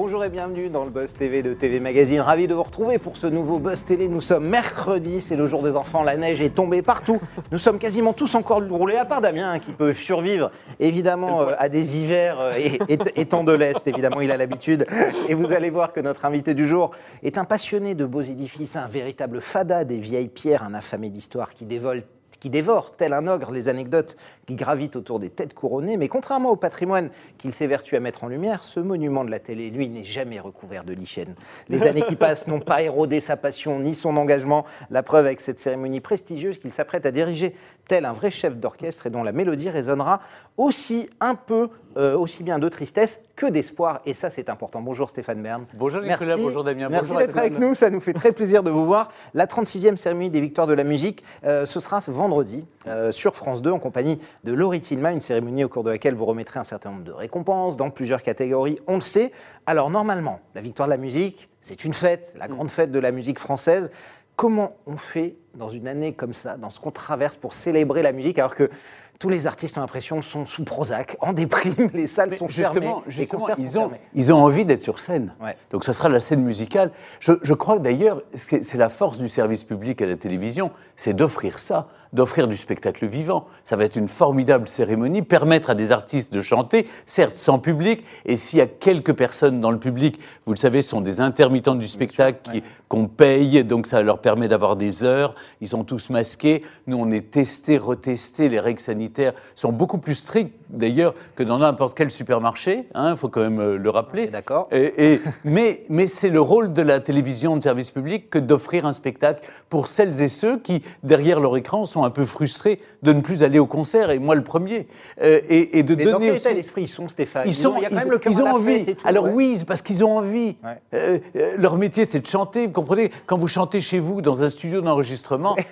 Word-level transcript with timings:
Bonjour 0.00 0.24
et 0.24 0.28
bienvenue 0.28 0.68
dans 0.68 0.84
le 0.84 0.90
Buzz 0.92 1.12
TV 1.12 1.42
de 1.42 1.54
TV 1.54 1.80
Magazine. 1.80 2.20
Ravi 2.20 2.46
de 2.46 2.54
vous 2.54 2.62
retrouver 2.62 2.98
pour 2.98 3.16
ce 3.16 3.26
nouveau 3.26 3.58
Buzz 3.58 3.84
Télé. 3.84 4.06
Nous 4.06 4.20
sommes 4.20 4.46
mercredi, 4.46 5.20
c'est 5.20 5.34
le 5.34 5.48
jour 5.48 5.60
des 5.60 5.74
enfants, 5.74 6.04
la 6.04 6.16
neige 6.16 6.40
est 6.40 6.54
tombée 6.54 6.82
partout. 6.82 7.20
Nous 7.50 7.58
sommes 7.58 7.80
quasiment 7.80 8.12
tous 8.12 8.36
encore 8.36 8.62
roulés, 8.62 8.94
à 8.94 9.04
part 9.04 9.20
Damien 9.20 9.50
hein, 9.50 9.58
qui 9.58 9.72
peut 9.72 9.92
survivre 9.92 10.52
évidemment 10.78 11.42
euh, 11.42 11.54
à 11.58 11.68
des 11.68 11.98
hivers 11.98 12.38
euh, 12.38 12.52
et, 12.56 12.78
et- 12.88 13.20
étant 13.20 13.42
de 13.42 13.50
l'Est, 13.52 13.88
évidemment 13.88 14.20
il 14.20 14.30
a 14.30 14.36
l'habitude. 14.36 14.86
Et 15.28 15.34
vous 15.34 15.50
allez 15.52 15.68
voir 15.68 15.92
que 15.92 15.98
notre 15.98 16.24
invité 16.26 16.54
du 16.54 16.64
jour 16.64 16.92
est 17.24 17.36
un 17.36 17.44
passionné 17.44 17.96
de 17.96 18.04
beaux 18.04 18.20
édifices, 18.20 18.76
un 18.76 18.86
véritable 18.86 19.40
fada 19.40 19.82
des 19.82 19.98
vieilles 19.98 20.28
pierres, 20.28 20.62
un 20.62 20.74
affamé 20.74 21.10
d'histoire 21.10 21.54
qui 21.54 21.64
dévole 21.64 22.04
qui 22.40 22.50
dévore, 22.50 22.96
tel 22.96 23.12
un 23.12 23.26
ogre, 23.26 23.50
les 23.50 23.68
anecdotes 23.68 24.16
qui 24.46 24.54
gravitent 24.54 24.96
autour 24.96 25.18
des 25.18 25.30
têtes 25.30 25.54
couronnées. 25.54 25.96
Mais 25.96 26.08
contrairement 26.08 26.50
au 26.50 26.56
patrimoine 26.56 27.10
qu'il 27.38 27.52
s'évertue 27.52 27.96
à 27.96 28.00
mettre 28.00 28.24
en 28.24 28.28
lumière, 28.28 28.64
ce 28.64 28.80
monument 28.80 29.24
de 29.24 29.30
la 29.30 29.38
télé, 29.38 29.70
lui, 29.70 29.88
n'est 29.88 30.04
jamais 30.04 30.40
recouvert 30.40 30.84
de 30.84 30.92
lichen. 30.92 31.34
Les 31.68 31.84
années 31.84 32.02
qui 32.02 32.16
passent 32.16 32.46
n'ont 32.46 32.60
pas 32.60 32.82
érodé 32.82 33.20
sa 33.20 33.36
passion 33.36 33.78
ni 33.78 33.94
son 33.94 34.16
engagement. 34.16 34.64
La 34.90 35.02
preuve 35.02 35.26
avec 35.26 35.40
cette 35.40 35.58
cérémonie 35.58 36.00
prestigieuse 36.00 36.58
qu'il 36.58 36.72
s'apprête 36.72 37.06
à 37.06 37.10
diriger 37.10 37.54
tel 37.88 38.04
un 38.04 38.12
vrai 38.12 38.30
chef 38.30 38.58
d'orchestre 38.58 39.06
et 39.06 39.10
dont 39.10 39.22
la 39.22 39.32
mélodie 39.32 39.70
résonnera 39.70 40.20
aussi 40.56 41.08
un 41.20 41.34
peu, 41.34 41.68
euh, 41.96 42.16
aussi 42.16 42.42
bien 42.42 42.58
de 42.58 42.68
tristesse 42.68 43.20
que 43.34 43.46
d'espoir. 43.46 44.00
Et 44.04 44.12
ça, 44.12 44.30
c'est 44.30 44.48
important. 44.50 44.80
Bonjour 44.80 45.08
Stéphane 45.08 45.42
Bern. 45.42 45.64
Bonjour 45.74 46.02
Nicolas, 46.02 46.18
Merci. 46.26 46.42
bonjour 46.42 46.64
Damien. 46.64 46.88
Merci 46.88 47.16
d'être 47.16 47.36
avec 47.36 47.58
nous, 47.58 47.74
ça 47.74 47.90
nous 47.90 48.00
fait 48.00 48.12
très 48.12 48.32
plaisir 48.32 48.62
de 48.62 48.70
vous 48.70 48.84
voir. 48.84 49.08
La 49.34 49.46
36e 49.46 49.96
cérémonie 49.96 50.30
des 50.30 50.40
victoires 50.40 50.66
de 50.66 50.74
la 50.74 50.84
musique, 50.84 51.24
euh, 51.44 51.66
ce 51.66 51.80
sera 51.80 52.00
ce 52.00 52.10
vendredi 52.10 52.66
euh, 52.86 53.10
sur 53.12 53.34
France 53.34 53.62
2 53.62 53.70
en 53.70 53.78
compagnie 53.78 54.18
de 54.44 54.52
Laurie 54.52 54.80
Tillman, 54.80 55.10
une 55.10 55.20
cérémonie 55.20 55.64
au 55.64 55.68
cours 55.68 55.84
de 55.84 55.90
laquelle 55.90 56.14
vous 56.14 56.26
remettrez 56.26 56.60
un 56.60 56.64
certain 56.64 56.90
nombre 56.90 57.04
de 57.04 57.12
récompenses 57.12 57.76
dans 57.76 57.90
plusieurs 57.90 58.22
catégories, 58.22 58.78
on 58.86 58.96
le 58.96 59.00
sait. 59.00 59.32
Alors 59.66 59.90
normalement, 59.90 60.40
la 60.54 60.60
victoire 60.60 60.88
de 60.88 60.92
la 60.92 60.98
musique, 60.98 61.48
c'est 61.60 61.84
une 61.84 61.94
fête, 61.94 62.34
la 62.38 62.48
grande 62.48 62.70
fête 62.70 62.90
de 62.90 62.98
la 62.98 63.12
musique 63.12 63.38
française. 63.38 63.90
Comment 64.36 64.76
on 64.86 64.96
fait 64.96 65.36
dans 65.58 65.68
une 65.68 65.88
année 65.88 66.12
comme 66.12 66.32
ça, 66.32 66.56
dans 66.56 66.70
ce 66.70 66.80
qu'on 66.80 66.90
traverse 66.90 67.36
pour 67.36 67.52
célébrer 67.52 68.02
la 68.02 68.12
musique 68.12 68.38
alors 68.38 68.54
que 68.54 68.70
tous 69.18 69.28
les 69.28 69.48
artistes 69.48 69.76
ont 69.76 69.80
l'impression 69.80 70.22
sont 70.22 70.46
sous 70.46 70.62
Prozac, 70.62 71.16
en 71.20 71.32
déprime, 71.32 71.90
les 71.94 72.06
salles 72.06 72.28
Mais 72.30 72.36
sont 72.36 72.46
fermées, 72.46 72.80
justement, 72.80 73.02
les 73.04 73.12
justement, 73.12 73.40
concerts 73.40 73.56
ils, 73.58 73.70
sont 73.70 73.78
ont, 73.78 73.82
fermés. 73.88 74.00
ils 74.14 74.32
ont 74.32 74.36
envie 74.36 74.64
d'être 74.64 74.82
sur 74.82 75.00
scène. 75.00 75.34
Ouais. 75.42 75.56
Donc 75.70 75.84
ça 75.84 75.92
sera 75.92 76.08
la 76.08 76.20
scène 76.20 76.42
musicale. 76.42 76.92
Je, 77.18 77.32
je 77.42 77.54
crois 77.54 77.78
d'ailleurs, 77.78 78.22
c'est 78.34 78.74
la 78.74 78.88
force 78.88 79.18
du 79.18 79.28
service 79.28 79.64
public 79.64 80.00
à 80.02 80.06
la 80.06 80.16
télévision, 80.16 80.70
c'est 80.94 81.14
d'offrir 81.14 81.58
ça, 81.58 81.88
d'offrir 82.12 82.48
du 82.48 82.56
spectacle 82.56 83.06
vivant. 83.06 83.46
Ça 83.64 83.76
va 83.76 83.84
être 83.84 83.96
une 83.96 84.08
formidable 84.08 84.68
cérémonie, 84.68 85.22
permettre 85.22 85.70
à 85.70 85.74
des 85.74 85.92
artistes 85.92 86.32
de 86.32 86.40
chanter, 86.40 86.86
certes 87.06 87.36
sans 87.36 87.58
public, 87.58 88.04
et 88.24 88.36
s'il 88.36 88.58
y 88.58 88.62
a 88.62 88.66
quelques 88.66 89.14
personnes 89.14 89.60
dans 89.60 89.70
le 89.70 89.78
public, 89.78 90.20
vous 90.46 90.52
le 90.52 90.58
savez, 90.58 90.80
ce 90.82 90.90
sont 90.90 91.00
des 91.00 91.20
intermittents 91.20 91.74
du 91.74 91.88
spectacle 91.88 92.60
qu'on 92.88 93.06
paye, 93.06 93.64
donc 93.64 93.86
ça 93.86 94.02
leur 94.02 94.20
permet 94.20 94.48
d'avoir 94.48 94.76
des 94.76 95.04
heures, 95.04 95.34
ils 95.60 95.68
sont 95.68 95.84
tous 95.84 96.10
masqués, 96.10 96.62
nous 96.86 96.96
on 96.98 97.10
est 97.10 97.30
testés, 97.30 97.78
retestés, 97.78 98.48
les 98.48 98.60
règles 98.60 98.80
sanitaires 98.80 99.32
sont 99.54 99.72
beaucoup 99.72 99.98
plus 99.98 100.14
strictes 100.14 100.54
d'ailleurs 100.70 101.14
que 101.34 101.42
dans 101.42 101.58
n'importe 101.58 101.96
quel 101.96 102.10
supermarché, 102.10 102.86
il 102.94 103.14
faut 103.16 103.28
quand 103.28 103.40
même 103.40 103.60
euh, 103.60 103.76
le 103.78 103.90
rappeler. 103.90 104.26
d'accord. 104.28 104.68
Et- 104.70 105.14
et- 105.14 105.20
mais 105.44 105.84
mais 105.88 106.06
c'est 106.06 106.28
le 106.28 106.40
rôle 106.40 106.72
de 106.72 106.82
la 106.82 107.00
télévision 107.00 107.56
de 107.56 107.62
service 107.62 107.90
public 107.90 108.28
que 108.30 108.38
d'offrir 108.38 108.84
un 108.86 108.92
spectacle 108.92 109.48
pour 109.68 109.86
celles 109.88 110.20
et 110.20 110.28
ceux 110.28 110.58
qui, 110.58 110.82
derrière 111.02 111.40
leur 111.40 111.56
écran, 111.56 111.84
sont 111.86 112.04
un 112.04 112.10
peu 112.10 112.24
frustrés 112.26 112.80
de 113.02 113.12
ne 113.12 113.20
plus 113.20 113.42
aller 113.42 113.58
au 113.58 113.66
concert, 113.66 114.10
et 114.10 114.18
moi 114.18 114.34
le 114.34 114.44
premier. 114.44 114.86
Euh, 115.22 115.40
et, 115.48 115.78
et 115.78 115.82
de 115.82 115.94
Mais 115.94 116.04
dans 116.04 116.12
donner 116.12 116.26
quel 116.26 116.34
aussi- 116.36 116.46
état 116.46 116.54
d'esprit 116.54 116.82
ils 116.82 116.88
sont, 116.88 117.08
Stéphane 117.08 117.44
ils 117.46 117.54
sont, 117.54 117.70
ont- 117.70 117.76
il 117.78 117.82
y 117.82 117.86
a 117.86 117.88
quand 117.88 117.94
ils- 117.96 117.98
même 118.00 118.10
le 118.10 118.18
cœur 118.18 118.32
ils 118.32 118.40
ont 118.42 118.44
la 118.44 118.54
envie. 118.54 118.78
fête 118.80 118.88
et 118.88 118.94
tout, 118.96 119.06
Alors 119.08 119.24
ouais. 119.24 119.32
oui, 119.32 119.62
parce 119.66 119.82
qu'ils 119.82 120.04
ont 120.04 120.18
envie. 120.18 120.56
Ouais. 120.62 120.76
Euh, 120.94 121.18
euh, 121.36 121.54
leur 121.56 121.76
métier, 121.76 122.04
c'est 122.04 122.20
de 122.20 122.26
chanter. 122.26 122.66
Vous 122.66 122.72
comprenez? 122.72 123.10
Quand 123.26 123.38
vous 123.38 123.48
chantez 123.48 123.80
chez 123.80 123.98
vous 123.98 124.20
dans 124.20 124.42
un 124.42 124.48
studio 124.48 124.80
d'enregistrement, 124.80 125.27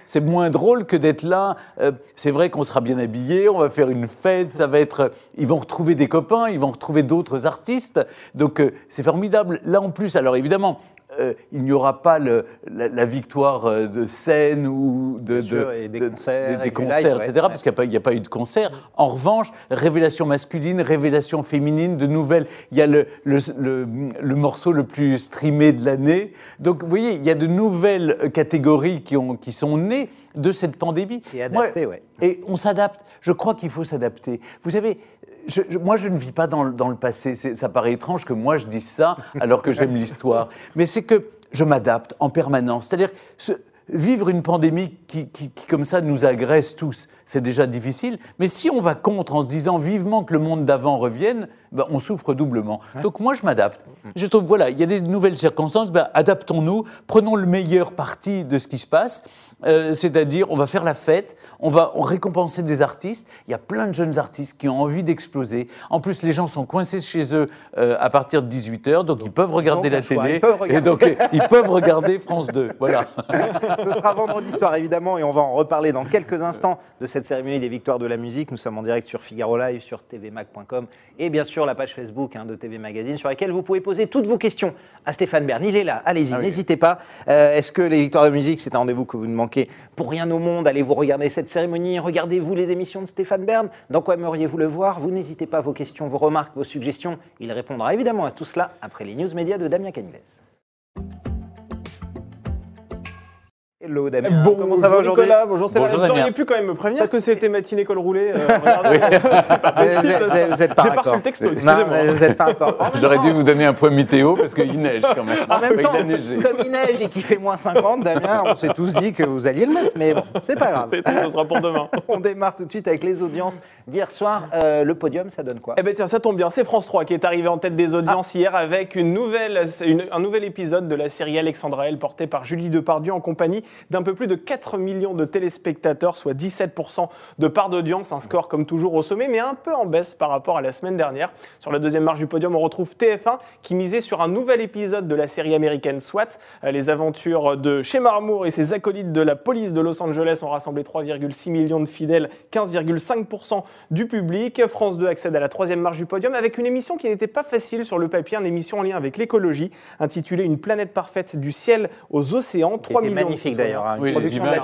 c'est 0.07 0.21
moins 0.21 0.51
drôle 0.51 0.85
que 0.85 0.97
d'être 0.97 1.23
là. 1.23 1.57
Euh, 1.81 1.93
c'est 2.15 2.31
vrai 2.31 2.51
qu'on 2.51 2.65
sera 2.65 2.81
bien 2.81 2.99
habillé, 2.99 3.49
on 3.49 3.59
va 3.59 3.71
faire 3.71 3.91
une 3.91 4.09
fête, 4.09 4.55
ça 4.55 4.67
va 4.67 4.79
être. 4.79 5.13
Ils 5.37 5.47
vont 5.47 5.57
retrouver 5.57 5.95
des 5.95 6.09
copains, 6.09 6.49
ils 6.49 6.59
vont 6.59 6.71
retrouver 6.71 7.03
d'autres 7.03 7.47
artistes. 7.47 8.01
Donc 8.35 8.61
euh, 8.61 8.73
c'est 8.89 9.03
formidable. 9.03 9.61
Là 9.65 9.81
en 9.81 9.91
plus, 9.91 10.17
alors 10.17 10.37
évidemment. 10.37 10.79
Euh, 11.21 11.35
il 11.53 11.63
n'y 11.63 11.73
aura 11.73 12.03
pas 12.03 12.19
le- 12.19 12.47
la, 12.71 12.89
la 12.89 13.05
victoire 13.07 13.67
euh, 13.67 13.87
de 13.87 14.07
scène 14.07 14.67
ou 14.67 15.19
de, 15.21 15.41
sûr, 15.41 15.73
et 15.73 15.89
des 15.89 16.01
de- 16.01 16.09
concerts, 16.09 16.49
des- 16.49 16.55
et 16.55 16.57
des 16.59 16.65
du 16.65 16.73
concerts, 16.73 16.97
live, 17.01 17.17
ouais, 17.19 17.25
etc. 17.25 17.35
ouais. 17.35 17.49
Parce 17.49 17.63
qu'il 17.63 17.73
n'y 17.89 17.97
a, 17.97 18.01
pas- 18.01 18.11
a 18.11 18.15
eu 18.15 18.21
de 18.21 18.29
concert. 18.29 18.71
En 18.97 19.09
revanche, 19.09 19.51
révélation 19.71 20.27
masculine, 20.27 20.81
révélation 20.81 21.43
féminine, 21.43 21.97
de 21.97 22.07
nouvelles. 22.07 22.47
Il 22.73 22.79
y 22.79 22.83
a 22.83 22.87
le, 22.87 23.07
le, 23.25 23.39
le- 23.59 23.87
le 24.21 24.35
morceau 24.35 24.73
le 24.73 24.85
plus 24.85 25.19
streamé 25.19 25.73
de 25.73 25.85
l'année. 25.85 26.33
Donc, 26.61 26.83
vous 26.83 26.89
voyez, 26.89 27.13
il 27.15 27.25
y 27.27 27.31
a 27.31 27.35
de 27.35 27.47
nouvelles 27.47 28.17
euh, 28.23 28.29
catégories 28.29 29.03
qui, 29.03 29.17
ont, 29.17 29.37
qui 29.37 29.53
sont 29.53 29.77
nées 29.77 30.11
de 30.35 30.53
cette 30.53 30.77
pandémie. 30.77 31.23
Et 31.35 31.43
adaptées, 31.43 31.87
ouais. 31.87 32.03
Et 32.23 32.41
on 32.47 32.57
s'adapte. 32.57 33.01
Je 33.21 33.33
crois 33.33 33.55
qu'il 33.55 33.71
faut 33.71 33.85
s'adapter. 33.85 34.41
Vous 34.63 34.71
savez, 34.71 34.99
je- 35.49 35.63
je- 35.69 35.79
moi, 35.79 35.97
je 35.97 36.09
ne 36.09 36.17
vis 36.17 36.33
pas 36.33 36.47
dans, 36.47 36.63
le- 36.65 36.73
dans 36.73 36.89
le 36.89 36.97
passé. 36.97 37.35
Ça 37.35 37.69
paraît 37.69 37.93
étrange 37.93 38.25
que 38.25 38.33
moi, 38.33 38.57
je 38.57 38.67
dise 38.67 38.89
ça 38.89 39.17
alors 39.41 39.63
que 39.63 39.71
j'aime 39.73 39.95
l'histoire. 39.95 40.49
Mais 40.77 40.87
c'est 40.87 41.03
que 41.07 41.29
je 41.53 41.65
m'adapte 41.65 42.15
en 42.21 42.29
permanence. 42.31 42.89
C'est-à-dire, 42.89 43.11
ce- 43.39 43.53
vivre 43.89 44.29
une 44.29 44.43
pandémie 44.43 44.97
qui, 45.07 45.29
qui- 45.29 45.51
qui, 45.51 45.67
comme 45.67 45.85
ça, 45.85 46.01
nous 46.01 46.25
agresse 46.25 46.75
tous, 46.77 47.07
c'est 47.25 47.41
déjà 47.41 47.67
difficile. 47.67 48.19
Mais 48.39 48.49
si 48.49 48.69
on 48.71 48.81
va 48.81 48.95
contre 48.95 49.35
en 49.35 49.43
se 49.43 49.49
disant 49.49 49.79
vivement 49.79 50.25
que 50.25 50.33
le 50.33 50.39
monde 50.41 50.65
d'avant 50.65 50.99
revienne, 50.99 51.49
ben, 51.73 51.85
on 51.91 51.99
souffre 51.99 52.33
doublement. 52.35 52.81
Donc 53.03 53.21
moi, 53.21 53.35
je 53.35 53.45
m'adapte. 53.45 53.85
Je 54.15 54.27
trouve, 54.27 54.45
voilà, 54.45 54.71
il 54.71 54.79
y 54.79 54.83
a 54.83 54.87
des 54.87 55.01
nouvelles 55.01 55.37
circonstances, 55.37 55.91
ben, 55.93 56.09
adaptons-nous, 56.15 56.85
prenons 57.07 57.35
le 57.37 57.47
meilleur 57.47 57.93
parti 57.93 58.45
de 58.45 58.59
ce 58.59 58.67
qui 58.69 58.79
se 58.79 58.87
passe. 58.87 59.25
Euh, 59.65 59.95
C'est-à-dire, 59.95 60.47
on 60.51 60.57
va 60.57 60.67
faire 60.67 60.85
la 60.85 60.95
fête, 60.95 61.37
on 61.61 61.71
va 61.71 61.93
récompenser 61.97 62.63
des 62.63 62.83
artistes. 62.83 63.29
Il 63.49 63.51
y 63.51 63.55
a 63.55 63.59
plein 63.59 63.87
de 63.89 63.93
jeunes 63.93 64.19
artistes 64.19 64.59
qui 64.59 64.69
ont 64.69 64.81
envie 64.81 65.03
d'exploser. 65.03 65.69
En 65.91 66.01
plus, 66.01 66.23
les 66.23 66.33
gens 66.33 66.47
sont 66.47 66.67
coincés 66.67 67.01
chez 67.01 67.35
eux 67.35 67.49
euh, 67.79 67.97
à 67.99 68.11
partir 68.11 68.43
de 68.43 68.49
18h, 68.53 69.05
donc, 69.05 69.21
ils 69.25 69.31
peuvent 69.31 69.53
regarder 69.55 69.91
la 69.91 70.03
choix, 70.03 70.25
télé. 70.25 70.35
ils 70.37 70.41
peuvent 70.41 70.61
regarder. 70.61 70.75
Et 70.77 70.81
donc, 70.81 71.17
ils 71.33 71.43
peuvent 71.49 71.71
regarder 71.71 72.19
France 72.19 72.47
2. 72.49 72.71
Voilà. 72.79 73.05
Ce 73.83 73.93
sera 73.93 74.15
vendredi 74.15 74.51
soir 74.53 74.75
évidemment 74.75 75.19
et 75.19 75.25
on 75.25 75.31
va 75.33 75.41
en 75.43 75.53
reparler 75.55 75.93
dans 75.93 76.05
quelques 76.05 76.43
instants 76.43 76.79
de 77.01 77.07
cette 77.07 77.25
cérémonie 77.25 77.61
des 77.61 77.69
victoires 77.69 77.99
de 77.99 78.07
la 78.07 78.17
musique. 78.17 78.51
Nous 78.51 78.57
sommes 78.57 78.79
en 78.79 78.83
direct 78.83 79.07
sur 79.07 79.23
Figaro 79.23 79.57
Live, 79.59 79.81
sur 79.81 80.03
tvmac.com 80.03 80.87
et 81.19 81.31
bien 81.31 81.45
sûr 81.45 81.67
la 81.67 81.75
page 81.75 81.95
Facebook 81.95 82.37
hein, 82.37 82.45
de 82.45 82.55
TV 82.57 82.79
Magazine 82.79 83.17
sur 83.17 83.29
laquelle 83.29 83.51
vous 83.53 83.63
pouvez 83.63 83.81
poser 83.81 84.07
toutes 84.07 84.27
vos 84.27 84.39
questions 84.39 84.75
à 85.05 85.13
Stéphane 85.13 85.47
Bern. 85.47 85.65
Il 85.65 85.77
est 85.77 85.85
là, 85.85 86.03
allez-y, 86.05 86.35
Ah 86.35 86.39
oui. 86.39 86.45
n'hésitez 86.47 86.77
pas. 86.77 86.99
Euh, 87.29 87.57
Est-ce 87.57 87.73
que 87.73 87.83
les 87.83 88.01
victoires 88.03 88.25
de 88.25 88.29
la 88.31 88.35
musique 88.35 88.61
c'est 88.61 88.75
un 88.75 88.79
rendez-vous 88.79 89.05
que 89.05 89.17
vous 89.17 89.27
ne 89.27 89.35
manquez 89.35 89.69
pour 89.95 90.11
rien 90.11 90.31
au 90.31 90.39
monde? 90.39 90.67
Allez-vous 90.69 90.95
regarder 90.95 91.29
cette 91.29 91.49
cérémonie? 91.49 91.99
Regardez-vous 91.99 92.55
les 92.55 92.71
émissions 92.71 93.01
de 93.03 93.07
Stéphane 93.07 93.45
Bern? 93.45 93.69
Dans 93.91 94.03
quoi 94.03 94.15
aimeriez-vous 94.15 94.59
le 94.59 94.67
voir? 94.67 94.99
Vous 95.01 95.11
n'hésitez 95.11 95.47
pas 95.47 95.61
vos 95.61 95.73
questions, 95.73 96.07
vos 96.09 96.19
remarques, 96.19 96.53
vos 96.57 96.65
suggestions. 96.65 97.19
Il 97.41 97.53
répondra 97.53 97.93
évidemment 97.95 98.25
à 98.25 98.31
tout 98.31 98.45
cela 98.45 98.71
après 98.83 99.05
les 99.05 99.15
news 99.15 99.33
médias 99.35 99.59
de 99.59 99.69
Damien 99.69 99.91
Canives. 99.91 101.36
Hello 103.89 104.11
Damien, 104.11 104.43
Bon, 104.43 104.57
comment 104.59 104.77
ça 104.77 104.89
va 104.89 104.97
aujourd'hui 104.99 105.23
Nicolas, 105.25 105.47
bonjour, 105.47 105.69
c'est 105.69 105.79
Bonjour, 105.79 106.01
Vous 106.01 106.11
auriez 106.11 106.33
pu 106.33 106.45
quand 106.45 106.57
même 106.57 106.67
me 106.67 106.75
prévenir 106.75 107.09
que 107.09 107.21
c'était 107.21 107.49
matinée 107.49 107.85
col 107.85 107.99
roulé. 107.99 108.33
euh, 108.35 108.49
regardez. 108.61 108.99
C'est 109.43 109.61
pas 109.61 109.75
Vous 109.77 109.85
possible, 109.85 110.07
êtes- 110.07 110.23
vous 110.25 110.29
ça. 110.29 110.39
êtes- 110.41 110.51
vous 110.51 110.63
êtes 110.63 110.75
pas 110.75 110.83
J'ai 110.83 110.91
pas 110.91 111.01
reçu 111.03 111.17
le 111.17 111.23
texto, 111.23 111.45
excusez-moi. 111.53 111.85
vous 112.09 112.19
n'êtes 112.21 112.37
pas 112.37 112.51
encore. 112.51 112.77
J'aurais 113.01 113.19
dû 113.19 113.31
vous 113.31 113.45
donner 113.45 113.65
un 113.65 113.75
point 113.75 113.91
météo 113.91 114.35
parce 114.35 114.55
qu'il 114.55 114.81
neige 114.81 115.03
quand 115.15 115.23
même. 115.23 115.37
En 115.49 115.59
temps, 115.61 116.43
comme 116.43 116.57
il 116.65 116.71
neige 116.73 117.01
et 117.01 117.07
qu'il 117.09 117.23
fait 117.23 117.37
moins 117.39 117.57
50, 117.57 118.03
Damien, 118.03 118.43
on 118.45 118.57
s'est 118.57 118.71
tous 118.75 118.93
dit 118.95 119.13
que 119.13 119.23
vous 119.23 119.47
alliez 119.47 119.67
le 119.67 119.73
mettre, 119.73 119.93
mais 119.97 120.15
bon, 120.15 120.25
c'est 120.43 120.59
pas 120.59 120.73
grave. 120.73 120.89
C'est 120.91 121.03
tout, 121.03 121.13
ce 121.25 121.31
sera 121.31 121.45
pour 121.45 121.61
demain. 121.61 121.89
On 122.09 122.19
démarre 122.19 122.57
tout 122.57 122.65
de 122.65 122.71
suite 122.71 122.89
avec 122.89 123.05
les 123.05 123.23
audiences 123.23 123.55
d'hier 123.87 124.11
soir. 124.11 124.45
Euh, 124.55 124.83
le 124.85 124.95
podium, 124.97 125.31
ça 125.31 125.43
donne 125.45 125.61
quoi? 125.61 125.75
Eh 125.79 125.83
ben 125.83 125.95
tiens, 125.95 126.07
ça 126.09 126.19
tombe 126.19 126.37
bien, 126.37 126.51
c'est 126.51 126.65
France 126.65 126.87
3 126.87 127.05
qui 127.05 127.15
est 127.15 127.25
arrivé 127.25 127.47
en 127.49 127.59
tête 127.59 127.77
des 127.77 127.95
audiences 127.95 128.35
hier 128.35 128.55
avec 128.57 128.97
une 128.97 129.13
nouvelle, 129.13 129.67
une- 129.85 130.05
un 130.11 130.19
nouvel 130.19 130.43
épisode 130.45 130.89
de 130.89 130.95
la 130.97 131.09
série 131.09 131.39
Alexandra 131.39 131.89
L 131.89 131.99
portée 131.99 132.27
par 132.27 132.45
Julie 132.45 132.69
Depardieu 132.71 133.13
en 133.13 133.21
compagnie 133.21 133.63
d'un 133.91 134.03
peu 134.03 134.15
plus 134.15 134.27
de 134.27 134.35
4 134.35 134.79
millions 134.79 135.15
de 135.15 135.25
téléspectateurs, 135.25 136.17
soit 136.17 136.35
17% 136.35 137.09
de 137.39 137.49
part 137.49 137.69
d'audience, 137.71 138.13
un 138.13 138.21
score 138.21 138.49
comme 138.49 138.67
toujours 138.67 138.95
au 138.95 139.03
sommet, 139.03 139.29
mais 139.29 139.39
un 139.39 139.55
peu 139.55 139.75
en 139.75 139.87
baisse 139.87 140.15
par 140.15 140.31
rapport 140.31 140.59
à 140.59 140.61
la 140.63 140.73
semaine 140.73 140.97
dernière. 140.97 141.33
Sur 141.61 141.73
la 141.73 141.79
deuxième 141.79 142.05
marche 142.05 142.19
du 142.19 142.27
podium, 142.27 142.55
on 142.55 142.61
retrouve 142.61 142.95
TF1 142.97 143.39
qui 143.63 143.75
misait 143.75 144.01
sur 144.01 144.21
un 144.23 144.29
nouvel 144.29 144.61
épisode 144.61 145.09
de 145.09 145.15
la 145.15 145.29
série 145.29 145.55
américaine 145.55 146.01
SWAT. 146.01 146.29
Euh, 146.65 146.71
Les 146.71 146.91
aventures 146.91 147.57
de 147.57 147.83
chez 147.83 148.01
Marmour 148.01 148.47
et 148.47 148.51
ses 148.51 148.73
acolytes 148.73 149.13
de 149.13 149.21
la 149.21 149.37
police 149.37 149.73
de 149.73 149.81
Los 149.81 150.03
Angeles 150.03 150.41
ont 150.43 150.49
rassemblé 150.49 150.83
3,6 150.83 151.51
millions 151.51 151.81
de 151.81 151.89
fidèles, 151.89 152.29
15,5% 152.53 153.63
du 153.91 154.07
public. 154.07 154.67
France 154.67 154.99
2 154.99 155.07
accède 155.07 155.35
à 155.37 155.41
la 155.41 155.49
troisième 155.49 155.81
marche 155.81 155.97
du 155.97 156.07
podium 156.07 156.35
avec 156.35 156.59
une 156.59 156.67
émission 156.67 156.97
qui 156.97 157.09
n'était 157.09 157.27
pas 157.27 157.43
facile 157.43 157.85
sur 157.85 157.99
le 157.99 158.09
papier, 158.09 158.39
une 158.39 158.47
émission 158.47 158.79
en 158.79 158.83
lien 158.83 158.97
avec 158.97 159.17
l'écologie, 159.19 159.71
intitulée 160.01 160.45
Une 160.45 160.59
planète 160.59 160.93
parfaite 160.93 161.37
du 161.37 161.53
ciel 161.53 161.89
aux 162.11 162.35
océans. 162.35 162.79
Qui 162.79 162.91
3 162.91 163.03
était 163.03 163.11
millions 163.11 163.29
de- 163.29 163.33
magnifique. 163.57 163.75
d'ailleurs. 163.75 163.87
hein. 163.87 163.97
Oui, 164.01 164.13
production 164.13 164.45
de 164.45 164.49
la 164.49 164.57
euh, 164.57 164.59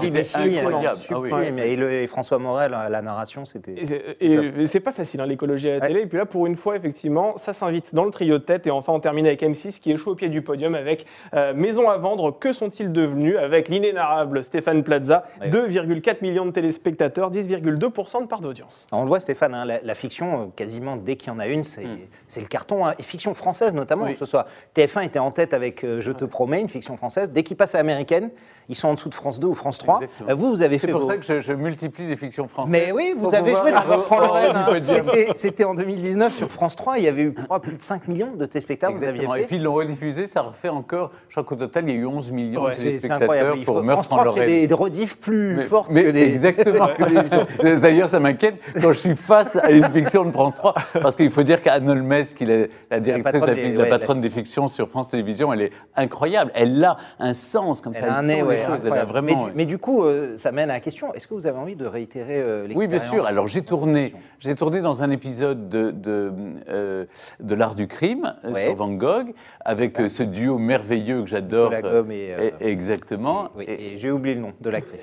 Ah 0.93 0.97
sublime. 0.97 1.59
Et, 1.59 1.77
le- 1.77 1.93
et 1.93 2.07
François 2.07 2.39
Morel 2.39 2.75
à 2.75 2.89
la 2.89 3.03
narration, 3.03 3.45
c'était. 3.45 3.75
Et 4.21 4.67
c'est- 4.67 4.81
pas 4.81 4.93
facile 4.93 5.21
hein, 5.21 5.27
l'écologie 5.27 5.69
à 5.69 5.75
la 5.75 5.81
Ouais. 5.81 5.87
télé. 5.89 6.01
Et 6.03 6.07
puis 6.07 6.19
là, 6.19 6.27
pour 6.27 6.47
une 6.47 6.57
fois, 6.57 6.75
effectivement, 6.77 7.37
ça 7.37 7.53
s'invite 7.53 7.95
dans 7.95 8.05
le 8.05 8.11
trio 8.11 8.39
de 8.39 8.43
tête. 8.43 8.67
Et 8.67 8.71
enfin, 8.73 8.93
on 8.93 8.99
termine 9.01 9.27
avec 9.27 9.43
M6 9.43 9.79
qui 9.81 9.93
échoue 9.93 10.11
au 10.11 10.15
pied 10.17 10.29
du 10.29 10.43
podium 10.43 10.75
avec 10.75 11.07
euh, 11.35 11.55
Maison 11.55 11.89
à 11.89 11.97
vendre. 11.99 12.37
Que 12.37 12.53
sont-ils 12.53 12.91
devenus 12.91 13.37
Avec 13.39 13.69
l'inénarrable 13.69 14.43
Stéphane 14.43 14.83
Plaza, 14.83 15.25
Ouais. 15.41 15.49
2,4 15.51 16.21
millions 16.23 16.47
de 16.47 16.51
téléspectateurs, 16.51 17.31
10,2% 17.31 18.23
de 18.23 18.27
part 18.27 18.41
d'audience. 18.41 18.87
On 18.93 19.03
le 19.03 19.09
voit, 19.09 19.21
Stéphane, 19.21 19.55
hein, 19.55 19.65
la, 19.65 19.81
la 19.83 19.95
fiction, 19.95 20.41
euh, 20.41 20.45
quasiment 20.57 20.97
dès 20.97 21.17
qu'il 21.17 21.29
y 21.33 21.37
en 21.37 21.39
a 21.39 21.47
une, 21.47 21.63
c'est 21.65 21.85
Hmm. 21.85 22.41
le 22.41 22.47
carton. 22.47 22.85
hein. 22.87 22.95
Et 22.99 23.03
fiction 23.03 23.35
française 23.35 23.75
notamment, 23.75 24.05
Oui. 24.07 24.13
que 24.15 24.19
ce 24.19 24.25
soit 24.27 24.47
TF1 24.75 25.03
était 25.03 25.19
en 25.19 25.31
tête 25.31 25.55
avec 25.55 25.85
euh, 25.85 26.01
Je 26.01 26.11
te 26.11 26.25
promets, 26.25 26.61
une 26.61 26.69
fiction 26.69 26.97
française. 26.97 27.31
Dès 27.31 27.43
qu'ils 27.45 27.57
passent 27.57 27.75
à 27.75 27.79
américaine, 27.79 28.31
ils 28.69 28.75
sont 28.75 28.82
en 28.87 28.95
dessous 28.95 29.09
de 29.09 29.15
France 29.15 29.41
2 29.41 29.49
ou 29.49 29.55
France 29.55 29.79
3. 29.79 29.97
Exactement. 30.03 30.31
Euh, 30.31 30.35
vous, 30.35 30.49
vous 30.51 30.63
avez 30.63 30.79
C'est 30.79 30.87
fait 30.87 30.93
pour 30.93 31.03
vos- 31.03 31.09
ça 31.09 31.17
que 31.17 31.25
je, 31.25 31.41
je 31.41 31.53
multiplie 31.53 32.07
les 32.07 32.17
fictions 32.17 32.49
françaises. 32.49 32.73
Mais 32.73 32.93
oui, 32.93 33.15
vous 33.17 33.25
Pour 33.25 33.35
avez 33.35 33.55
joué 33.55 33.73
dans 33.73 33.87
Bertrand 33.89 34.21
Lorraine. 34.21 34.53
hein. 34.57 35.33
C'était- 35.35 35.65
en 35.65 35.75
2019 35.75 36.37
sur 36.37 36.51
France 36.51 36.77
3. 36.77 36.99
Il 36.99 37.05
y 37.05 37.09
avait 37.09 37.23
eu, 37.23 37.35
plus 37.63 37.77
de 37.77 37.83
5 37.83 38.09
millions 38.09 38.33
de 38.37 38.47
téléspectateurs. 38.47 38.97
Vous 38.97 39.05
aviez 39.05 39.27
fait. 39.29 39.43
Et 39.43 39.47
puis 39.47 39.57
ils 39.57 39.63
l'ont 39.63 39.75
rediffusé, 39.75 40.27
ça 40.27 40.43
refait 40.43 40.69
encore, 40.69 41.11
je 41.29 41.35
crois 41.35 41.45
qu'au 41.45 41.55
total, 41.57 41.85
il 41.89 41.95
y 41.95 41.99
a 41.99 42.01
eu 42.01 42.07
11 42.07 42.31
millions 42.33 42.63
Ouais, 42.65 42.71
de 42.71 42.75
c'est 42.75 42.91
c'est 42.91 43.09
téléspectateurs 43.09 43.55
pour 43.65 43.77
faut- 43.77 43.85
France 43.85 44.07
en 44.11 44.17
3 44.19 44.35
fait 44.35 44.47
des, 44.47 44.67
des 44.67 44.75
rediffs 44.75 45.19
plus 45.19 45.55
Mais- 45.57 45.65
fortes 45.65 45.93
mais 45.93 46.05
que 46.05 46.11
des. 46.11 46.23
Exactement. 46.23 46.89
D'ailleurs, 47.81 48.09
ça 48.09 48.21
m'inquiète 48.21 48.57
quand 48.81 48.93
je 48.93 48.99
suis 48.99 49.17
face 49.17 49.57
à 49.57 49.71
une 49.71 49.85
fiction 49.91 50.25
de 50.25 50.31
France 50.33 50.57
3, 50.57 50.75
parce 51.01 51.17
qu'il 51.17 51.31
faut 51.31 51.43
dire 51.43 51.61
qu'Anne 51.63 51.89
Holmes, 51.89 52.25
qui 52.37 52.45
est 52.45 52.71
la 52.91 53.01
directrice, 53.01 53.43
la, 53.75 53.87
patronne 53.87 54.21
des 54.21 54.31
fictions 54.31 54.69
sur 54.69 54.89
France 54.89 55.11
Télévisions, 55.11 55.53
elle 55.53 55.63
est 55.63 55.71
incroyable. 55.97 56.51
Elle 56.55 56.83
a 56.85 56.97
un 57.19 57.33
sens 57.33 57.81
comme 57.81 57.93
Elle 57.95 58.03
ça. 58.05 58.15
a 58.15 58.19
un 58.19 58.23
nez, 58.23 58.43
ouais, 58.43 58.59
vraiment. 58.79 59.23
mais, 59.23 59.35
du, 59.35 59.57
mais 59.57 59.67
du 59.67 59.79
coup, 59.79 60.05
euh, 60.05 60.37
ça 60.37 60.53
mène 60.53 60.71
à 60.71 60.75
la 60.75 60.81
question 60.81 61.13
est-ce 61.15 61.27
que 61.27 61.35
vous 61.35 61.47
avez 61.47 61.59
envie 61.59 61.77
de 61.77 61.87
réitérer 61.87 62.37
euh, 62.41 62.63
l'expérience 62.67 62.79
Oui, 62.79 62.87
bien 62.87 62.99
sûr. 62.99 63.27
Alors 63.27 63.49
j'ai 63.49 63.63
tourné, 63.63 64.15
j'ai 64.39 64.55
tourné 64.55 64.81
dans 64.81 65.03
un 65.03 65.11
épisode 65.11 65.69
de, 65.69 65.91
de, 65.91 66.33
euh, 66.69 67.05
de 67.41 67.55
l'art 67.55 67.75
du 67.75 67.87
crime 67.89 68.35
euh, 68.45 68.53
Ouais. 68.53 68.67
sur 68.67 68.75
Van 68.77 68.89
Gogh 68.93 69.33
avec 69.65 69.99
ce 70.09 70.23
duo 70.23 70.59
merveilleux 70.59 71.23
que 71.23 71.29
j'adore. 71.29 71.73
Et, 72.11 72.35
exactement. 72.61 73.49
Oui, 73.57 73.65
Et- 73.69 73.95
et 73.95 73.99
j'ai 73.99 74.11
oublié 74.11 74.35
le 74.35 74.43
nom 74.43 74.53
de 74.61 74.71
l'actrice. 74.71 75.03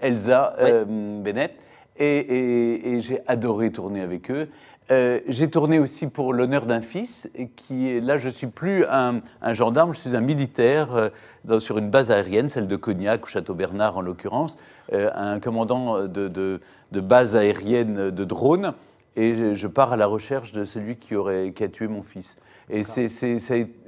Elsa 0.00 0.54
Bennett. 0.86 1.52
Et, 1.98 2.98
j'ai 3.00 3.20
adoré 3.26 3.70
tourner 3.70 4.00
avec 4.00 4.30
eux. 4.30 4.48
Euh, 4.90 5.20
j'ai 5.28 5.48
tourné 5.48 5.78
aussi 5.78 6.06
pour 6.08 6.32
l'honneur 6.32 6.66
d'un 6.66 6.80
fils, 6.80 7.30
et 7.34 7.48
qui 7.48 8.00
là. 8.00 8.18
Je 8.18 8.28
suis 8.28 8.48
plus 8.48 8.84
un, 8.86 9.20
gendarme, 9.52 9.92
je 9.94 10.00
suis 10.00 10.16
un 10.16 10.20
militaire 10.20 11.10
euh, 11.48 11.58
sur 11.60 11.78
une 11.78 11.90
base 11.90 12.10
aérienne, 12.10 12.48
celle 12.48 12.66
de 12.66 12.76
Cognac 12.76 13.24
ou 13.24 13.28
Château 13.28 13.54
Bernard 13.54 13.96
en 13.96 14.00
l'occurrence, 14.00 14.56
euh, 14.92 15.10
un 15.14 15.38
commandant 15.38 16.06
de 16.06 16.60
base 16.92 17.36
aérienne 17.36 18.10
de 18.10 18.24
drone. 18.24 18.72
Et 19.14 19.34
je, 19.34 19.54
je 19.54 19.66
pars 19.68 19.92
à 19.92 19.96
la 19.96 20.06
recherche 20.06 20.52
de 20.52 20.64
celui 20.64 20.96
qui 20.96 21.14
aurait 21.14 21.52
qui 21.52 21.62
a 21.62 21.68
tué 21.68 21.86
mon 21.86 22.02
fils. 22.02 22.36
Et 22.70 22.82
c'est, 22.82 23.08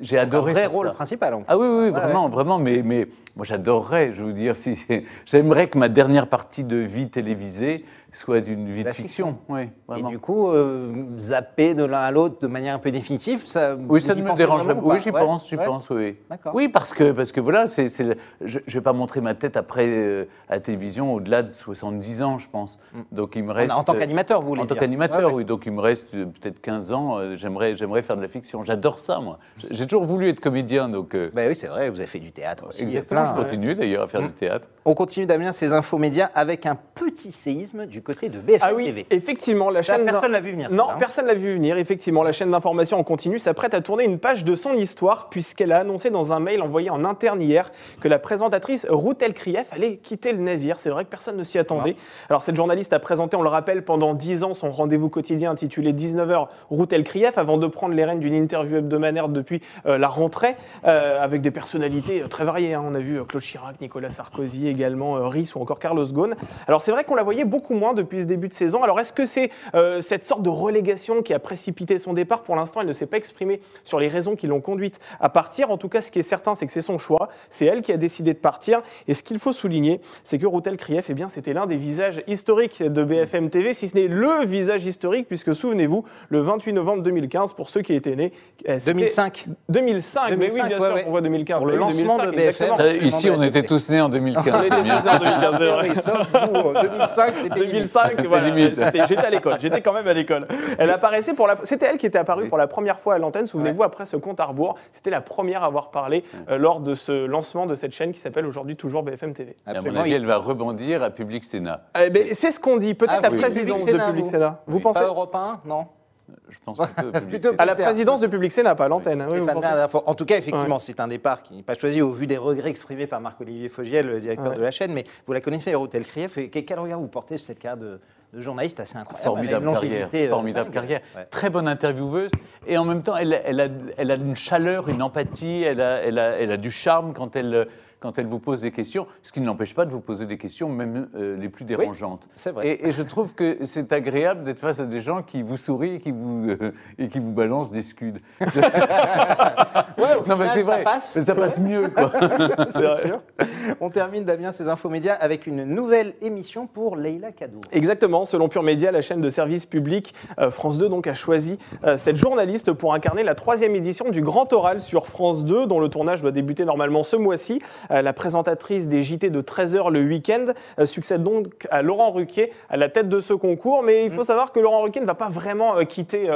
j'ai 0.00 0.18
un 0.18 0.22
adoré 0.22 0.52
vrai 0.52 0.62
faire 0.62 0.72
rôle 0.72 0.86
ça. 0.88 0.92
principal. 0.92 1.34
en 1.34 1.38
plus. 1.38 1.46
Ah 1.48 1.56
oui, 1.58 1.66
oui, 1.66 1.74
oui, 1.76 1.84
Ouais, 1.84 1.90
vraiment, 1.90 2.28
vraiment. 2.28 2.58
Mais, 2.58 2.82
mais 2.82 3.06
moi, 3.36 3.44
j'adorerais, 3.44 4.12
je 4.12 4.22
veux 4.22 4.32
dire, 4.32 4.56
si 4.56 4.84
j'aimerais 5.26 5.68
que 5.68 5.78
ma 5.78 5.88
dernière 5.88 6.28
partie 6.28 6.64
de 6.64 6.76
vie 6.76 7.08
télévisée 7.08 7.84
soit 8.12 8.40
d'une 8.40 8.70
vie 8.70 8.84
de 8.84 8.90
fiction. 8.90 9.38
Oui, 9.48 9.62
Et 9.62 9.68
vraiment. 9.88 10.08
du 10.08 10.20
coup, 10.20 10.48
euh, 10.48 10.92
zapper 11.18 11.74
de 11.74 11.82
l'un 11.84 11.98
à 11.98 12.12
l'autre 12.12 12.36
de 12.40 12.46
manière 12.46 12.76
un 12.76 12.78
peu 12.78 12.92
définitive, 12.92 13.40
ça. 13.44 13.76
Oui, 13.88 14.00
ça 14.00 14.14
ne 14.14 14.22
me 14.22 14.32
dérangerait 14.34 14.76
pas. 14.76 14.80
ou 14.80 14.92
Oui, 14.92 15.00
j'y 15.00 15.10
Ouais, 15.10 15.20
pense, 15.20 15.48
j'y 15.48 15.56
pense, 15.56 15.90
oui. 15.90 16.16
D'accord. 16.30 16.54
Oui, 16.54 16.68
parce 16.68 16.94
que, 16.94 17.10
parce 17.10 17.32
que 17.32 17.40
voilà, 17.40 17.66
c'est, 17.66 17.88
je 17.88 18.58
ne 18.58 18.72
vais 18.72 18.80
pas 18.80 18.92
montrer 18.92 19.20
ma 19.20 19.34
tête 19.34 19.56
après 19.56 19.88
euh, 19.88 20.26
à 20.48 20.54
la 20.54 20.60
télévision 20.60 21.12
au-delà 21.12 21.42
de 21.42 21.52
70 21.52 22.22
ans, 22.22 22.38
je 22.38 22.48
pense. 22.48 22.78
Donc 23.10 23.34
il 23.34 23.42
me 23.42 23.52
reste. 23.52 23.72
En 23.74 23.82
tant 23.82 23.94
qu'animateur, 23.94 24.40
vous 24.42 24.46
voulez 24.48 24.62
En 24.62 24.66
tant 24.66 24.76
qu'animateur, 24.76 25.34
oui. 25.34 25.44
Donc 25.44 25.66
il 25.66 25.72
me 25.72 25.80
reste 25.80 26.14
euh, 26.14 26.26
peut-être 26.26 26.60
15 26.60 26.92
ans. 26.92 27.34
j'aimerais, 27.34 27.74
j'aimerais 27.74 28.02
faire 28.02 28.16
de 28.16 28.22
la 28.22 28.28
fiction. 28.28 28.62
J'adore 28.74 28.98
ça, 28.98 29.20
moi. 29.20 29.38
J'ai 29.70 29.86
toujours 29.86 30.04
voulu 30.04 30.28
être 30.28 30.40
comédien, 30.40 30.88
donc. 30.88 31.14
euh, 31.14 31.30
Bah 31.32 31.42
oui, 31.46 31.54
c'est 31.54 31.68
vrai, 31.68 31.88
vous 31.90 31.98
avez 31.98 32.08
fait 32.08 32.18
du 32.18 32.32
théâtre 32.32 32.66
aussi. 32.68 32.82
exactement. 32.82 33.22
plein, 33.22 33.34
je 33.36 33.40
continue 33.40 33.74
d'ailleurs 33.74 34.02
à 34.02 34.08
faire 34.08 34.22
du 34.22 34.32
théâtre. 34.32 34.66
On 34.84 34.94
continue 34.94 35.24
Damien 35.26 35.52
ces 35.52 35.72
infos 35.72 35.96
médias 35.96 36.28
avec 36.34 36.66
un 36.66 36.76
petit 36.94 37.30
séisme 37.32 37.86
du 37.86 38.02
côté 38.02 38.28
de 38.28 38.38
BFM 38.40 38.60
Ah 38.62 38.74
oui, 38.74 38.86
TV. 38.86 39.06
effectivement, 39.10 39.70
la 39.70 39.80
chaîne. 39.82 40.04
personne 40.04 40.32
l'a 40.32 40.40
vu 40.40 40.50
venir, 40.50 40.70
Non, 40.72 40.88
ça, 40.88 40.92
hein. 40.94 40.96
personne 40.98 41.26
l'a 41.26 41.34
vu 41.34 41.54
venir. 41.54 41.78
Effectivement, 41.78 42.22
la 42.24 42.32
chaîne 42.32 42.50
d'information 42.50 42.98
en 42.98 43.04
continu 43.04 43.38
s'apprête 43.38 43.72
à 43.74 43.80
tourner 43.80 44.04
une 44.04 44.18
page 44.18 44.44
de 44.44 44.56
son 44.56 44.74
histoire, 44.74 45.28
puisqu'elle 45.30 45.70
a 45.72 45.78
annoncé 45.78 46.10
dans 46.10 46.32
un 46.32 46.40
mail 46.40 46.60
envoyé 46.60 46.90
en 46.90 47.04
interne 47.04 47.40
hier 47.40 47.70
que 48.00 48.08
la 48.08 48.18
présentatrice 48.18 48.86
Ruth 48.90 49.22
Elkrief 49.22 49.72
allait 49.72 49.96
quitter 49.98 50.32
le 50.32 50.38
navire. 50.38 50.78
C'est 50.80 50.90
vrai 50.90 51.04
que 51.04 51.10
personne 51.10 51.36
ne 51.36 51.44
s'y 51.44 51.58
attendait. 51.58 51.94
Alors, 52.28 52.42
cette 52.42 52.56
journaliste 52.56 52.92
a 52.92 52.98
présenté, 52.98 53.36
on 53.36 53.42
le 53.42 53.48
rappelle, 53.48 53.84
pendant 53.84 54.12
10 54.14 54.42
ans 54.44 54.52
son 54.54 54.70
rendez-vous 54.70 55.08
quotidien 55.08 55.52
intitulé 55.52 55.92
19h 55.92 56.48
Ruth 56.70 56.92
Elkrief, 56.92 57.38
avant 57.38 57.56
de 57.56 57.66
prendre 57.68 57.94
les 57.94 58.04
rênes 58.04 58.20
d'une 58.20 58.34
interview 58.34 58.53
hebdomadaire 58.62 59.28
depuis 59.28 59.60
euh, 59.86 59.98
la 59.98 60.08
rentrée, 60.08 60.56
euh, 60.86 61.22
avec 61.22 61.42
des 61.42 61.50
personnalités 61.50 62.22
euh, 62.22 62.28
très 62.28 62.44
variées. 62.44 62.74
hein. 62.74 62.84
On 62.86 62.94
a 62.94 62.98
vu 62.98 63.24
Claude 63.24 63.42
Chirac, 63.42 63.80
Nicolas 63.80 64.10
Sarkozy, 64.10 64.68
également 64.68 65.28
Rhys 65.28 65.52
ou 65.54 65.60
encore 65.60 65.78
Carlos 65.78 66.06
Ghosn. 66.06 66.34
Alors, 66.66 66.82
c'est 66.82 66.92
vrai 66.92 67.04
qu'on 67.04 67.14
la 67.14 67.22
voyait 67.22 67.44
beaucoup 67.44 67.74
moins 67.74 67.94
depuis 67.94 68.20
ce 68.20 68.26
début 68.26 68.48
de 68.48 68.52
saison. 68.52 68.82
Alors, 68.82 69.00
est-ce 69.00 69.12
que 69.12 69.26
c'est 69.26 69.50
cette 70.00 70.24
sorte 70.24 70.42
de 70.42 70.48
relégation 70.48 71.22
qui 71.22 71.34
a 71.34 71.38
précipité 71.38 71.98
son 71.98 72.12
départ? 72.12 72.42
Pour 72.42 72.56
l'instant, 72.56 72.80
elle 72.80 72.86
ne 72.86 72.92
s'est 72.92 73.06
pas 73.06 73.16
exprimée 73.16 73.60
sur 73.84 73.98
les 73.98 74.08
raisons 74.08 74.36
qui 74.36 74.46
l'ont 74.46 74.60
conduite 74.60 75.00
à 75.20 75.28
partir. 75.28 75.70
En 75.70 75.78
tout 75.78 75.88
cas, 75.88 76.02
ce 76.02 76.10
qui 76.10 76.18
est 76.18 76.22
certain, 76.22 76.54
c'est 76.54 76.66
que 76.66 76.72
c'est 76.72 76.80
son 76.80 76.98
choix. 76.98 77.28
C'est 77.50 77.66
elle 77.66 77.82
qui 77.82 77.92
a 77.92 77.96
décidé 77.96 78.34
de 78.34 78.38
partir. 78.38 78.80
Et 79.08 79.14
ce 79.14 79.22
qu'il 79.22 79.38
faut 79.38 79.52
souligner, 79.52 80.00
c'est 80.22 80.38
que 80.38 80.46
Routel 80.46 80.76
Krief, 80.76 81.06
eh 81.10 81.14
bien, 81.14 81.28
c'était 81.28 81.52
l'un 81.52 81.66
des 81.66 81.76
visages 81.76 82.22
historiques 82.26 82.82
de 82.82 83.04
BFM 83.04 83.50
TV, 83.50 83.72
si 83.74 83.88
ce 83.88 83.94
n'est 83.96 84.08
le 84.08 84.44
visage 84.44 84.84
historique, 84.84 85.26
puisque 85.26 85.54
souvenez-vous, 85.54 86.04
le 86.28 86.40
28 86.40 86.72
novembre 86.72 87.02
2015, 87.02 87.52
pour 87.54 87.70
ceux 87.70 87.82
qui 87.82 87.94
étaient 87.94 88.16
nés, 88.16 88.32
euh, 88.68 88.78
c'était 88.78 88.92
2005. 88.94 89.46
2005, 89.68 90.30
mais 90.30 90.34
oui, 90.34 90.38
2005, 90.38 90.68
bien 90.68 90.78
ouais, 90.78 90.86
sûr, 90.86 90.94
ouais. 90.94 91.02
pourquoi 91.02 91.20
2015 91.20 91.58
Pour 91.58 91.66
le 91.66 91.76
lancement 91.76 92.18
2005, 92.18 92.30
de 92.30 92.36
BFM. 92.36 92.72
Absolument 92.72 93.06
ici, 93.06 93.30
on 93.30 93.42
était 93.42 93.62
tous 93.62 93.90
nés 93.90 94.00
en 94.00 94.08
2015. 94.08 94.54
On 94.54 94.62
était 94.62 94.68
tous 94.70 94.82
nés 94.82 94.90
en 94.92 95.18
2015, 95.18 95.54
c'est 95.58 95.66
vrai. 95.66 95.88
Oui, 95.94 95.94
sauf 96.02 96.50
vous, 96.50 96.56
euh, 96.70 96.82
2005, 96.82 97.36
c'était 97.36 97.54
limite. 97.60 97.72
2005, 97.72 98.26
voilà, 98.26 98.56
j'étais 98.56 99.16
à 99.18 99.30
l'école, 99.30 99.56
j'étais 99.60 99.80
quand 99.82 99.92
même 99.92 100.06
à 100.08 100.14
l'école. 100.14 100.46
Elle 100.78 100.90
apparaissait 100.90 101.34
pour 101.34 101.46
la, 101.46 101.56
c'était 101.62 101.86
elle 101.86 101.98
qui 101.98 102.06
était 102.06 102.18
apparue 102.18 102.48
pour 102.48 102.58
la 102.58 102.66
première 102.66 102.98
fois 102.98 103.14
à 103.14 103.18
l'antenne. 103.18 103.46
Souvenez-vous 103.46 103.82
après 103.82 104.06
ce 104.06 104.16
compte 104.16 104.40
à 104.40 104.44
rebours, 104.46 104.76
c'était 104.90 105.10
la 105.10 105.20
première 105.20 105.62
à 105.62 105.66
avoir 105.66 105.90
parlé 105.90 106.24
euh, 106.48 106.56
lors 106.56 106.80
de 106.80 106.94
ce 106.94 107.26
lancement 107.26 107.66
de 107.66 107.74
cette 107.74 107.92
chaîne 107.92 108.12
qui 108.12 108.20
s'appelle 108.20 108.46
aujourd'hui 108.46 108.76
toujours 108.76 109.02
BFM 109.02 109.34
TV. 109.34 109.56
À 109.66 109.80
mon 109.82 109.94
avis, 109.96 110.12
elle 110.12 110.26
va 110.26 110.38
rebondir 110.38 111.02
à 111.02 111.10
Public 111.10 111.44
Sénat. 111.44 111.82
Eh 112.00 112.10
ben, 112.10 112.28
c'est 112.32 112.50
ce 112.50 112.60
qu'on 112.60 112.76
dit. 112.76 112.94
Peut-être 112.94 113.14
Ah, 113.18 113.20
la 113.22 113.30
oui. 113.30 113.40
présidence 113.40 113.80
Public 113.80 113.94
de 113.94 113.98
Sénat, 113.98 114.06
Public 114.10 114.24
vous. 114.24 114.30
Sénat. 114.30 114.60
Vous 114.66 114.76
Oui. 114.76 114.82
pensez 114.82 115.00
Pas 115.00 115.06
Europe 115.06 115.34
1, 115.34 115.60
non 115.66 115.86
Je 116.48 116.58
pense 116.64 116.78
plutôt 117.28 117.50
à 117.58 117.66
la 117.66 117.74
présidence 117.74 118.20
de 118.20 118.26
Public 118.26 118.50
Sénat, 118.52 118.74
pas 118.74 118.86
à 118.86 118.88
l'antenne. 118.88 119.20
hein, 119.20 119.28
oui. 119.30 119.40
En 120.06 120.14
tout 120.14 120.24
cas, 120.24 120.36
effectivement, 120.38 120.78
c'est 120.78 121.00
un 121.00 121.08
départ 121.08 121.42
qui 121.42 121.54
n'est 121.54 121.62
pas 121.62 121.74
choisi 121.76 122.00
au 122.02 122.10
vu 122.12 122.26
des 122.26 122.36
regrets 122.38 122.70
exprimés 122.70 123.06
par 123.06 123.20
Marc-Olivier 123.20 123.68
Fogiel, 123.68 124.06
le 124.06 124.20
directeur 124.20 124.50
Ouais. 124.50 124.56
de 124.56 124.62
la 124.62 124.70
chaîne. 124.70 124.92
Mais 124.92 125.04
vous 125.26 125.32
la 125.32 125.40
connaissez, 125.40 125.74
Ruth 125.74 125.96
Krief. 126.04 126.38
Quel 126.50 126.78
regard 126.78 126.98
vous 127.00 127.08
portez 127.08 127.36
sur 127.36 127.48
cette 127.48 127.58
carrière 127.58 127.76
de, 127.82 128.00
de 128.34 128.40
journaliste 128.40 128.80
assez 128.80 128.96
incroyable 128.96 129.24
Formidable 129.24 129.64
carrière, 129.64 129.82
longévité, 129.82 130.26
euh, 130.26 130.30
formidable 130.30 130.70
carrière. 130.70 131.00
Ouais. 131.16 131.24
Très 131.30 131.50
bonne 131.50 131.68
intervieweuse. 131.68 132.30
Et 132.66 132.76
en 132.76 132.84
même 132.84 133.02
temps, 133.02 133.16
elle, 133.16 133.40
elle 133.44 133.60
a, 133.60 133.68
elle 133.96 134.10
a 134.10 134.14
une 134.16 134.36
chaleur, 134.36 134.88
une 134.88 135.02
empathie, 135.02 135.62
elle 135.62 135.80
a, 135.80 136.02
elle 136.02 136.18
a, 136.18 136.30
elle 136.38 136.50
a 136.50 136.56
du 136.56 136.70
charme 136.70 137.12
quand 137.14 137.36
elle, 137.36 137.68
quand 138.00 138.18
elle 138.18 138.26
vous 138.26 138.38
pose 138.40 138.60
des 138.62 138.70
questions, 138.70 139.06
ce 139.22 139.32
qui 139.32 139.40
ne 139.40 139.46
l'empêche 139.46 139.74
pas 139.74 139.86
de 139.86 139.90
vous 139.90 140.00
poser 140.00 140.26
des 140.26 140.36
questions, 140.36 140.68
même 140.68 141.08
euh, 141.14 141.36
les 141.38 141.48
plus 141.48 141.64
dérangeantes. 141.64 142.28
c'est 142.34 142.50
vrai. 142.50 142.68
Et, 142.68 142.88
et 142.88 142.92
je 142.92 143.02
trouve 143.02 143.34
que 143.34 143.64
c'est 143.64 143.92
agréable 143.92 144.44
d'être 144.44 144.58
face 144.60 144.80
à 144.80 144.84
des 144.86 145.00
gens 145.00 145.22
qui 145.22 145.42
vous 145.42 145.56
sourient 145.56 145.94
et 145.94 146.00
qui 146.00 146.12
vous, 146.12 146.50
euh, 146.50 146.72
et 146.98 147.08
qui 147.08 147.18
vous 147.18 147.32
balancent 147.32 147.72
des 147.72 147.82
scuds. 147.82 148.20
Ouais, 149.96 150.14
au 150.16 150.26
non, 150.26 150.36
mais 150.36 150.48
c'est 150.54 150.60
ça 150.60 150.74
vrai, 150.74 150.82
passe. 150.84 151.16
mais 151.16 151.22
ça 151.22 151.34
passe 151.34 151.58
mieux. 151.58 151.88
Quoi. 151.88 152.10
C'est 152.70 153.06
sûr. 153.06 153.22
On 153.80 153.90
termine, 153.90 154.24
Damien, 154.24 154.50
ces 154.52 154.68
infos 154.68 154.88
médias 154.88 155.14
avec 155.14 155.46
une 155.46 155.64
nouvelle 155.64 156.14
émission 156.20 156.66
pour 156.66 156.96
Leïla 156.96 157.32
Kadour. 157.32 157.60
Exactement, 157.72 158.23
selon 158.24 158.48
Pure 158.48 158.62
Média, 158.62 158.90
la 158.90 159.02
chaîne 159.02 159.20
de 159.20 159.30
service 159.30 159.66
public 159.66 160.14
euh, 160.38 160.50
France 160.50 160.78
2 160.78 160.88
donc, 160.88 161.06
a 161.06 161.14
choisi 161.14 161.58
euh, 161.84 161.96
cette 161.96 162.16
journaliste 162.16 162.72
pour 162.72 162.94
incarner 162.94 163.22
la 163.22 163.34
troisième 163.34 163.74
édition 163.74 164.10
du 164.10 164.22
Grand 164.22 164.52
Oral 164.52 164.80
sur 164.80 165.06
France 165.06 165.44
2, 165.44 165.66
dont 165.66 165.80
le 165.80 165.88
tournage 165.88 166.22
doit 166.22 166.30
débuter 166.30 166.64
normalement 166.64 167.02
ce 167.02 167.16
mois-ci. 167.16 167.60
Euh, 167.90 168.02
la 168.02 168.12
présentatrice 168.12 168.88
des 168.88 169.02
JT 169.02 169.30
de 169.30 169.40
13h 169.40 169.90
le 169.90 170.02
week-end 170.02 170.46
succède 170.84 171.22
donc 171.22 171.66
à 171.70 171.82
Laurent 171.82 172.10
Ruquier 172.10 172.52
à 172.70 172.76
la 172.76 172.88
tête 172.88 173.08
de 173.08 173.20
ce 173.20 173.32
concours, 173.32 173.82
mais 173.82 174.04
il 174.04 174.10
faut 174.10 174.24
savoir 174.24 174.52
que 174.52 174.60
Laurent 174.60 174.82
Ruquier 174.82 175.00
ne 175.00 175.06
va 175.06 175.14
pas 175.14 175.28
vraiment 175.28 175.84
quitter 175.84 176.28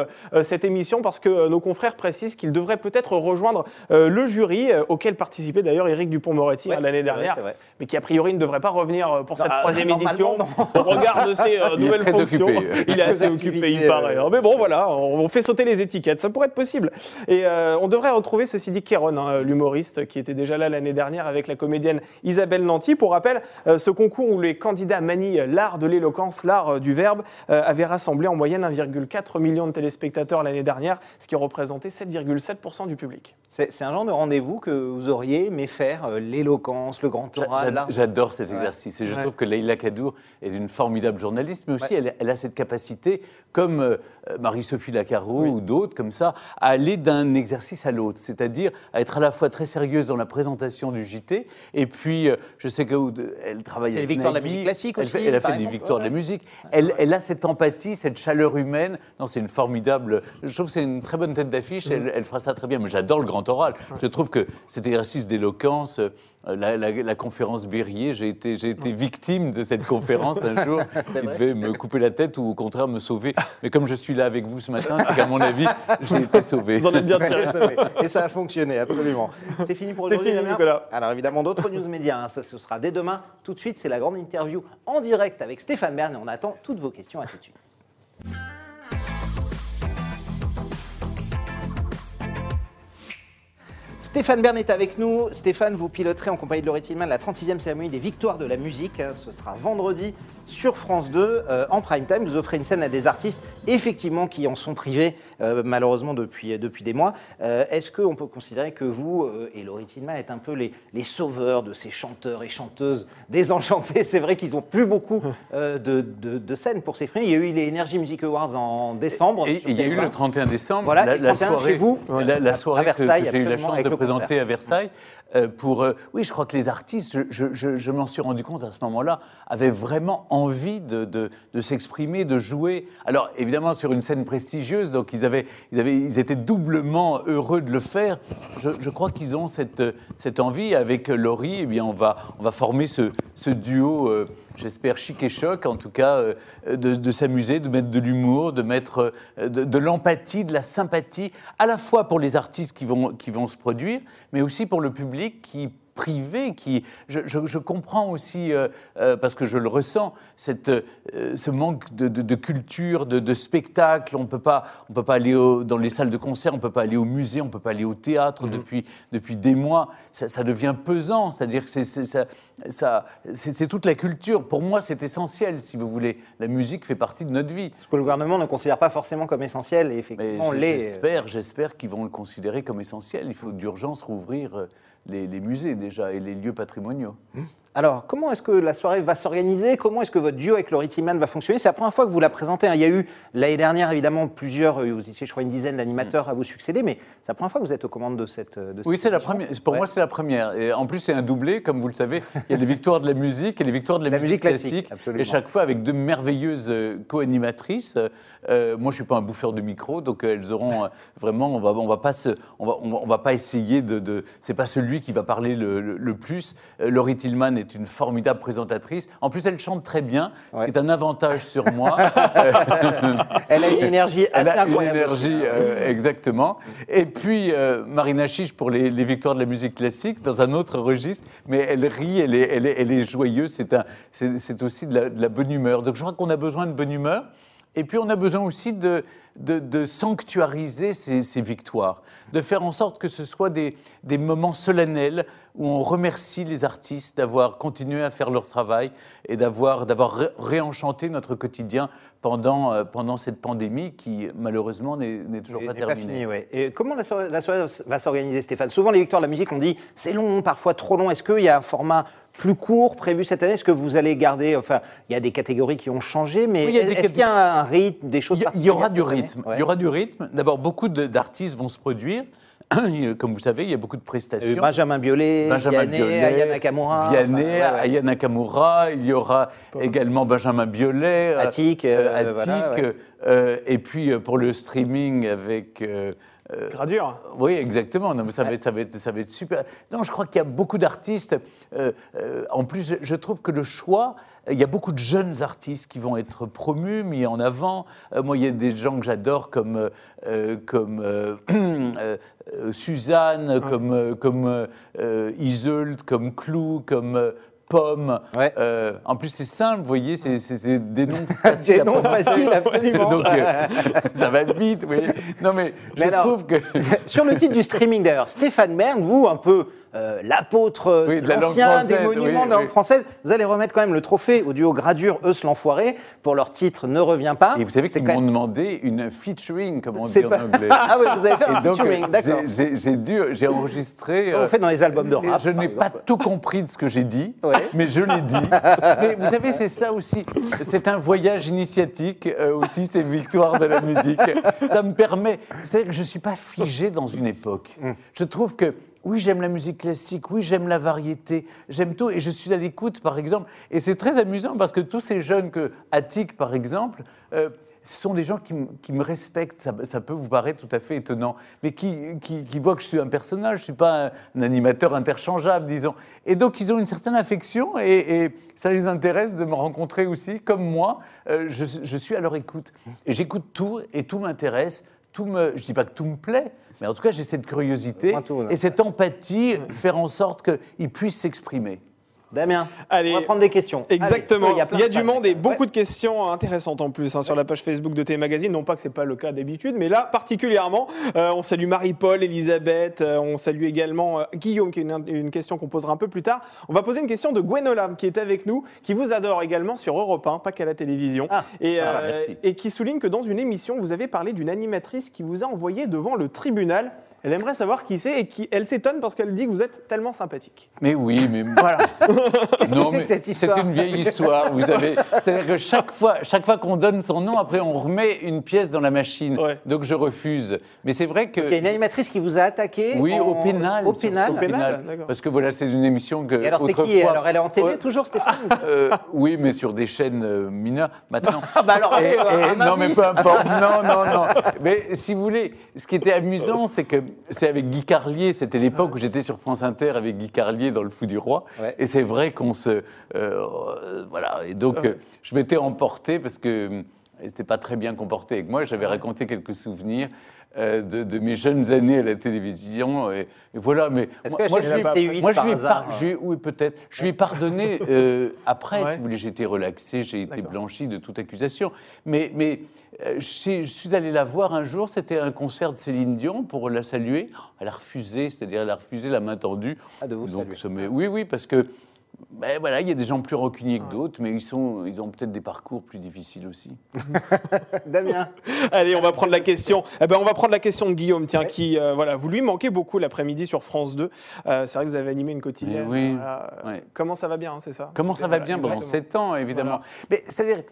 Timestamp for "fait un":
331.36-331.60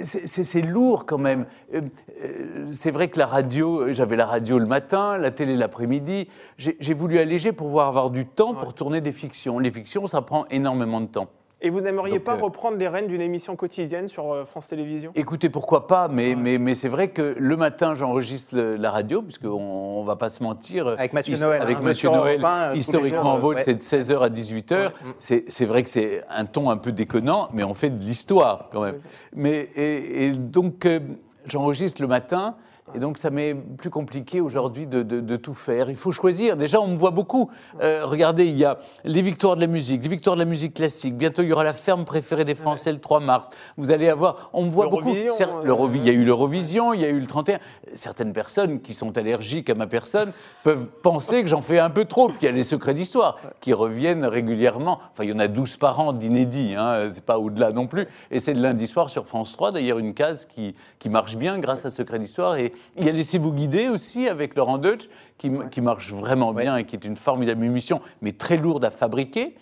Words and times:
c'est- 0.00 0.26
c'est 0.44 0.62
lourd 0.62 1.06
quand 1.06 1.18
même. 1.18 1.46
Euh, 1.74 1.82
euh, 2.24 2.68
C'est 2.72 2.90
vrai 2.90 3.08
que 3.08 3.18
la 3.18 3.26
radio, 3.26 3.80
euh, 3.82 3.92
j'avais 3.92 4.16
la 4.16 4.26
radio 4.26 4.58
le 4.58 4.66
matin, 4.66 5.16
la 5.18 5.30
télé 5.30 5.56
l'après-midi. 5.56 6.28
J'ai 6.56 6.76
j'ai 6.80 6.94
voulu 6.94 7.18
alléger 7.18 7.52
pour 7.52 7.66
pouvoir 7.68 7.88
avoir 7.88 8.10
du 8.10 8.26
temps 8.26 8.54
pour 8.54 8.74
tourner 8.74 9.00
des 9.00 9.12
fictions. 9.12 9.58
Les 9.58 9.70
fictions, 9.72 10.06
ça 10.06 10.22
prend 10.22 10.46
énormément 10.50 11.00
de 11.00 11.06
temps. 11.06 11.28
Et 11.60 11.70
vous 11.70 11.80
n'aimeriez 11.80 12.20
pas 12.20 12.34
euh, 12.36 12.40
reprendre 12.42 12.76
les 12.76 12.86
rênes 12.86 13.08
d'une 13.08 13.20
émission 13.20 13.56
quotidienne 13.56 14.06
sur 14.06 14.32
euh, 14.32 14.44
France 14.44 14.68
Télévisions? 14.68 15.10
Écoutez, 15.16 15.48
pourquoi 15.50 15.88
pas, 15.88 16.06
mais, 16.06 16.36
mais, 16.36 16.56
mais 16.56 16.74
c'est 16.74 16.86
vrai 16.88 17.08
que 17.08 17.34
le 17.36 17.56
matin, 17.56 17.94
j'enregistre 17.94 18.56
la 18.56 18.90
radio, 18.92 19.22
puisqu'on 19.22 20.02
ne 20.02 20.06
va 20.06 20.14
pas 20.14 20.30
se 20.30 20.40
mentir. 20.42 20.86
Avec 20.86 21.12
Mathieu 21.12 21.34
His- 21.34 21.40
Noël, 21.40 21.60
Avec 21.62 21.78
hein, 21.78 21.82
Mathieu 21.82 22.10
Noël, 22.10 22.44
1, 22.44 22.48
euh, 22.48 22.68
tous 22.68 22.72
les 22.74 22.78
historiquement 22.78 23.40
jours, 23.40 23.48
ouais. 23.50 23.62
c'est 23.64 23.74
de 23.74 23.80
16h 23.80 24.20
à 24.20 24.28
18h. 24.28 24.92
C'est 25.18 25.50
c'est 25.50 25.64
vrai 25.64 25.82
que 25.82 25.90
c'est 25.90 26.22
un 26.30 26.44
ton 26.44 26.70
un 26.70 26.76
peu 26.76 26.92
déconnant, 26.92 27.48
mais 27.52 27.64
on 27.64 27.74
fait 27.74 27.90
de 27.90 27.98
l'histoire 28.04 28.68
quand 28.72 28.82
même. 28.82 29.00
Mais, 29.34 29.68
et, 29.74 30.26
et 30.26 30.30
donc, 30.30 30.86
euh, 30.86 31.00
j'enregistre 31.46 32.00
le 32.00 32.08
matin. 32.08 32.54
Et 32.94 32.98
donc, 32.98 33.18
ça 33.18 33.30
m'est 33.30 33.54
plus 33.54 33.90
compliqué 33.90 34.40
aujourd'hui 34.40 34.86
de, 34.86 35.02
de- 35.02 35.20
de 35.20 35.36
tout 35.36 35.54
faire. 35.54 35.90
Il 35.90 35.96
faut 35.96 36.12
choisir. 36.12 36.56
Déjà, 36.56 36.80
on 36.80 36.88
me 36.88 36.96
voit 36.96 37.10
beaucoup. 37.10 37.50
Euh, 37.80 38.02
regardez, 38.04 38.46
il 38.46 38.56
y 38.58 38.64
a 38.64 38.78
les 39.04 39.22
victoires 39.22 39.56
de 39.56 39.60
la 39.60 39.66
musique, 39.66 40.02
les 40.02 40.08
victoires 40.08 40.36
de 40.36 40.40
la 40.40 40.46
musique 40.46 40.74
classique. 40.74 41.16
Bientôt, 41.16 41.42
il 41.42 41.48
y 41.48 41.52
aura 41.52 41.64
la 41.64 41.72
ferme 41.74 42.04
préférée 42.04 42.44
des 42.44 42.54
Français 42.54 42.92
le 42.92 42.98
3 43.00 43.20
mars. 43.20 43.50
Vous 43.76 43.90
allez 43.90 44.08
avoir. 44.08 44.50
On 44.52 44.64
me 44.64 44.70
voit 44.70 44.86
beaucoup. 44.90 45.08
Euh, 45.10 45.98
Il 45.98 46.06
y 46.06 46.10
a 46.10 46.12
eu 46.12 46.24
l'Eurovision, 46.24 46.92
il 46.94 47.00
y 47.00 47.04
a 47.04 47.08
eu 47.08 47.20
le 47.20 47.26
31. 47.26 47.58
Certaines 47.94 48.32
personnes 48.32 48.80
qui 48.80 48.94
sont 48.94 49.16
allergiques 49.18 49.70
à 49.70 49.74
ma 49.74 49.86
personne 49.86 50.32
peuvent 50.64 50.86
penser 51.02 51.42
que 51.42 51.48
j'en 51.48 51.60
fais 51.60 51.78
un 51.78 51.90
peu 51.90 52.04
trop. 52.04 52.28
Puis 52.28 52.38
il 52.42 52.44
y 52.46 52.48
a 52.48 52.52
les 52.52 52.62
secrets 52.62 52.94
d'histoire 52.94 53.36
qui 53.60 53.72
reviennent 53.72 54.24
régulièrement. 54.24 54.98
Enfin, 55.12 55.24
il 55.24 55.30
y 55.30 55.32
en 55.32 55.38
a 55.38 55.48
12 55.48 55.76
par 55.76 56.00
an 56.00 56.12
d'inédits, 56.12 56.74
hein, 56.76 57.10
c'est 57.12 57.24
pas 57.24 57.38
au-delà 57.38 57.70
non 57.72 57.86
plus. 57.86 58.06
Et 58.30 58.40
c'est 58.40 58.54
le 58.54 58.60
lundi 58.60 58.86
soir 58.86 59.10
sur 59.10 59.26
France 59.26 59.52
3, 59.52 59.72
d'ailleurs, 59.72 59.98
une 59.98 60.14
case 60.14 60.46
qui, 60.46 60.74
qui 60.98 61.08
marche 61.10 61.36
bien 61.36 61.58
grâce 61.58 61.84
à 61.84 61.90
Secrets 61.90 62.18
d'Histoire. 62.18 62.56
Et 62.56 62.72
il 62.96 63.04
y 63.04 63.08
a 63.08 63.12
Laissez-vous 63.12 63.52
guider 63.52 63.88
aussi 63.88 64.28
avec 64.28 64.54
Laurent 64.56 64.78
Deutsch, 64.78 65.08
qui, 65.38 65.50
marche 65.80 66.12
vraiment 66.12 66.52
bien 66.52 66.76
et 66.76 66.84
qui 66.84 66.96
est 66.96 67.04
une 67.04 67.16
formidable 67.16 67.64
émission, 67.64 68.00
mais 68.22 68.32
très 68.32 68.56
lourde 68.56 68.84
à 68.84 68.90
fabriquer. 68.90 69.54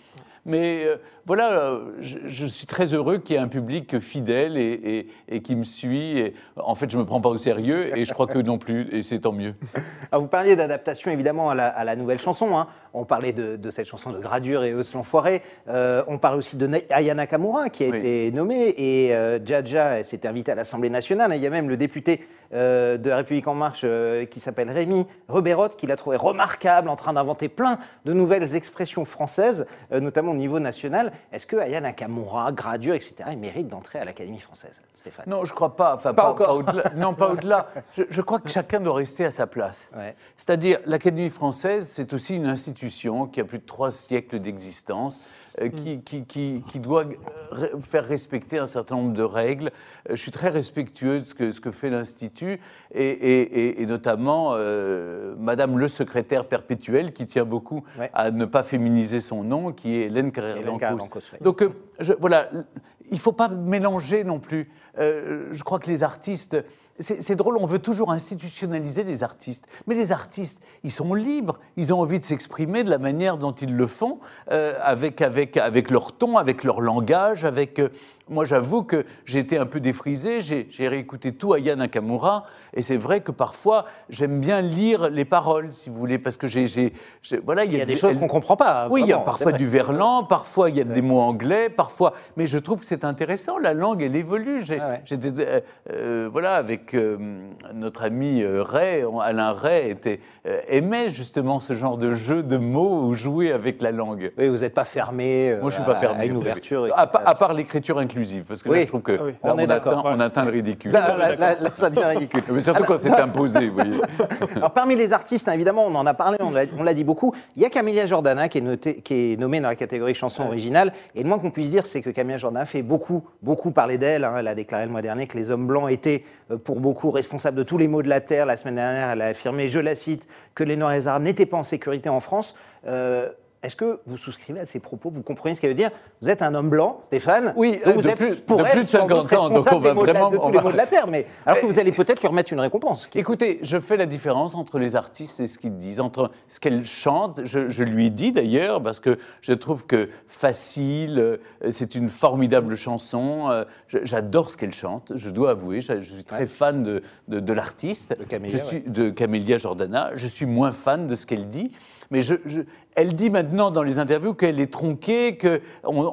Mais 0.49 0.85
euh, 0.85 0.95
voilà, 1.25 1.51
euh, 1.51 1.91
je, 1.99 2.19
je 2.27 2.45
suis 2.45 2.65
très 2.67 2.93
heureux 2.93 3.17
qu'il 3.17 3.35
y 3.35 3.37
ait 3.37 3.41
un 3.41 3.49
public 3.49 3.99
fidèle 3.99 4.55
et, 4.55 4.79
et- 4.81 5.07
et 5.27 5.41
qui 5.41 5.57
me 5.57 5.65
suit. 5.65 6.17
Et, 6.19 6.33
en 6.55 6.73
fait, 6.73 6.89
je 6.89 6.95
ne 6.95 7.01
me 7.01 7.05
prends 7.05 7.19
pas 7.19 7.27
au 7.27 7.37
sérieux 7.37 7.95
et 7.97 8.05
je 8.05 8.13
crois 8.13 8.27
que 8.27 8.39
non 8.39 8.57
plus, 8.57 8.87
et 8.93 9.03
c'est 9.03 9.19
tant 9.19 9.33
mieux. 9.33 9.55
Alors, 10.11 10.21
vous 10.21 10.29
parliez 10.29 10.55
d'adaptation 10.55 11.11
évidemment 11.11 11.49
à 11.49 11.55
la, 11.55 11.67
à 11.67 11.83
la 11.83 11.97
nouvelle 11.97 12.19
chanson. 12.19 12.55
hein. 12.57 12.67
On 12.93 13.03
parlait 13.03 13.33
de, 13.33 13.57
de 13.57 13.69
cette 13.69 13.87
chanson 13.87 14.09
de 14.11 14.19
Gradure 14.19 14.63
et 14.63 14.71
Eus 14.71 14.93
l'Enfoiré. 14.93 15.41
Euh, 15.67 16.01
on 16.07 16.17
parle 16.17 16.37
aussi 16.37 16.55
de 16.55 16.69
Aya 16.91 17.13
Nakamura 17.13 17.69
qui 17.69 17.83
a 17.83 17.89
Oui. 17.89 17.97
été 17.97 18.31
nommée 18.31 18.73
et 18.77 19.11
Jaja 19.45 20.05
s'est 20.05 20.25
invité 20.25 20.53
à 20.53 20.55
l'Assemblée 20.55 20.89
nationale. 20.89 21.33
Il 21.35 21.41
y 21.41 21.45
a 21.47 21.49
même 21.49 21.67
le 21.67 21.75
député 21.75 22.21
euh, 22.53 22.97
de 22.97 23.09
la 23.09 23.17
République 23.17 23.47
En 23.47 23.55
Marche 23.55 23.81
euh, 23.83 24.25
qui 24.25 24.39
s'appelle 24.39 24.69
Rémi 24.69 25.05
Reberotte 25.27 25.75
qui 25.75 25.87
l'a 25.87 25.95
trouvé 25.95 26.17
remarquable 26.17 26.89
en 26.89 26.95
train 26.95 27.13
d'inventer 27.13 27.49
plein 27.49 27.77
de 28.05 28.13
nouvelles 28.13 28.55
expressions 28.55 29.05
françaises, 29.05 29.65
euh, 29.91 29.99
notamment 29.99 30.33
niveau 30.33 30.59
national. 30.59 31.11
Est-ce 31.31 31.45
que 31.45 31.57
Aya 31.57 31.81
Nakamura, 31.81 32.51
Gradure, 32.51 32.93
etc., 32.95 33.15
ils 33.31 33.37
méritent 33.37 33.67
d'entrer 33.67 33.99
à 33.99 34.05
l'Académie 34.05 34.39
française, 34.39 34.81
Stéphane? 34.93 35.25
Non, 35.27 35.45
je 35.45 35.53
crois 35.53 35.75
pas. 35.75 35.95
Enfin, 35.95 36.13
Pas 36.13 36.23
pas, 36.23 36.29
encore. 36.31 36.47
pas 36.47 36.53
au-delà. 36.53 36.91
Non, 36.95 37.13
pas 37.13 37.29
au-delà. 37.31 37.67
Je, 37.93 38.03
je 38.09 38.21
crois 38.21 38.39
que 38.39 38.49
chacun 38.49 38.79
doit 38.79 38.95
rester 38.95 39.25
à 39.25 39.31
sa 39.31 39.47
place. 39.47 39.89
Ouais. 39.95 40.15
C'est-à-dire, 40.35 40.79
l'Académie 40.85 41.29
française, 41.29 41.89
c'est 41.91 42.13
aussi 42.13 42.35
une 42.35 42.47
institution 42.47 43.27
qui 43.27 43.41
a 43.41 43.43
plus 43.43 43.59
de 43.59 43.65
trois 43.65 43.91
siècles 43.91 44.39
d'existence, 44.39 45.19
qui, 45.75 46.01
qui, 46.01 46.25
qui, 46.25 46.63
qui 46.67 46.79
doit 46.79 47.03
euh, 47.05 47.55
re- 47.55 47.81
faire 47.81 48.05
respecter 48.05 48.59
un 48.59 48.65
certain 48.67 48.95
nombre 48.95 49.13
de 49.13 49.23
règles. 49.23 49.71
Euh, 50.09 50.15
je 50.15 50.21
suis 50.21 50.31
très 50.31 50.49
respectueux 50.49 51.19
de 51.19 51.25
ce 51.25 51.33
que, 51.33 51.51
ce 51.51 51.59
que 51.59 51.71
fait 51.71 51.89
l'Institut, 51.89 52.59
et, 52.93 53.09
et- 53.09 53.41
et- 53.41 53.81
et 53.81 53.85
notamment 53.87 54.51
euh, 54.53 55.33
Madame 55.39 55.77
le 55.79 55.87
secrétaire 55.87 56.45
perpétuel, 56.45 57.11
qui 57.13 57.25
tient 57.25 57.45
beaucoup 57.45 57.83
Ouais. 57.99 58.09
à 58.13 58.29
ne 58.31 58.45
pas 58.45 58.63
féminiser 58.63 59.19
son 59.19 59.43
nom, 59.43 59.71
qui 59.71 59.95
est 59.95 60.05
Hélène 60.05 60.31
oui. 60.35 61.39
Donc, 61.41 61.61
euh, 61.61 61.69
je- 61.99 62.13
voilà, 62.19 62.49
il 63.09 63.15
ne 63.15 63.19
faut 63.19 63.31
pas 63.31 63.47
mélanger 63.47 64.23
non 64.23 64.39
plus. 64.39 64.69
Euh, 64.99 65.49
je 65.51 65.63
crois 65.63 65.79
que 65.79 65.87
les 65.87 66.03
artistes, 66.03 66.57
c'est 66.99 67.35
drôle, 67.35 67.57
on 67.57 67.65
veut 67.65 67.79
toujours 67.79 68.11
institutionnaliser 68.11 69.03
les 69.03 69.23
artistes. 69.23 69.67
Mais 69.85 69.95
les 69.95 70.11
artistes, 70.11 70.61
ils 70.83 70.91
sont 70.91 71.13
libres, 71.13 71.59
ils 71.75 71.93
ont 71.93 72.01
envie 72.01 72.19
de 72.19 72.25
s'exprimer 72.25 72.83
de 72.83 72.89
la 72.89 72.97
manière 72.97 73.37
dont 73.37 73.51
ils 73.51 73.75
le 73.75 73.87
font, 73.87 74.19
euh, 74.51 74.73
avec, 74.81 75.21
avec, 75.21 75.57
avec 75.57 75.91
leur 75.91 76.17
ton, 76.17 76.37
avec 76.37 76.63
leur 76.63 76.81
langage, 76.81 77.45
avec... 77.45 77.81
moi, 78.29 78.45
j'avoue 78.45 78.83
que 78.83 79.05
j'ai 79.25 79.39
été 79.39 79.57
un 79.57 79.65
peu 79.65 79.79
défrisé, 79.79 80.41
j'ai 80.41 80.87
réécouté 80.87 81.31
tout 81.31 81.53
à 81.53 81.59
Yann 81.59 81.79
Nakamura, 81.79 82.45
et 82.73 82.81
c'est 82.81 82.97
vrai 82.97 83.21
que 83.21 83.31
parfois, 83.31 83.85
j'aime 84.09 84.39
bien 84.39 84.61
lire 84.61 85.09
les 85.09 85.25
paroles, 85.25 85.73
si 85.73 85.89
vous 85.89 85.97
voulez, 85.97 86.19
parce 86.19 86.37
que 86.37 86.47
j'ai... 86.47 86.93
Voilà, 87.43 87.65
Il 87.65 87.73
y 87.73 87.81
a 87.81 87.85
des 87.85 87.95
choses 87.95 88.17
qu'on 88.17 88.25
ne 88.25 88.29
comprend 88.29 88.55
pas. 88.57 88.87
oui, 88.89 89.01
il 89.01 89.07
y 89.07 89.13
a 89.13 89.17
parfois 89.19 89.51
du 89.51 89.67
verlan, 89.67 90.23
parfois 90.23 90.69
il 90.69 90.77
y 90.77 90.81
a 90.81 90.83
des 90.83 91.01
mots 91.01 91.19
anglais, 91.19 91.69
parfois. 91.69 92.13
Mais 92.35 92.47
je 92.47 92.57
trouve 92.57 92.81
que 92.81 92.85
c'est 92.85 93.03
intéressant. 93.03 93.57
La 93.57 93.73
langue, 93.73 94.01
elle 94.01 94.15
évolue. 94.15 94.61
Ah 94.79 94.89
ouais. 94.89 95.03
euh, 95.11 95.61
euh, 95.91 96.29
voilà, 96.31 96.55
avec 96.55 96.93
euh, 96.93 97.17
notre 97.73 98.03
ami 98.03 98.43
Ray, 98.45 99.03
Alain 99.21 99.51
Ray, 99.51 99.89
était, 99.89 100.19
aimait 100.67 101.09
justement 101.09 101.59
ce 101.59 101.73
genre 101.73 101.97
de 101.97 102.13
jeu 102.13 102.43
de 102.43 102.57
mots 102.57 103.03
ou 103.05 103.13
jouer 103.13 103.51
avec 103.51 103.81
la 103.81 103.91
langue. 103.91 104.31
Oui, 104.37 104.47
vous 104.49 104.57
n'êtes 104.57 104.73
pas 104.73 104.85
fermé 104.85 105.57
Moi, 105.61 105.69
je 105.69 105.75
suis 105.75 105.85
pas 105.85 105.95
fermé. 105.95 106.21
à 106.21 106.25
une 106.25 106.37
ouverture. 106.37 106.87
À, 106.95 107.01
à 107.01 107.35
part 107.35 107.53
l'écriture 107.53 107.97
inclusive, 107.99 108.16
parce 108.47 108.63
que 108.63 108.69
Oui. 108.69 108.77
là, 108.79 108.81
je 108.83 108.87
trouve 108.87 109.01
que 109.01 109.17
Ah 109.19 109.23
oui. 109.23 109.31
là, 109.43 109.53
On 109.53 109.57
est 109.59 109.63
on, 109.63 109.67
d'accord. 109.67 109.99
atteint, 109.99 110.15
on 110.15 110.19
atteint 110.19 110.45
le 110.45 110.51
ridicule. 110.51 110.91
Là, 110.91 111.15
là, 111.17 111.35
là, 111.35 111.55
là, 111.59 111.69
ça 111.75 111.89
devient 111.89 112.05
ridicule. 112.05 112.43
Mais 112.51 112.61
surtout 112.61 112.83
quand 112.83 112.97
c'est 112.97 113.11
imposé, 113.19 113.67
vous 113.69 113.75
voyez. 113.75 113.97
Alors, 114.55 114.71
parmi 114.71 114.95
les 114.95 115.13
artistes, 115.13 115.47
hein, 115.49 115.53
évidemment, 115.53 115.85
on 115.85 115.95
en 115.95 116.05
a 116.05 116.13
parlé, 116.13 116.37
on 116.41 116.51
l'a 116.51 116.61
on 116.77 116.83
l'a 116.83 116.93
dit 116.93 117.03
beaucoup. 117.03 117.33
Il 117.55 117.61
y 117.61 117.65
a 117.65 117.69
Camilla 117.69 118.05
Jordana 118.05 118.49
qui 118.49 118.57
est, 118.59 118.61
notée- 118.61 119.01
qui 119.01 119.33
est 119.33 119.39
nommée 119.39 119.59
dans 119.61 119.69
la 119.69 119.75
catégorie 119.75 120.13
chanson 120.15 120.43
originale. 120.43 120.93
Et 121.15 121.23
le 121.23 121.29
moins 121.29 121.39
qu'on 121.39 121.51
puisse 121.51 121.69
dire, 121.69 121.85
c'est 121.85 122.01
que 122.01 122.09
Camilla 122.09 122.37
Jordana 122.37 122.65
fait 122.65 122.81
beaucoup, 122.81 123.23
beaucoup 123.41 123.71
parler 123.71 123.97
d'elle. 123.97 124.23
hein. 124.23 124.35
Elle 124.39 124.47
a 124.47 124.55
déclaré 124.55 124.85
le 124.85 124.91
mois 124.91 125.01
dernier 125.01 125.27
que 125.27 125.37
les 125.37 125.51
hommes 125.51 125.67
blancs 125.67 125.89
étaient, 125.91 126.23
euh, 126.51 126.57
pour 126.57 126.79
beaucoup, 126.79 127.11
responsables 127.11 127.57
de 127.57 127.63
tous 127.63 127.77
les 127.77 127.87
maux 127.87 128.01
de 128.01 128.09
la 128.09 128.21
terre. 128.21 128.45
La 128.45 128.57
semaine 128.57 128.75
dernière, 128.75 129.09
elle 129.09 129.21
a 129.21 129.27
affirmé, 129.27 129.67
je 129.67 129.79
la 129.79 129.95
cite, 129.95 130.27
que 130.55 130.63
les 130.63 130.75
Noirs 130.75 130.93
et 130.93 130.97
les 130.97 131.07
Arabes 131.07 131.23
n'étaient 131.23 131.45
pas 131.45 131.57
en 131.57 131.63
sécurité 131.63 132.09
en 132.09 132.19
France. 132.19 132.55
Euh, 132.87 133.29
Est-ce 133.63 133.75
que 133.75 133.99
vous 134.05 134.17
souscrivez 134.17 134.59
à 134.59 134.65
ces 134.67 134.79
propos? 134.79 135.09
Vous 135.09 135.23
comprenez 135.23 135.55
ce 135.55 135.61
qu'elle 135.61 135.71
veut 135.71 135.75
dire? 135.75 135.89
Vous 136.21 136.29
êtes 136.29 136.41
un 136.43 136.53
homme 136.53 136.69
blanc, 136.69 136.99
Stéphane. 137.05 137.53
Oui, 137.55 137.79
donc 137.83 137.95
vous 137.95 138.01
de 138.03 138.09
êtes 138.09 138.17
plus- 138.17 138.35
pour 138.35 138.57
de 138.57 138.63
elle, 138.63 138.71
plus 138.71 138.81
de 138.83 138.85
sans 138.87 139.07
doute 139.07 139.29
50 139.29 139.33
ans, 139.33 139.49
donc 139.49 139.65
on 139.71 139.79
va 139.79 139.89
de 139.89 139.95
vraiment- 139.99 140.29
de 140.29 140.37
tous 140.37 140.43
on 140.43 140.49
les 140.49 140.57
va- 140.57 140.63
maux 140.63 140.71
de 140.71 140.77
la 140.77 140.85
terre. 140.85 141.07
Mais 141.07 141.25
alors 141.45 141.59
que 141.61 141.65
vous 141.65 141.79
allez 141.79 141.91
peut-être 141.91 142.21
lui 142.21 142.27
remettre 142.27 142.53
une 142.53 142.59
récompense. 142.59 143.09
Écoutez, 143.15 143.59
je 143.63 143.79
fais 143.79 143.97
la 143.97 144.05
différence 144.05 144.53
entre 144.53 144.77
les 144.77 144.95
artistes 144.95 145.39
et 145.39 145.47
ce 145.47 145.57
qu'ils 145.57 145.75
disent, 145.77 145.99
entre 145.99 146.29
ce 146.47 146.59
qu'elle 146.59 146.85
chante. 146.85 147.41
Je, 147.45 147.67
je 147.69 147.83
lui 147.83 148.11
dit 148.11 148.31
d'ailleurs, 148.31 148.81
parce 148.81 148.99
que 148.99 149.17
je 149.41 149.53
trouve 149.53 149.85
que 149.87 150.09
Facile, 150.27 151.17
euh, 151.19 151.37
c'est 151.71 151.95
une 151.95 152.09
formidable 152.09 152.75
chanson. 152.75 153.49
euh, 153.49 153.65
J'adore 153.89 154.51
ce 154.51 154.57
qu'elle 154.57 154.73
chante, 154.73 155.11
je 155.15 155.29
dois 155.29 155.51
avouer. 155.51 155.81
Je, 155.81 155.99
je 156.01 156.13
suis 156.13 156.23
très 156.23 156.45
fan 156.45 156.83
de, 156.83 157.01
de- 157.27 157.39
de 157.39 157.53
l'artiste. 157.53 158.17
De 158.17 158.23
Camélia, 158.23 158.55
Je 158.57 158.61
suis 158.63 158.81
de 158.81 159.09
Camélia 159.09 159.57
Jordana. 159.57 160.11
Je 160.15 160.27
suis 160.27 160.45
moins 160.45 160.71
fan 160.71 161.07
de 161.07 161.15
ce 161.15 161.25
qu'elle 161.25 161.47
dit. 161.49 161.71
Mais 162.11 162.21
je, 162.21 162.35
je- 162.45 162.61
elle 162.95 163.13
dit 163.13 163.29
maintenant 163.29 163.71
dans 163.71 163.83
les 163.83 163.99
interviews 163.99 164.33
qu'elle 164.33 164.59
est 164.59 164.71
tronquée, 164.71 165.37
qu'on 165.37 165.59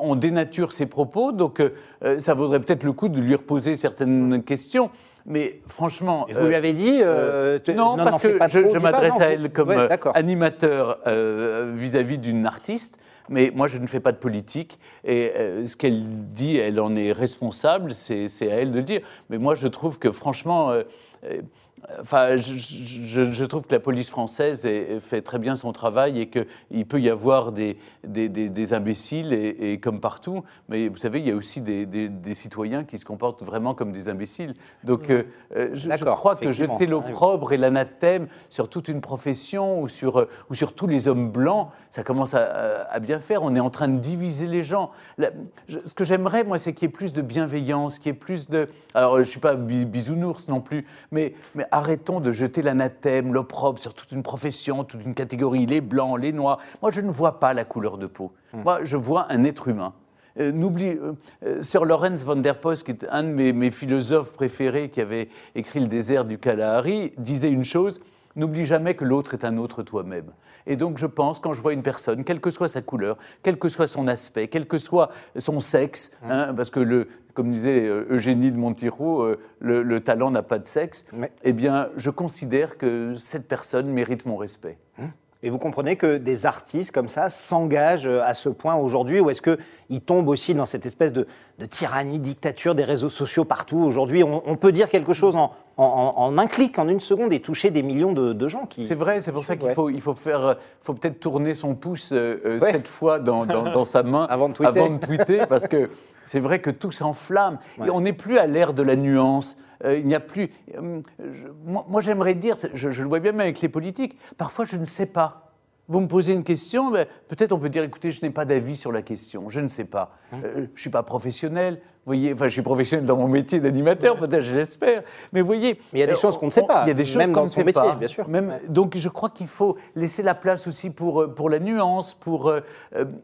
on 0.01 0.17
dénature 0.17 0.73
ses 0.73 0.87
propos. 0.87 1.33
Donc 1.33 1.61
euh, 1.61 1.71
euh, 2.05 2.19
ça 2.19 2.35
vaudrait 2.35 2.61
peut-être 2.61 2.83
le 2.85 2.93
coup 2.93 3.09
de 3.09 3.21
lui 3.21 3.35
reposer 3.35 3.77
certaines 3.77 4.43
questions. 4.43 4.91
Mais 5.27 5.61
franchement. 5.67 6.27
Et 6.29 6.33
vous 6.35 6.41
euh, 6.41 6.49
lui 6.49 6.55
avez 6.55 6.73
dit 6.73 6.99
euh, 7.01 7.59
non, 7.75 7.97
parce 7.97 8.23
que 8.23 8.39
je, 8.49 8.79
m'adresse 8.79 9.21
à 9.21 9.27
elle 9.33 9.51
comme 9.51 9.69
Ouais, 9.69 9.77
euh, 9.91 10.11
animateur 10.15 10.99
euh, 11.07 11.73
vis-à-vis 11.75 12.19
d'une 12.19 12.45
artiste, 12.45 12.99
mais 13.31 13.51
moi 13.55 13.67
je 13.67 13.79
ne 13.79 13.87
fais 13.87 14.01
pas 14.01 14.13
de 14.13 14.19
politique 14.19 14.79
et 15.05 15.33
euh, 15.37 15.65
ce 15.65 15.77
qu'elle 15.79 16.03
dit, 16.33 16.59
elle 16.59 16.79
en 16.79 16.95
est 16.95 17.13
responsable, 17.13 17.93
c'est 17.93 18.29
à 18.43 18.57
elle 18.57 18.71
de 18.71 18.79
le 18.79 18.85
dire. 18.85 19.01
Mais 19.31 19.39
moi 19.39 19.55
je 19.55 19.67
trouve 19.67 19.99
que 19.99 20.11
franchement, 20.11 20.71
euh, 20.71 20.83
euh, 21.25 21.41
Enfin, 22.01 22.37
je, 22.37 22.55
je- 22.57 23.25
je 23.33 23.45
trouve 23.45 23.63
que 23.67 23.73
la 23.75 23.81
police 23.81 24.11
française 24.11 24.65
est- 24.65 25.01
fait 25.01 25.23
très 25.23 25.39
bien 25.39 25.55
son 25.55 25.73
travail 25.73 26.21
et 26.21 26.29
qu'il 26.29 26.87
peut 26.87 27.01
y 27.01 27.11
avoir 27.11 27.53
des, 27.53 27.77
des, 28.07 28.29
des- 28.29 28.49
des 28.49 28.73
imbéciles, 28.75 29.33
et, 29.33 29.73
et 29.73 29.79
comme 29.81 30.01
partout, 30.01 30.43
mais 30.69 30.89
vous 30.89 30.97
savez, 30.97 31.19
il 31.21 31.29
y 31.29 31.31
a 31.31 31.35
aussi 31.35 31.61
des, 31.61 31.87
citoyens 32.35 32.85
qui 32.85 32.99
se 32.99 33.05
comportent 33.05 33.43
vraiment 33.43 33.75
comme 33.75 33.93
des 33.93 34.09
imbéciles. 34.09 34.55
Donc, 34.83 35.11
euh, 35.11 35.25
euh, 35.57 35.71
je, 35.75 35.89
crois 36.17 36.35
que 36.37 36.47
jeter 36.53 36.87
l'opprobre 36.91 37.53
et 37.53 37.57
l'anathème 37.59 38.29
sur 38.49 38.69
toute 38.69 38.89
une 38.89 39.01
profession 39.01 39.81
ou 39.81 39.89
sur, 39.89 40.21
euh, 40.21 40.29
ou 40.51 40.55
sur 40.55 40.73
tous 40.75 40.87
les 40.87 41.07
hommes 41.09 41.31
blancs, 41.31 41.69
ça 41.91 42.03
commence 42.03 42.35
à, 42.35 42.99
bien 43.01 43.21
faire. 43.21 43.43
On 43.43 43.55
est 43.55 43.61
en 43.61 43.71
train 43.71 43.89
de 43.89 43.99
diviser 43.99 44.47
les 44.47 44.65
gens. 44.65 44.91
La- 45.19 45.31
ce 45.69 45.93
que 45.95 46.05
j'aimerais, 46.05 46.45
moi, 46.45 46.59
c'est 46.59 46.73
qu'il 46.73 46.87
y 46.87 46.91
ait 46.91 46.93
plus 46.93 47.13
de 47.13 47.23
bienveillance, 47.23 47.99
qu'il 47.99 48.07
y 48.13 48.15
ait 48.15 48.19
plus 48.19 48.49
de... 48.49 48.69
Alors, 48.95 49.15
je 49.17 49.21
ne 49.21 49.25
suis 49.25 49.41
pas 49.41 49.55
bi- 49.55 49.85
bisounours 49.85 50.49
non 50.49 50.61
plus, 50.61 50.87
mais, 51.13 51.35
mais 51.55 51.67
arrêtons 51.75 52.21
de 52.21 52.31
jeter 52.31 52.63
l'anathème, 52.63 53.35
l'opprobre 53.35 53.81
sur 53.81 53.95
toute 53.95 54.13
une 54.13 54.23
profession, 54.23 54.85
toute 54.85 55.05
une 55.05 55.15
catégorie, 55.15 55.67
les 55.67 55.81
blancs, 55.81 56.21
les 56.21 56.33
noirs. 56.33 56.59
Moi, 56.81 56.91
je 56.93 57.01
ne 57.01 57.11
vois 57.11 57.41
pas 57.41 57.53
la 57.53 57.65
couleur 57.65 57.99
de 57.99 58.07
peau. 58.07 58.33
Moi, 58.53 58.85
je 58.85 58.97
vois 58.97 59.27
un 59.31 59.43
être 59.43 59.67
humain. 59.69 59.93
Euh, 60.39 60.53
N'oublie, 60.53 60.97
euh, 60.97 61.13
euh, 61.45 61.63
Sir 61.63 61.85
Lawrence 61.85 62.25
van 62.25 62.37
der 62.37 62.59
Post, 62.59 62.85
qui 62.85 62.93
est 62.93 63.07
un 63.11 63.23
de 63.25 63.29
mes, 63.29 63.53
mes 63.53 63.71
philosophes 63.71 64.33
préférés, 64.33 64.89
qui 64.89 65.01
avait 65.01 65.29
écrit 65.55 65.81
Le 65.81 65.87
désert 65.87 66.25
du 66.25 66.39
Kalahari, 66.39 67.13
disait 67.19 67.51
une 67.51 67.65
chose 67.65 68.01
N'oublie 68.37 68.65
jamais 68.65 68.95
que 68.95 69.05
l'autre 69.05 69.35
est 69.35 69.45
un 69.45 69.57
autre 69.59 69.83
toi-même. 69.83 70.33
Et 70.67 70.77
donc, 70.77 70.99
je 70.99 71.07
pense, 71.07 71.39
quand 71.39 71.53
je 71.53 71.61
vois 71.61 71.73
une 71.73 71.83
personne, 71.83 72.25
quelle 72.25 72.41
que 72.41 72.51
soit 72.51 72.69
sa 72.69 72.83
couleur, 72.83 73.17
quel 73.43 73.59
que 73.59 73.69
soit 73.69 73.87
son 73.87 74.09
aspect, 74.09 74.49
quel 74.49 74.67
que 74.67 74.79
soit 74.79 75.11
son 75.37 75.61
sexe, 75.61 76.11
hein, 76.25 76.53
parce 76.55 76.71
que, 76.71 76.81
le, 76.81 77.09
comme 77.35 77.53
disait 77.53 77.87
euh, 77.87 78.07
Eugénie 78.11 78.51
de 78.51 78.57
Montijo, 78.57 79.23
euh, 79.23 79.39
le, 79.61 79.83
le 79.83 80.01
talent 80.01 80.31
n'a 80.31 80.43
pas 80.43 80.59
de 80.59 80.67
sexe, 80.67 81.07
eh 81.45 81.53
bien, 81.53 81.91
je 81.97 82.11
considère 82.11 82.77
que 82.77 83.15
cette 83.15 83.47
personne 83.47 83.89
mérite 83.89 84.27
mon 84.27 84.37
respect. 84.37 84.79
Et 85.45 85.51
vous 85.51 85.59
comprenez 85.59 85.97
que 85.97 86.17
des 86.17 86.47
artistes 86.47 86.91
comme 86.91 87.11
ça 87.11 87.29
s'engagent 87.29 88.07
euh, 88.07 88.25
à 88.25 88.33
ce 88.33 88.49
point 88.49 88.77
aujourd'hui, 88.77 89.21
ou 89.21 89.29
est-ce 89.29 89.43
qu'ils 89.89 90.01
tombent 90.01 90.29
aussi 90.29 90.55
dans 90.55 90.67
cette 90.67 90.87
espèce 90.87 91.13
de, 91.13 91.27
de 91.59 91.67
tyrannie, 91.67 92.19
dictature 92.19 92.75
des 92.75 92.85
réseaux 92.85 93.09
sociaux 93.11 93.45
partout 93.45 93.79
Aujourd'hui, 93.79 94.23
on, 94.25 94.43
on 94.47 94.57
peut 94.57 94.73
dire 94.73 94.89
quelque 94.89 95.13
chose 95.13 95.37
en, 95.37 95.53
en- 95.77 95.85
en- 95.85 96.15
en 96.23 96.39
un 96.39 96.47
clic, 96.47 96.79
en 96.79 96.89
une 96.89 97.01
seconde, 97.01 97.33
et 97.33 97.41
toucher 97.41 97.71
des 97.71 97.83
millions 97.83 98.13
de, 98.13 98.33
de 98.33 98.49
gens 98.49 98.67
qui... 98.67 98.85
C'est 98.85 98.95
vrai, 98.95 99.21
c'est 99.21 99.33
pour 99.33 99.45
ça 99.45 99.57
qu'il 99.57 99.69
Ouais. 99.69 99.75
faut, 99.75 99.91
il 99.91 100.01
faut 100.01 100.15
faire, 100.15 100.45
euh, 100.45 100.55
faut 100.83 100.95
peut-être 100.95 101.21
tourner 101.21 101.55
son 101.55 101.75
pouce 101.75 102.13
euh, 102.13 102.41
euh, 102.45 102.59
Ouais. 102.61 102.73
sept 102.73 102.89
fois 102.89 103.19
dans, 103.19 103.45
dans- 103.47 103.71
dans 103.73 103.85
sa 103.85 104.03
main 104.03 104.25
Avant 104.31 104.49
de 104.49 104.55
tweeter. 104.55 104.79
avant 104.81 104.91
de 104.91 104.99
tweeter, 104.99 105.47
parce 105.47 105.67
que 105.69 105.91
c'est 106.27 106.41
vrai 106.41 106.61
que 106.61 106.71
tout 106.71 106.91
s'enflamme. 106.93 107.59
Et 107.85 107.91
on 107.91 108.01
n'est 108.01 108.13
plus 108.15 108.39
à 108.39 108.47
l'ère 108.47 108.73
de 108.73 108.83
la 108.83 108.97
nuance. 108.97 109.57
Euh, 109.85 109.99
il 109.99 110.07
n'y 110.07 110.15
a 110.15 110.21
plus. 110.21 110.51
euh, 110.79 111.01
je- 111.19 111.49
moi, 111.67 111.85
moi, 111.89 112.01
j'aimerais 112.01 112.35
dire, 112.35 112.55
je, 112.73 112.91
je 112.91 113.03
le 113.03 113.09
vois 113.09 113.19
bien 113.19 113.33
même 113.33 113.41
avec 113.43 113.61
les 113.61 113.69
politiques. 113.69 114.17
Parfois, 114.39 114.65
je 114.65 114.77
ne 114.77 114.85
sais 114.87 115.07
pas. 115.07 115.44
Vous 115.87 116.01
me 116.01 116.09
posez 116.09 116.33
une 116.33 116.45
question, 116.45 116.91
ben, 116.91 117.07
peut-être 117.29 117.53
on 117.53 117.59
peut 117.59 117.69
dire, 117.69 117.83
écoutez, 117.85 118.11
je 118.11 118.23
n'ai 118.23 118.31
pas 118.31 118.45
d'avis 118.45 118.77
sur 118.77 118.91
la 118.91 119.03
question, 119.03 119.51
je 119.51 119.61
ne 119.61 119.69
sais 119.69 119.85
pas. 119.85 120.17
Hein 120.33 120.41
Euh, 120.45 120.55
je 120.55 120.61
ne 120.61 120.79
suis 120.79 120.91
pas 120.91 121.03
professionnel, 121.03 121.81
voyez, 122.07 122.33
enfin, 122.33 122.47
je 122.47 122.53
suis 122.53 122.63
professionnel 122.63 123.07
dans 123.07 123.17
mon 123.17 123.29
métier 123.29 123.61
d'animateur, 123.61 124.17
peut-être, 124.17 124.41
je 124.43 124.55
l'espère. 124.57 125.03
Mais 125.33 125.41
vous 125.41 125.47
voyez. 125.47 125.79
Mais 125.93 125.99
il 125.99 126.01
y 126.01 126.03
a 126.03 126.07
des 126.07 126.13
euh, 126.13 126.17
choses 126.17 126.37
qu'on 126.39 126.47
ne 126.47 126.51
sait 126.51 126.63
pas, 126.63 126.83
Il 126.85 126.89
y 126.89 126.91
a 126.91 126.95
des 126.95 127.05
choses 127.05 127.17
même 127.17 127.29
qu'on 127.33 127.41
dans 127.41 127.45
ne 127.45 127.51
sait 127.51 127.65
métier, 127.65 127.83
pas. 127.83 127.95
bien 127.95 128.09
sûr. 128.09 128.29
Même, 128.29 128.59
donc 128.69 128.97
je 128.97 129.09
crois 129.09 129.31
qu'il 129.31 129.47
faut 129.47 129.77
laisser 129.97 130.23
la 130.23 130.35
place 130.35 130.67
aussi 130.67 130.91
pour, 130.91 131.23
euh, 131.23 131.35
pour 131.35 131.49
la 131.51 131.59
nuance, 131.61 132.15
pour, 132.15 132.49
euh, 132.49 132.61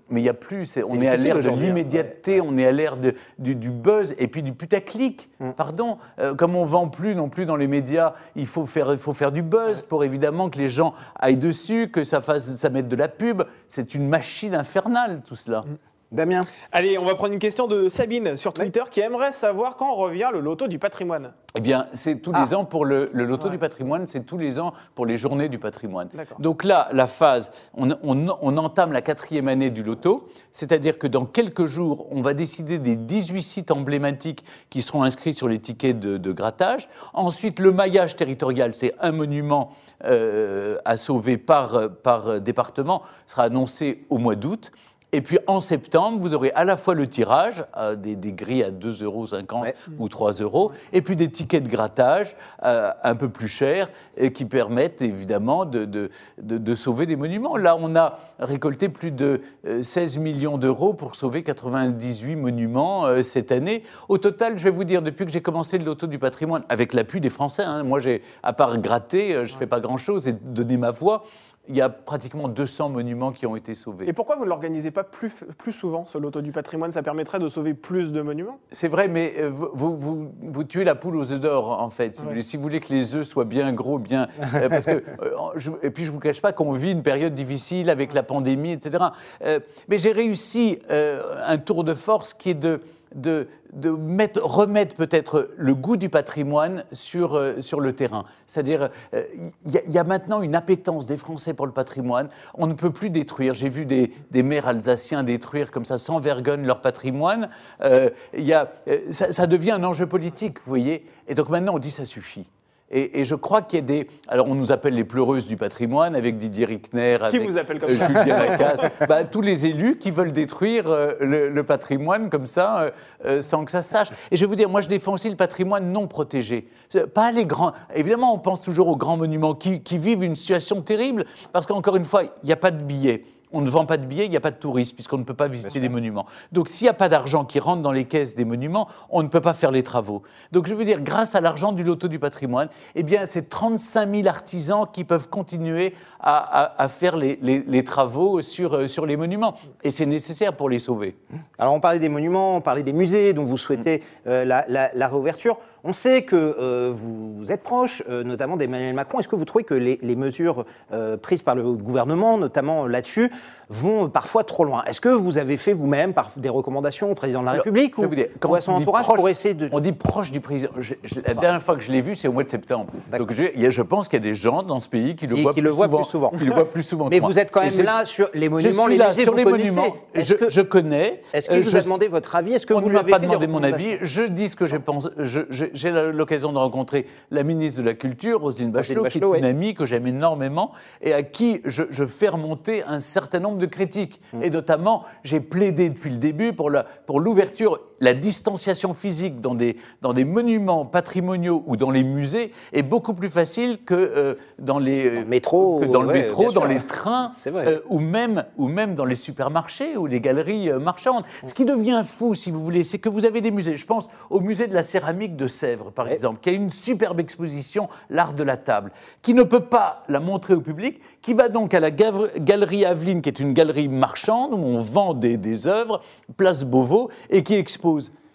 mais 0.08 0.20
il 0.20 0.24
n'y 0.24 0.28
a 0.28 0.34
plus, 0.34 0.64
c'est- 0.66 0.82
on 0.82 1.00
est 1.00 1.08
à 1.08 1.16
l'ère 1.16 1.38
de 1.38 1.48
hein. 1.48 1.56
l'immédiateté, 1.56 2.40
on 2.40 2.56
est 2.56 2.66
à 2.66 2.72
l'ère 2.72 2.96
du, 3.38 3.54
du 3.54 3.70
buzz 3.70 4.14
et 4.18 4.28
puis 4.28 4.42
du 4.42 4.52
putaclic. 4.52 5.28
Mm. 5.40 5.50
Pardon, 5.52 5.98
Euh, 6.18 6.34
comme 6.34 6.56
on 6.56 6.64
vend 6.64 6.88
plus 6.88 7.14
non 7.14 7.28
plus 7.28 7.46
dans 7.46 7.56
les 7.56 7.66
médias, 7.66 8.14
il 8.36 8.46
faut 8.46 8.66
faire, 8.66 8.92
il 8.92 8.98
faut 8.98 9.12
faire 9.14 9.32
du 9.32 9.42
buzz 9.42 9.82
pour 9.82 10.04
évidemment 10.04 10.50
que 10.50 10.58
les 10.58 10.68
gens 10.68 10.94
aillent 11.18 11.36
dessus, 11.36 11.90
que 11.90 12.02
ça, 12.02 12.20
fasse, 12.20 12.56
ça 12.56 12.68
mette 12.70 12.88
de 12.88 12.96
la 12.96 13.08
pub. 13.08 13.42
C'est 13.68 13.94
une 13.94 14.08
machine 14.08 14.54
infernale 14.54 15.20
tout 15.26 15.34
cela. 15.34 15.64
Damien 16.12 16.42
Allez, 16.72 16.98
on 16.98 17.04
va 17.04 17.14
prendre 17.14 17.32
une 17.32 17.38
question 17.38 17.68
de 17.68 17.88
Sabine 17.88 18.36
sur 18.36 18.52
Twitter 18.52 18.82
qui 18.90 18.98
aimerait 19.00 19.30
savoir 19.30 19.76
quand 19.76 19.94
revient 19.94 20.28
le 20.32 20.40
loto 20.40 20.66
du 20.66 20.78
patrimoine. 20.80 21.32
Eh 21.56 21.60
bien, 21.60 21.86
c'est 21.92 22.16
tous 22.16 22.32
Ah. 22.34 22.42
les 22.44 22.54
ans 22.54 22.64
pour 22.64 22.84
le, 22.84 23.10
le 23.12 23.24
loto 23.24 23.44
Ouais. 23.44 23.50
du 23.52 23.58
patrimoine, 23.58 24.06
c'est 24.06 24.24
tous 24.26 24.38
les 24.38 24.58
ans 24.58 24.72
pour 24.94 25.06
les 25.06 25.16
journées 25.16 25.48
du 25.48 25.58
patrimoine. 25.58 26.08
D'accord. 26.14 26.40
Donc 26.40 26.64
là, 26.64 26.88
la 26.92 27.06
phase, 27.06 27.50
on, 27.76 27.90
on- 28.02 28.26
on 28.40 28.56
entame 28.56 28.92
la 28.92 29.02
quatrième 29.02 29.46
année 29.48 29.70
du 29.70 29.82
loto, 29.84 30.26
c'est-à-dire 30.52 30.98
que 30.98 31.06
dans 31.06 31.26
quelques 31.26 31.66
jours, 31.66 32.06
on 32.10 32.22
va 32.22 32.34
décider 32.34 32.78
des 32.78 32.96
18 32.96 33.42
sites 33.42 33.70
emblématiques 33.70 34.44
qui 34.68 34.82
seront 34.82 35.02
inscrits 35.04 35.34
sur 35.34 35.48
les 35.48 35.58
tickets 35.60 35.98
de, 35.98 36.18
de 36.18 36.32
grattage. 36.32 36.88
Ensuite, 37.14 37.58
le 37.60 37.72
maillage 37.72 38.16
territorial, 38.16 38.74
c'est 38.74 38.94
un 39.00 39.12
monument 39.12 39.70
euh, 40.04 40.76
à 40.84 40.96
sauver 40.96 41.36
par, 41.36 41.88
par 42.02 42.40
département, 42.40 43.02
sera 43.26 43.44
annoncé 43.44 44.04
au 44.10 44.18
mois 44.18 44.34
d'août. 44.36 44.70
Et 45.12 45.22
puis 45.22 45.38
en 45.48 45.58
septembre, 45.58 46.18
vous 46.20 46.34
aurez 46.34 46.52
à 46.52 46.64
la 46.64 46.76
fois 46.76 46.94
le 46.94 47.08
tirage, 47.08 47.64
euh, 47.76 47.96
des, 47.96 48.14
des 48.14 48.32
grilles 48.32 48.62
à 48.62 48.70
2,50 48.70 49.04
euros 49.04 49.26
Ouais. 49.62 49.74
ou 49.98 50.08
3 50.08 50.32
euros, 50.34 50.70
et 50.92 51.02
puis 51.02 51.16
des 51.16 51.28
tickets 51.30 51.64
de 51.64 51.68
grattage 51.68 52.36
euh, 52.64 52.90
un 53.02 53.14
peu 53.16 53.28
plus 53.28 53.48
chers 53.48 53.88
et 54.16 54.32
qui 54.32 54.44
permettent 54.44 55.02
évidemment 55.02 55.64
de, 55.64 55.84
de- 55.84 56.10
de- 56.40 56.58
de 56.58 56.74
sauver 56.76 57.06
des 57.06 57.16
monuments. 57.16 57.56
Là, 57.56 57.76
on 57.80 57.96
a 57.96 58.18
récolté 58.38 58.88
plus 58.88 59.10
de 59.10 59.40
euh, 59.66 59.82
16 59.82 60.18
millions 60.18 60.58
d'euros 60.58 60.94
pour 60.94 61.16
sauver 61.16 61.42
98 61.42 62.36
monuments 62.36 63.06
euh, 63.06 63.22
cette 63.22 63.50
année. 63.50 63.82
Au 64.08 64.18
total, 64.18 64.58
je 64.58 64.64
vais 64.64 64.70
vous 64.70 64.84
dire, 64.84 65.02
depuis 65.02 65.26
que 65.26 65.32
j'ai 65.32 65.42
commencé 65.42 65.76
le 65.78 65.84
loto 65.84 66.06
du 66.06 66.18
patrimoine, 66.20 66.62
avec 66.68 66.92
l'appui 66.94 67.20
des 67.20 67.30
Français, 67.30 67.64
hein, 67.64 67.82
moi, 67.82 67.98
j'ai, 67.98 68.22
à 68.42 68.52
part 68.52 68.78
gratter, 68.78 69.34
euh, 69.34 69.44
je 69.44 69.54
ne 69.54 69.58
fais 69.58 69.66
pas 69.66 69.80
grand-chose 69.80 70.28
et 70.28 70.32
donner 70.32 70.76
ma 70.76 70.92
voix, 70.92 71.24
il 71.68 71.76
y 71.76 71.80
a 71.82 71.88
pratiquement 71.88 72.48
200 72.48 72.88
monuments 72.88 73.32
qui 73.32 73.46
ont 73.46 73.54
été 73.54 73.74
sauvés. 73.74 74.08
Et 74.08 74.12
pourquoi 74.12 74.34
vous 74.36 74.44
ne 74.44 74.48
l'organisez 74.48 74.90
pas 74.90 75.04
plus, 75.04 75.44
plus 75.58 75.72
souvent, 75.72 76.04
ce 76.06 76.18
loto 76.18 76.40
du 76.40 76.52
patrimoine? 76.52 76.90
Ça 76.90 77.02
permettrait 77.02 77.38
de 77.38 77.48
sauver 77.48 77.74
plus 77.74 78.12
de 78.12 78.22
monuments? 78.22 78.58
C'est 78.72 78.88
vrai, 78.88 79.06
mais 79.08 79.34
euh, 79.38 79.50
vous, 79.50 79.96
vous, 80.40 80.64
tuez 80.64 80.84
la 80.84 80.94
poule 80.94 81.16
aux 81.16 81.30
œufs 81.32 81.38
d'or, 81.40 81.80
en 81.80 81.90
fait. 81.90 82.16
Si, 82.16 82.22
vous 82.22 82.28
voulez. 82.28 82.42
Si 82.42 82.56
vous 82.56 82.62
voulez 82.62 82.80
que 82.80 82.92
les 82.92 83.14
œufs 83.14 83.26
soient 83.26 83.44
bien 83.44 83.72
gros, 83.72 83.98
bien. 83.98 84.26
euh, 84.54 84.68
parce 84.68 84.86
que, 84.86 84.90
euh, 85.22 85.30
je- 85.56 85.70
et 85.82 85.90
puis, 85.90 86.04
je 86.04 86.10
ne 86.10 86.14
vous 86.14 86.20
cache 86.20 86.40
pas 86.42 86.52
qu'on 86.52 86.72
vit 86.72 86.92
une 86.92 87.02
période 87.02 87.34
difficile 87.34 87.88
avec 87.90 88.14
la 88.14 88.22
pandémie, 88.22 88.72
etc. 88.72 89.04
Euh, 89.44 89.60
mais 89.88 89.98
j'ai 89.98 90.12
réussi 90.12 90.78
un 90.90 91.58
tour 91.58 91.84
de 91.84 91.94
force 91.94 92.34
qui 92.34 92.50
est 92.50 92.54
de. 92.54 92.80
De, 93.14 93.48
de 93.72 93.90
mettre, 93.90 94.40
remettre 94.40 94.94
peut-être 94.94 95.50
le 95.56 95.74
goût 95.74 95.96
du 95.96 96.08
patrimoine 96.08 96.84
sur, 96.92 97.34
euh, 97.34 97.60
sur 97.60 97.80
le 97.80 97.92
terrain. 97.92 98.24
C'est-à-dire, 98.46 98.90
euh, 99.14 99.24
il 99.64 99.92
y, 99.92 99.98
a- 99.98 100.04
maintenant 100.04 100.42
une 100.42 100.54
appétence 100.54 101.06
des 101.06 101.16
Français 101.16 101.52
pour 101.52 101.66
le 101.66 101.72
patrimoine. 101.72 102.28
On 102.54 102.68
ne 102.68 102.74
peut 102.74 102.92
plus 102.92 103.10
détruire. 103.10 103.54
J'ai 103.54 103.68
vu 103.68 103.84
des, 103.84 104.12
maires 104.42 104.68
alsaciens 104.68 105.24
détruire 105.24 105.72
comme 105.72 105.84
ça 105.84 105.98
sans 105.98 106.20
vergogne 106.20 106.64
leur 106.64 106.80
patrimoine. 106.80 107.48
Euh, 107.80 108.10
y 108.32 108.52
a, 108.52 108.70
ça, 109.10 109.32
ça 109.32 109.46
devient 109.46 109.72
un 109.72 109.84
enjeu 109.84 110.06
politique, 110.06 110.58
vous 110.58 110.68
voyez. 110.68 111.04
Et 111.26 111.34
donc 111.34 111.48
maintenant, 111.48 111.74
on 111.74 111.78
dit 111.78 111.90
ça 111.90 112.04
suffit. 112.04 112.48
Et, 112.90 113.20
et 113.20 113.24
je 113.24 113.35
crois 113.37 113.62
qu'il 113.62 113.79
y 113.79 113.83
a 113.83 113.85
des. 113.85 114.09
Alors, 114.26 114.48
on 114.48 114.55
nous 114.55 114.72
appelle 114.72 114.94
les 114.94 115.05
pleureuses 115.05 115.46
du 115.46 115.57
patrimoine 115.57 116.16
avec 116.16 116.38
Didier 116.38 116.66
Rickner, 116.66 117.18
Qui 117.18 117.37
avec 117.37 117.48
vous 117.48 117.57
appelle 117.59 117.79
comme 117.79 117.90
euh, 117.90 117.94
ça 117.94 118.09
Julien 118.09 118.38
Lacasse. 118.38 118.81
Bah, 119.09 119.24
tous 119.24 119.40
les 119.40 119.66
élus 119.66 119.96
qui 119.98 120.11
veulent 120.11 120.33
détruire 120.33 120.88
euh, 120.88 121.12
le, 121.20 121.48
le 121.48 121.64
patrimoine 121.64 122.31
comme 122.31 122.46
ça, 122.46 122.81
euh, 122.81 122.90
euh, 123.24 123.42
sans 123.42 123.64
que 123.64 123.70
ça 123.70 123.83
se 123.83 123.90
sache. 123.90 124.09
Et 124.31 124.37
je 124.37 124.44
vais 124.44 124.48
vous 124.48 124.57
dire, 124.57 124.68
moi, 124.68 124.81
je 124.81 124.88
défends 124.88 125.12
aussi 125.12 125.31
le 125.31 125.37
patrimoine 125.37 125.92
non 125.92 126.09
protégé. 126.09 126.66
Pas 127.14 127.31
les 127.31 127.46
grands. 127.46 127.72
Évidemment, 127.94 128.35
on 128.35 128.38
pense 128.38 128.61
toujours 128.61 128.88
aux 128.88 128.96
grands 128.96 129.16
monuments 129.16 129.55
qui, 129.55 129.83
qui 129.83 129.96
vivent 129.98 130.24
une 130.24 130.37
situation 130.37 130.83
terrible, 130.83 131.24
parce 131.53 131.66
qu'encore 131.66 131.96
une 131.96 132.05
fois, 132.05 132.24
il 132.24 132.31
n'y 132.44 132.53
a 132.53 132.57
pas 132.57 132.70
de 132.72 132.83
billets. 132.83 133.24
On 133.52 133.60
ne 133.62 133.68
vend 133.70 133.84
pas 133.86 133.96
de 133.96 134.04
billets, 134.06 134.26
il 134.26 134.30
n'y 134.30 134.36
a 134.36 134.40
pas 134.40 134.50
de 134.52 134.56
touristes, 134.56 134.94
puisqu'on 134.94 135.18
ne 135.18 135.24
peut 135.24 135.34
pas 135.34 135.48
visiter 135.48 135.80
les 135.80 135.88
monuments. 135.88 136.24
Donc, 136.52 136.68
s'il 136.68 136.84
n'y 136.84 136.88
a 136.90 136.94
pas 136.94 137.08
d'argent 137.08 137.44
qui 137.44 137.58
rentre 137.58 137.82
dans 137.82 137.90
les 137.92 138.04
caisses 138.04 138.34
des 138.36 138.44
monuments, 138.44 138.86
on 139.10 139.22
ne 139.22 139.28
peut 139.28 139.40
pas 139.40 139.54
faire 139.54 139.70
les 139.72 139.82
travaux. 139.82 140.22
Donc, 140.52 140.66
je 140.68 140.74
veux 140.74 140.84
dire, 140.84 141.00
grâce 141.00 141.34
à 141.34 141.40
l'argent 141.40 141.72
du 141.72 141.82
loto 141.82 142.06
du 142.08 142.18
patrimoine, 142.18 142.68
eh 142.94 143.02
bien, 143.02 143.26
c'est 143.26 143.48
35 143.48 144.14
000 144.14 144.28
artisans 144.28 144.86
qui 144.92 145.04
peuvent 145.04 145.28
continuer 145.28 145.94
à, 146.20 146.36
à- 146.36 146.82
à 146.82 146.88
faire 146.88 147.16
les, 147.16 147.38
les- 147.42 147.64
les 147.66 147.84
travaux 147.84 148.40
sur, 148.40 148.74
euh, 148.74 148.86
sur 148.86 149.04
les 149.06 149.16
monuments. 149.16 149.54
Et 149.82 149.90
c'est 149.90 150.06
nécessaire 150.06 150.54
pour 150.54 150.68
les 150.68 150.78
sauver. 150.78 151.16
Alors 151.58 151.74
on 151.74 151.80
parlait 151.80 151.98
des 151.98 152.08
monuments, 152.08 152.56
on 152.56 152.60
parlait 152.60 152.82
des 152.82 152.92
musées 152.92 153.32
dont 153.32 153.44
vous 153.44 153.56
souhaitez 153.56 154.02
euh, 154.26 154.44
la, 154.44 154.64
la- 154.68 154.90
la 154.94 155.08
réouverture. 155.08 155.58
On 155.82 155.92
sait 155.92 156.22
que 156.22 156.36
euh, 156.36 156.92
vous 156.92 157.50
êtes 157.50 157.62
proche, 157.62 158.02
euh, 158.08 158.22
notamment 158.22 158.56
d'Emmanuel 158.56 158.94
Macron. 158.94 159.20
Est-ce 159.20 159.28
que 159.28 159.36
vous 159.36 159.46
trouvez 159.46 159.64
que 159.64 159.74
les, 159.74 160.16
mesures 160.16 160.66
euh, 160.92 161.16
prises 161.16 161.42
par 161.42 161.54
le 161.54 161.72
gouvernement, 161.72 162.36
notamment 162.36 162.86
là-dessus, 162.86 163.30
vont 163.70 164.09
parfois 164.09 164.42
trop 164.44 164.64
loin 164.64 164.83
Est-ce 164.85 165.00
que 165.00 165.09
vous 165.09 165.38
avez 165.38 165.56
fait 165.56 165.72
vous-même 165.72 166.12
par 166.12 166.30
des 166.37 166.48
recommandations 166.48 167.11
au 167.11 167.14
président 167.14 167.40
de 167.40 167.46
la 167.46 167.52
République 167.52 167.96
ou, 167.98 168.02
vous 168.02 168.09
dire, 168.14 168.26
quand 168.40 168.50
ou 168.50 168.54
à 168.56 168.61
son 168.61 168.72
entourage 168.72 169.04
proche- 169.06 169.14
pour 169.16 169.28
essayer 169.28 169.54
de... 169.54 169.68
On 169.72 169.78
dit 169.80 169.92
proche 169.92 170.30
du 170.33 170.40
président. 170.40 170.72
Je- 170.78 170.94
je- 171.04 171.20
la 171.24 171.35
dernière 171.35 171.62
fois 171.62 171.76
que 171.76 171.83
je 171.83 171.92
l'ai 171.92 172.00
vu, 172.02 172.16
c'est 172.16 172.26
au 172.28 172.33
mois 172.33 172.42
de 172.44 172.50
septembre. 172.50 172.92
Donc 173.16 173.33
je, 173.33 173.44
il 173.54 173.61
y 173.62 173.66
a- 173.66 173.70
je 173.70 173.83
pense 173.83 174.09
qu'il 174.09 174.18
y 174.18 174.22
a 174.22 174.28
des 174.28 174.35
gens 174.35 174.62
dans 174.64 174.78
ce 174.80 174.88
pays 174.88 175.14
qui 175.14 175.26
le 175.28 175.37
voient, 175.37 175.52
qui 175.54 175.61
plus, 175.61 175.68
le 175.68 175.70
voient 175.70 175.87
souvent, 175.87 175.98
plus 176.00 176.09
souvent. 176.11 176.30
Qui 176.30 176.44
le 176.44 176.52
voient 176.52 176.70
plus 176.70 176.83
souvent. 176.83 177.09
Mais 177.09 177.20
que 177.20 177.24
vous 177.24 177.38
êtes 177.38 177.50
quand 177.52 177.61
même 177.62 177.83
là 177.83 178.04
sur 178.06 178.28
les 178.35 178.48
monuments, 178.48 178.87
les 178.88 178.98
musées, 178.98 179.22
sur 179.22 179.33
vous 179.33 179.38
les 179.38 179.44
connaissez. 179.44 179.70
monuments. 179.76 179.96
Que, 180.12 180.50
je 180.50 180.61
connais. 180.62 181.22
est-ce 181.33 181.48
que 181.48 181.54
Euh, 181.54 181.61
vous 181.61 181.70
je- 181.70 181.76
a 181.76 181.80
demandé 181.83 182.09
votre 182.09 182.35
avis? 182.35 182.54
Est-ce 182.54 182.66
que 182.66 182.74
on 182.74 182.80
vous 182.80 182.88
ne 182.88 182.94
m'a 182.94 183.04
pas 183.04 183.18
fait 183.20 183.26
demandé 183.26 183.46
mon 183.46 183.62
avis. 183.62 183.98
Je 184.02 184.24
dis 184.24 184.48
ce 184.48 184.56
que. 184.56 184.66
Je- 184.66 184.76
je- 185.50 185.64
J'ai 185.72 185.90
l'occasion 186.12 186.52
de 186.52 186.59
rencontrer 186.59 187.06
la 187.30 187.44
ministre 187.44 187.80
de 187.80 187.87
la 187.87 187.94
Culture, 187.94 188.40
Roselyne 188.40 188.70
Bachelot, 188.72 189.04
qui 189.04 189.18
est 189.18 189.38
une 189.38 189.44
amie 189.44 189.74
que 189.74 189.85
j'aime 189.85 190.06
énormément 190.09 190.72
et 191.02 191.12
à 191.14 191.22
qui 191.22 191.61
je, 191.64 191.85
je 191.90 192.04
fais 192.04 192.28
remonter 192.28 192.83
un 192.83 192.98
certain 192.98 193.38
nombre 193.38 193.59
de 193.60 193.66
critiques. 193.66 194.20
Et 194.42 194.50
notamment, 194.50 195.04
j'ai 195.22 195.40
plaidé 195.40 195.90
depuis 195.90 196.10
le 196.10 196.16
début 196.16 196.52
pour 196.52 196.70
l'ouverture, 197.20 197.80
la 198.00 198.14
distanciation 198.14 198.94
physique 198.94 199.40
dans 199.40 199.54
des, 199.54 199.76
dans 200.02 200.12
des 200.12 200.24
monuments 200.24 200.84
patrimoniaux 200.86 201.62
ou 201.66 201.76
dans 201.76 201.90
les 201.90 202.02
musées 202.02 202.50
est 202.72 202.82
beaucoup 202.82 203.12
plus 203.14 203.28
facile 203.30 203.78
que 203.84 203.94
euh, 203.94 204.34
dans 204.58 204.78
les 204.78 205.04
Dans 205.10 205.20
le 205.20 205.24
métro, 205.26 205.80
que 205.80 205.84
dans 205.86 206.02
le 206.02 206.12
métro, 206.12 206.50
sûr. 206.50 206.60
dans 206.60 206.66
les 206.66 206.80
trains, 206.80 207.30
euh, 207.46 207.80
ou 207.90 207.98
même 208.00 208.44
ou 208.56 208.68
même 208.68 208.94
dans 208.94 209.04
les 209.04 209.14
supermarchés 209.14 209.96
ou 209.96 210.06
les 210.06 210.20
galeries 210.20 210.70
euh, 210.70 210.78
marchandes. 210.78 211.24
Ce 211.44 211.52
qui 211.54 211.64
devient 211.64 212.02
fou, 212.06 212.34
si 212.34 212.50
vous 212.50 212.64
voulez, 212.64 212.84
c'est 212.84 212.98
que 212.98 213.08
vous 213.10 213.24
avez 213.26 213.40
des 213.42 213.50
musées. 213.50 213.76
Je 213.76 213.86
pense 213.86 214.08
au 214.30 214.40
musée 214.40 214.66
de 214.66 214.74
la 214.74 214.82
céramique 214.82 215.36
de 215.36 215.46
Sèvres, 215.46 215.90
par 215.92 216.06
Ouais. 216.06 216.14
exemple, 216.14 216.38
qui 216.40 216.48
a 216.48 216.52
une 216.52 216.70
superbe 216.70 217.20
exposition, 217.20 217.88
l'art 218.08 218.32
de 218.32 218.42
la 218.42 218.56
table, 218.56 218.92
qui 219.22 219.34
ne 219.34 219.42
peut 219.42 219.60
pas 219.66 220.02
la 220.08 220.20
montrer 220.20 220.54
au 220.54 220.60
public, 220.60 221.00
qui 221.20 221.34
va 221.34 221.48
donc 221.50 221.74
à 221.74 221.80
la 221.80 221.90
galerie 221.90 222.84
Aveline, 222.86 223.20
qui 223.20 223.28
est 223.28 223.40
une 223.40 223.52
galerie 223.52 223.88
marchande 223.88 224.54
où 224.54 224.58
on 224.58 224.78
vend 224.78 225.12
des, 225.12 225.36
des 225.36 225.66
œuvres, 225.66 226.00
place 226.38 226.64
Beauvau, 226.64 227.10
et 227.28 227.42
qui 227.42 227.54
expose. 227.54 227.89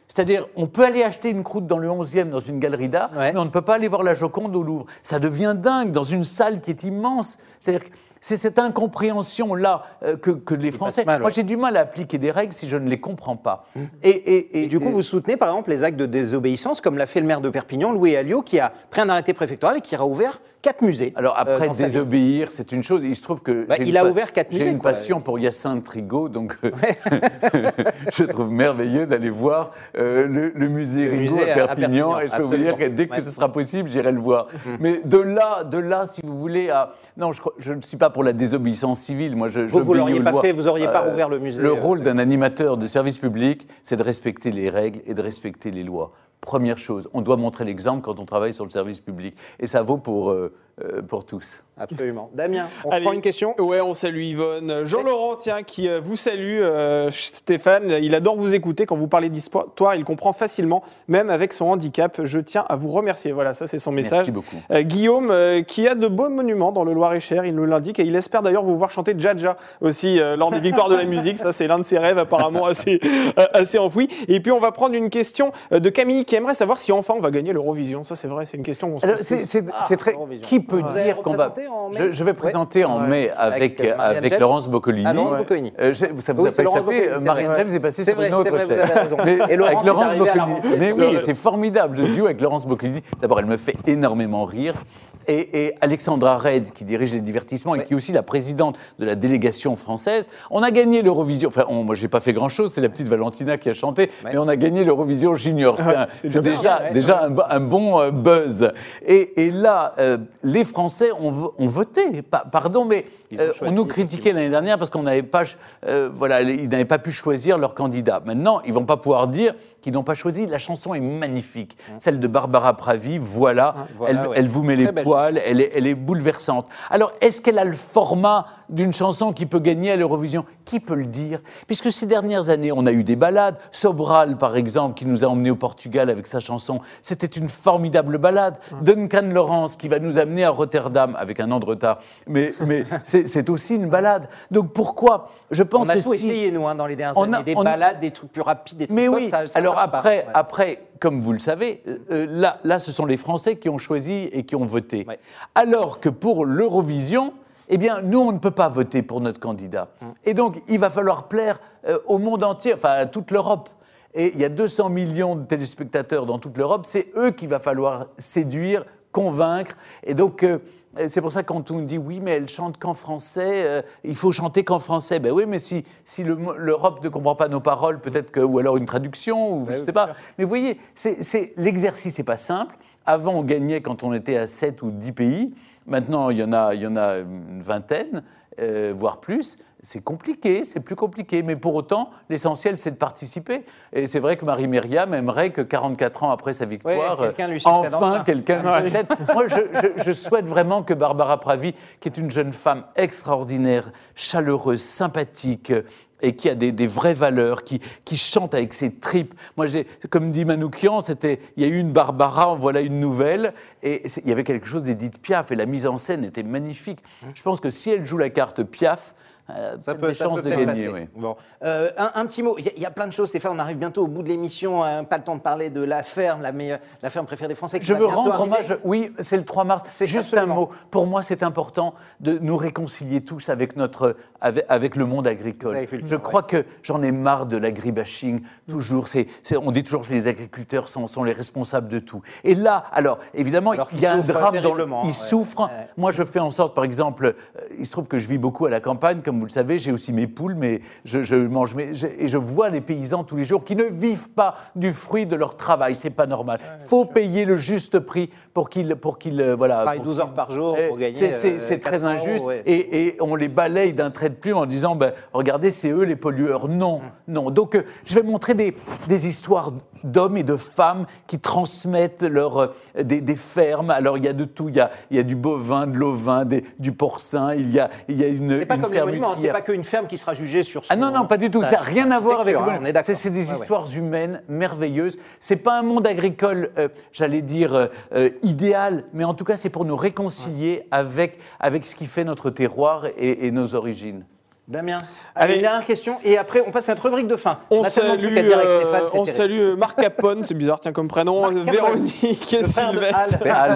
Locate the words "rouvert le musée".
41.10-41.62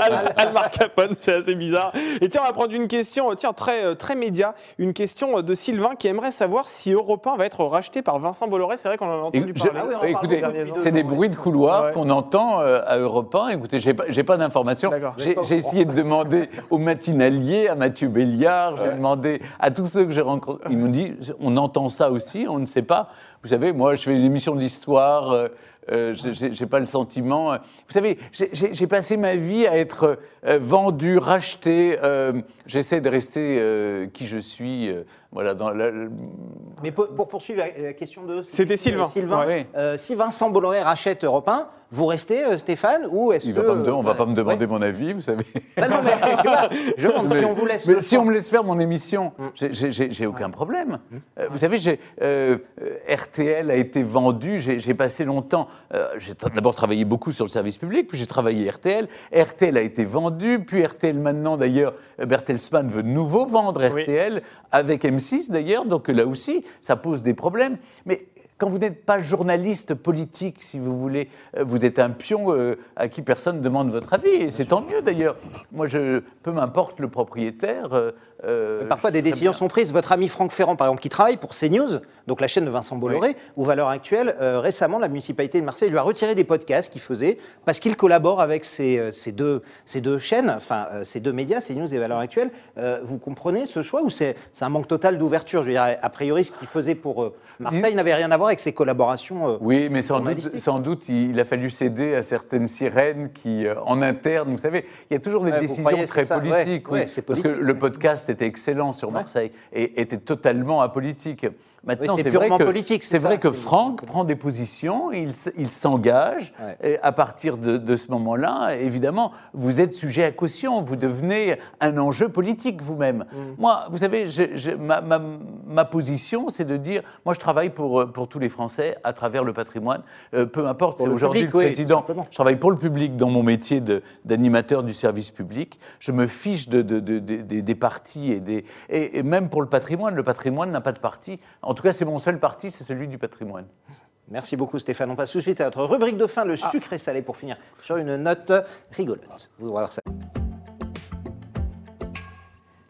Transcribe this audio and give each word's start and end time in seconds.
Al. 0.00 0.32
Al 0.36 0.52
Marc 0.52 0.78
Capone, 0.78 1.10
c'est 1.18 1.34
assez 1.34 1.56
bizarre. 1.56 1.92
Et 2.20 2.28
tiens, 2.28 2.42
on 2.44 2.46
va 2.46 2.52
prendre 2.52 2.72
une 2.72 2.86
question, 2.86 3.32
euh, 3.32 3.34
tiens, 3.34 3.52
très, 3.52 3.82
euh, 3.84 3.94
très 3.96 4.14
média, 4.14 4.54
une 4.78 4.92
question 4.92 5.38
euh, 5.38 5.42
de 5.42 5.54
Sylvain 5.54 5.96
qui 5.98 6.06
aimerait 6.06 6.30
savoir 6.30 6.68
si 6.68 6.92
Europe 6.92 7.26
1 7.26 7.36
va 7.36 7.44
être 7.44 7.64
racheté 7.64 8.02
par 8.02 8.20
Vincent 8.20 8.46
Bolloré. 8.46 8.76
C'est 8.76 8.86
vrai 8.86 8.96
qu'on 8.96 9.06
en 9.08 9.18
a 9.18 9.22
entendu 9.24 9.52
Et 9.56 9.58
je- 9.58 9.64
parler. 9.68 9.80
Ah 9.80 9.98
oui, 10.02 10.14
on 10.14 10.18
écoutez, 10.18 10.42
c'est 10.76 10.92
des 10.92 11.02
bruits 11.02 11.30
de 11.30 11.36
couloir 11.36 11.86
Ouais. 11.86 11.92
qu'on 11.94 12.10
entend 12.10 12.60
euh, 12.60 12.80
à 12.86 12.96
Europe 12.98 13.34
1. 13.34 13.48
Écoutez, 13.48 13.80
j'ai 13.80 13.92
pas, 13.92 14.04
pas 14.24 14.36
d'informations. 14.36 14.90
D'accord. 14.90 15.14
J'ai 15.18 15.34
j'ai 15.42 15.56
essayé 15.56 15.84
de 15.84 15.92
demander 15.92 16.48
au 16.70 16.78
matinalier, 16.78 17.66
à 17.66 17.74
Mathieu 17.74 18.06
Béliard, 18.06 18.76
j'ai 18.76 18.90
demandé 18.92 19.42
à 19.58 19.72
tous 19.72 19.86
ceux 19.86 20.04
que 20.04 20.12
j'ai 20.12 20.27
rencontrés. 20.28 20.68
Ils 20.70 20.78
m'ont 20.78 20.90
dit, 20.90 21.12
on 21.40 21.56
entend 21.56 21.88
ça 21.88 22.10
aussi, 22.10 22.46
on 22.48 22.58
ne 22.58 22.66
sait 22.66 22.82
pas. 22.82 23.08
Vous 23.42 23.48
savez, 23.48 23.72
moi, 23.72 23.94
je 23.96 24.02
fais 24.02 24.14
des 24.14 24.24
émissions 24.24 24.54
d'histoire. 24.54 25.30
euh, 25.32 25.48
euh, 25.90 26.12
j'ai- 26.14 26.66
pas 26.66 26.80
le 26.80 26.86
sentiment. 26.86 27.52
euh, 27.54 27.56
Vous 27.86 27.94
savez, 27.94 28.18
j'ai- 28.32 28.86
passé 28.86 29.16
ma 29.16 29.36
vie 29.36 29.66
à 29.66 29.78
être 29.78 30.18
euh, 30.46 30.58
vendu, 30.60 31.16
racheté. 31.16 31.96
euh, 32.04 32.42
J'essaie 32.66 33.00
de 33.00 33.08
rester 33.08 34.08
qui 34.12 34.26
je 34.26 34.36
suis. 34.38 34.90
Euh, 35.30 35.32
voilà, 35.32 35.54
dans 35.54 35.70
la- 35.70 35.90
le- 35.90 36.10
Mais 36.82 36.90
pour, 36.92 37.08
pour 37.08 37.28
poursuivre 37.28 37.60
la, 37.60 37.92
question 37.92 38.24
de. 38.24 38.42
C'était 38.42 38.76
Sylvain. 38.76 39.06
Sylvain, 39.06 39.46
Ouais. 39.46 39.66
euh, 39.76 39.98
si 39.98 40.14
Vincent 40.14 40.50
Bolloré 40.50 40.80
rachète 40.82 41.24
Europe 41.24 41.48
1, 41.48 41.68
vous 41.90 42.04
restez, 42.06 42.44
euh, 42.44 42.58
Stéphane, 42.58 43.06
ou 43.10 43.32
est-ce 43.32 43.46
que. 43.50 43.52
va 43.58 43.62
pas 43.62 43.74
me 43.74 43.82
de- 43.82 43.90
on 43.90 44.02
va 44.02 44.10
euh, 44.10 44.14
pas 44.14 44.26
me 44.26 44.34
demander 44.34 44.66
ouais. 44.66 44.70
mon 44.70 44.82
avis, 44.82 45.14
vous 45.14 45.22
savez. 45.22 45.44
Bah 45.76 45.88
non, 45.88 45.96
mais 46.04 46.10
je, 46.38 46.42
pas, 46.44 46.68
je 46.98 47.08
demande 47.08 47.34
si 47.34 47.44
on 47.46 47.54
vous 47.54 47.64
laisse. 47.66 47.86
Mais 47.86 48.02
si 48.02 48.14
choix. 48.14 48.24
on 48.24 48.26
me 48.26 48.32
laisse 48.34 48.50
faire 48.50 48.62
mon 48.62 48.78
émission, 48.78 49.32
Mm. 49.38 49.48
j'ai- 50.10 50.26
aucun 50.26 50.50
problème. 50.50 50.98
Euh, 51.38 51.46
vous 51.50 51.58
savez, 51.58 51.78
euh, 52.20 52.58
euh, 52.82 53.14
RTL 53.14 53.70
a 53.70 53.74
été 53.74 54.02
vendu, 54.02 54.58
j'ai 54.58 54.94
passé 54.94 55.24
longtemps, 55.24 55.66
euh, 55.94 56.08
j'ai 56.18 56.34
d'abord 56.54 56.74
travaillé 56.74 57.04
beaucoup 57.06 57.30
sur 57.32 57.44
le 57.46 57.50
service 57.50 57.78
public, 57.78 58.06
puis 58.06 58.18
j'ai 58.18 58.26
travaillé 58.26 58.68
RTL. 58.70 59.08
RTL 59.34 59.76
a 59.76 59.80
été 59.80 60.04
vendu, 60.04 60.60
puis 60.64 60.84
RTL 60.84 61.18
maintenant 61.18 61.56
d'ailleurs, 61.56 61.94
euh, 62.20 62.26
Bertelsmann 62.26 62.88
veut 62.88 63.02
de 63.02 63.08
nouveau 63.08 63.46
vendre 63.46 63.80
Oui. 63.94 64.02
RTL, 64.02 64.42
avec 64.72 65.04
M6 65.18 65.50
d'ailleurs, 65.50 65.84
donc 65.84 66.08
là 66.08 66.26
aussi, 66.26 66.64
ça 66.80 66.96
pose 66.96 67.22
des 67.22 67.34
problèmes. 67.34 67.78
Mais 68.06 68.28
quand 68.58 68.68
vous 68.68 68.78
n'êtes 68.78 69.04
pas 69.04 69.22
journaliste 69.22 69.94
politique, 69.94 70.56
si 70.60 70.78
vous 70.78 70.98
voulez, 70.98 71.28
euh, 71.56 71.64
vous 71.64 71.84
êtes 71.84 71.98
un 71.98 72.10
pion 72.10 72.52
euh, 72.52 72.76
à 72.96 73.08
qui 73.08 73.22
personne 73.22 73.58
ne 73.58 73.62
demande 73.62 73.90
votre 73.90 74.12
avis, 74.12 74.28
et 74.28 74.50
c'est 74.50 74.66
tant 74.66 74.82
mieux 74.82 75.00
d'ailleurs. 75.00 75.36
Moi, 75.72 75.86
je, 75.86 76.20
peu 76.42 76.50
m'importe 76.50 76.98
le 77.00 77.08
propriétaire. 77.08 77.88
euh, 78.44 78.86
Parfois, 78.88 79.10
des 79.10 79.22
décisions 79.22 79.52
bien. 79.52 79.58
sont 79.58 79.68
prises. 79.68 79.92
Votre 79.92 80.12
ami 80.12 80.28
Franck 80.28 80.52
Ferrand, 80.52 80.76
par 80.76 80.88
exemple, 80.88 81.02
qui 81.02 81.08
travaille 81.08 81.36
pour 81.36 81.50
CNews, 81.50 82.00
donc 82.26 82.40
la 82.40 82.48
chaîne 82.48 82.64
de 82.64 82.70
Vincent 82.70 82.96
Bolloré, 82.96 83.36
où, 83.56 83.68
à 83.70 83.74
l'heure 83.74 83.88
actuelle, 83.88 84.36
euh, 84.40 84.60
récemment, 84.60 84.98
la 84.98 85.08
municipalité 85.08 85.60
de 85.60 85.64
Marseille 85.64 85.90
lui 85.90 85.98
a 85.98 86.02
retiré 86.02 86.34
des 86.34 86.44
podcasts 86.44 86.92
qu'il 86.92 87.00
faisait 87.00 87.38
parce 87.64 87.78
qu'il 87.80 87.96
collabore 87.96 88.40
avec 88.40 88.64
ces, 88.64 89.12
ces 89.12 89.32
deux, 89.32 89.62
ces 89.84 90.00
deux 90.00 90.18
chaînes, 90.18 90.50
enfin, 90.50 90.86
ces 91.04 91.20
deux 91.20 91.32
médias, 91.32 91.60
CNews 91.60 91.92
et 91.94 91.98
Valeurs 91.98 92.18
Actuelles. 92.18 92.50
Vous 93.02 93.18
comprenez 93.18 93.66
ce 93.66 93.82
choix 93.82 94.02
ou 94.02 94.10
c'est 94.10 94.36
un 94.60 94.68
manque 94.68 94.88
total 94.88 95.16
d'ouverture? 95.16 95.62
Je 95.62 95.68
veux 95.68 95.72
dire, 95.72 95.96
a 96.00 96.10
priori, 96.10 96.44
ce 96.44 96.52
qu'il 96.52 96.68
faisait 96.68 96.94
pour 96.94 97.32
Marseille 97.60 97.94
n'avait 97.94 98.14
rien 98.14 98.30
à 98.30 98.36
voir 98.36 98.47
avec 98.48 98.60
ses 98.60 98.72
collaborations. 98.72 99.48
euh, 99.48 99.56
Oui, 99.60 99.88
mais 99.90 100.00
sans 100.02 100.20
doute, 100.20 100.58
sans 100.58 100.78
doute, 100.80 101.08
il 101.08 101.38
a 101.40 101.44
fallu 101.44 101.70
céder 101.70 102.14
à 102.14 102.22
certaines 102.22 102.66
sirènes 102.66 103.30
qui, 103.32 103.66
euh, 103.66 103.74
en 103.86 104.02
interne, 104.02 104.50
vous 104.50 104.58
savez, 104.58 104.84
il 105.10 105.14
y 105.14 105.16
a 105.16 105.20
toujours 105.20 105.44
des 105.44 105.52
Ouais, 105.52 105.60
décisions 105.60 105.84
croyez, 105.84 106.06
très 106.06 106.30
ouais, 106.32 106.40
politiques. 106.40 106.90
oui, 106.90 107.00
c'est 107.08 107.22
parce 107.22 107.40
politique, 107.40 107.60
que 107.60 107.64
le 107.66 107.78
podcast 107.78 108.28
était 108.28 108.46
excellent 108.46 108.92
sur 108.92 109.10
Marseille 109.10 109.52
et 109.72 110.00
était 110.00 110.18
totalement 110.18 110.80
apolitique. 110.82 111.46
Maintenant, 111.84 112.16
Oui, 112.16 112.22
c'est 112.24 112.30
vrai 112.30 112.46
purement 112.46 112.58
que, 112.58 112.64
politique, 112.64 113.04
c'est 113.04 113.18
vrai 113.18 113.38
que 113.38 113.52
Franck 113.52 114.04
prend 114.04 114.24
des 114.24 114.34
positions, 114.34 115.12
il, 115.12 115.32
s'engage, 115.70 116.52
Ouais. 116.60 116.76
et 116.82 116.98
à 117.02 117.12
partir 117.12 117.56
de, 117.56 117.76
de 117.76 117.96
ce 117.96 118.10
moment-là, 118.10 118.74
évidemment, 118.76 119.32
vous 119.54 119.80
êtes 119.80 119.94
sujet 119.94 120.24
à 120.24 120.32
caution, 120.32 120.82
vous 120.82 120.96
devenez 120.96 121.56
un 121.80 121.96
enjeu 121.98 122.28
politique 122.28 122.82
vous-même. 122.82 123.24
Mm. 123.32 123.36
Moi, 123.58 123.84
vous 123.90 123.98
savez, 123.98 124.26
je- 124.26 124.54
je- 124.56 124.72
ma, 124.72 125.00
ma- 125.00 125.22
ma 125.66 125.84
position, 125.84 126.48
c'est 126.48 126.64
de 126.64 126.76
dire, 126.76 127.02
moi, 127.24 127.32
je 127.34 127.38
travaille 127.40 127.70
pour, 127.70 128.00
euh, 128.00 128.06
pour 128.06 128.28
tous 128.38 128.42
les 128.42 128.48
Français 128.48 128.96
à 129.02 129.12
travers 129.12 129.42
le 129.42 129.52
patrimoine, 129.52 130.02
Euh, 130.34 130.46
peu 130.46 130.66
importe, 130.68 130.98
c'est 130.98 131.08
aujourd'hui 131.08 131.46
public, 131.46 131.54
le 131.54 131.60
président. 131.70 132.04
Je 132.30 132.34
travaille 132.36 132.56
pour 132.56 132.70
le 132.70 132.76
public 132.78 133.16
dans 133.16 133.28
mon 133.28 133.42
métier 133.42 133.82
d'animateur 134.24 134.82
du 134.84 134.92
service 134.94 135.30
public. 135.32 135.80
Je 135.98 136.12
me 136.12 136.26
fiche 136.28 136.68
de, 136.68 136.82
de- 136.82 137.00
de- 137.00 137.18
de- 137.18 137.60
des- 137.60 137.74
partis 137.74 138.30
et, 138.32 138.40
des, 138.40 138.64
et, 138.88 139.18
et 139.18 139.22
même 139.24 139.48
pour 139.48 139.60
le 139.62 139.68
patrimoine. 139.68 140.14
Le 140.14 140.22
patrimoine 140.22 140.70
n'a 140.70 140.80
pas 140.80 140.92
de 140.92 140.98
parti. 141.00 141.40
En 141.62 141.74
tout 141.74 141.82
cas, 141.82 141.92
c'est 141.92 142.04
mon 142.04 142.18
seul 142.18 142.38
parti, 142.38 142.70
c'est 142.70 142.84
celui 142.84 143.08
du 143.08 143.18
patrimoine. 143.18 143.66
Merci 144.30 144.56
beaucoup 144.56 144.78
Stéphane. 144.78 145.10
On 145.10 145.16
passe 145.16 145.32
tout 145.32 145.38
de 145.38 145.42
suite 145.42 145.60
à 145.60 145.64
notre 145.64 145.82
rubrique 145.84 146.16
de 146.16 146.26
fin, 146.26 146.44
le 146.44 146.54
sucré 146.56 146.98
salé, 146.98 147.22
pour 147.22 147.36
finir 147.36 147.56
sur 147.82 147.96
une 147.96 148.16
note 148.16 148.52
rigolote. 148.92 149.50
Vous 149.58 149.70
voir 149.70 149.90
ça. 149.92 150.02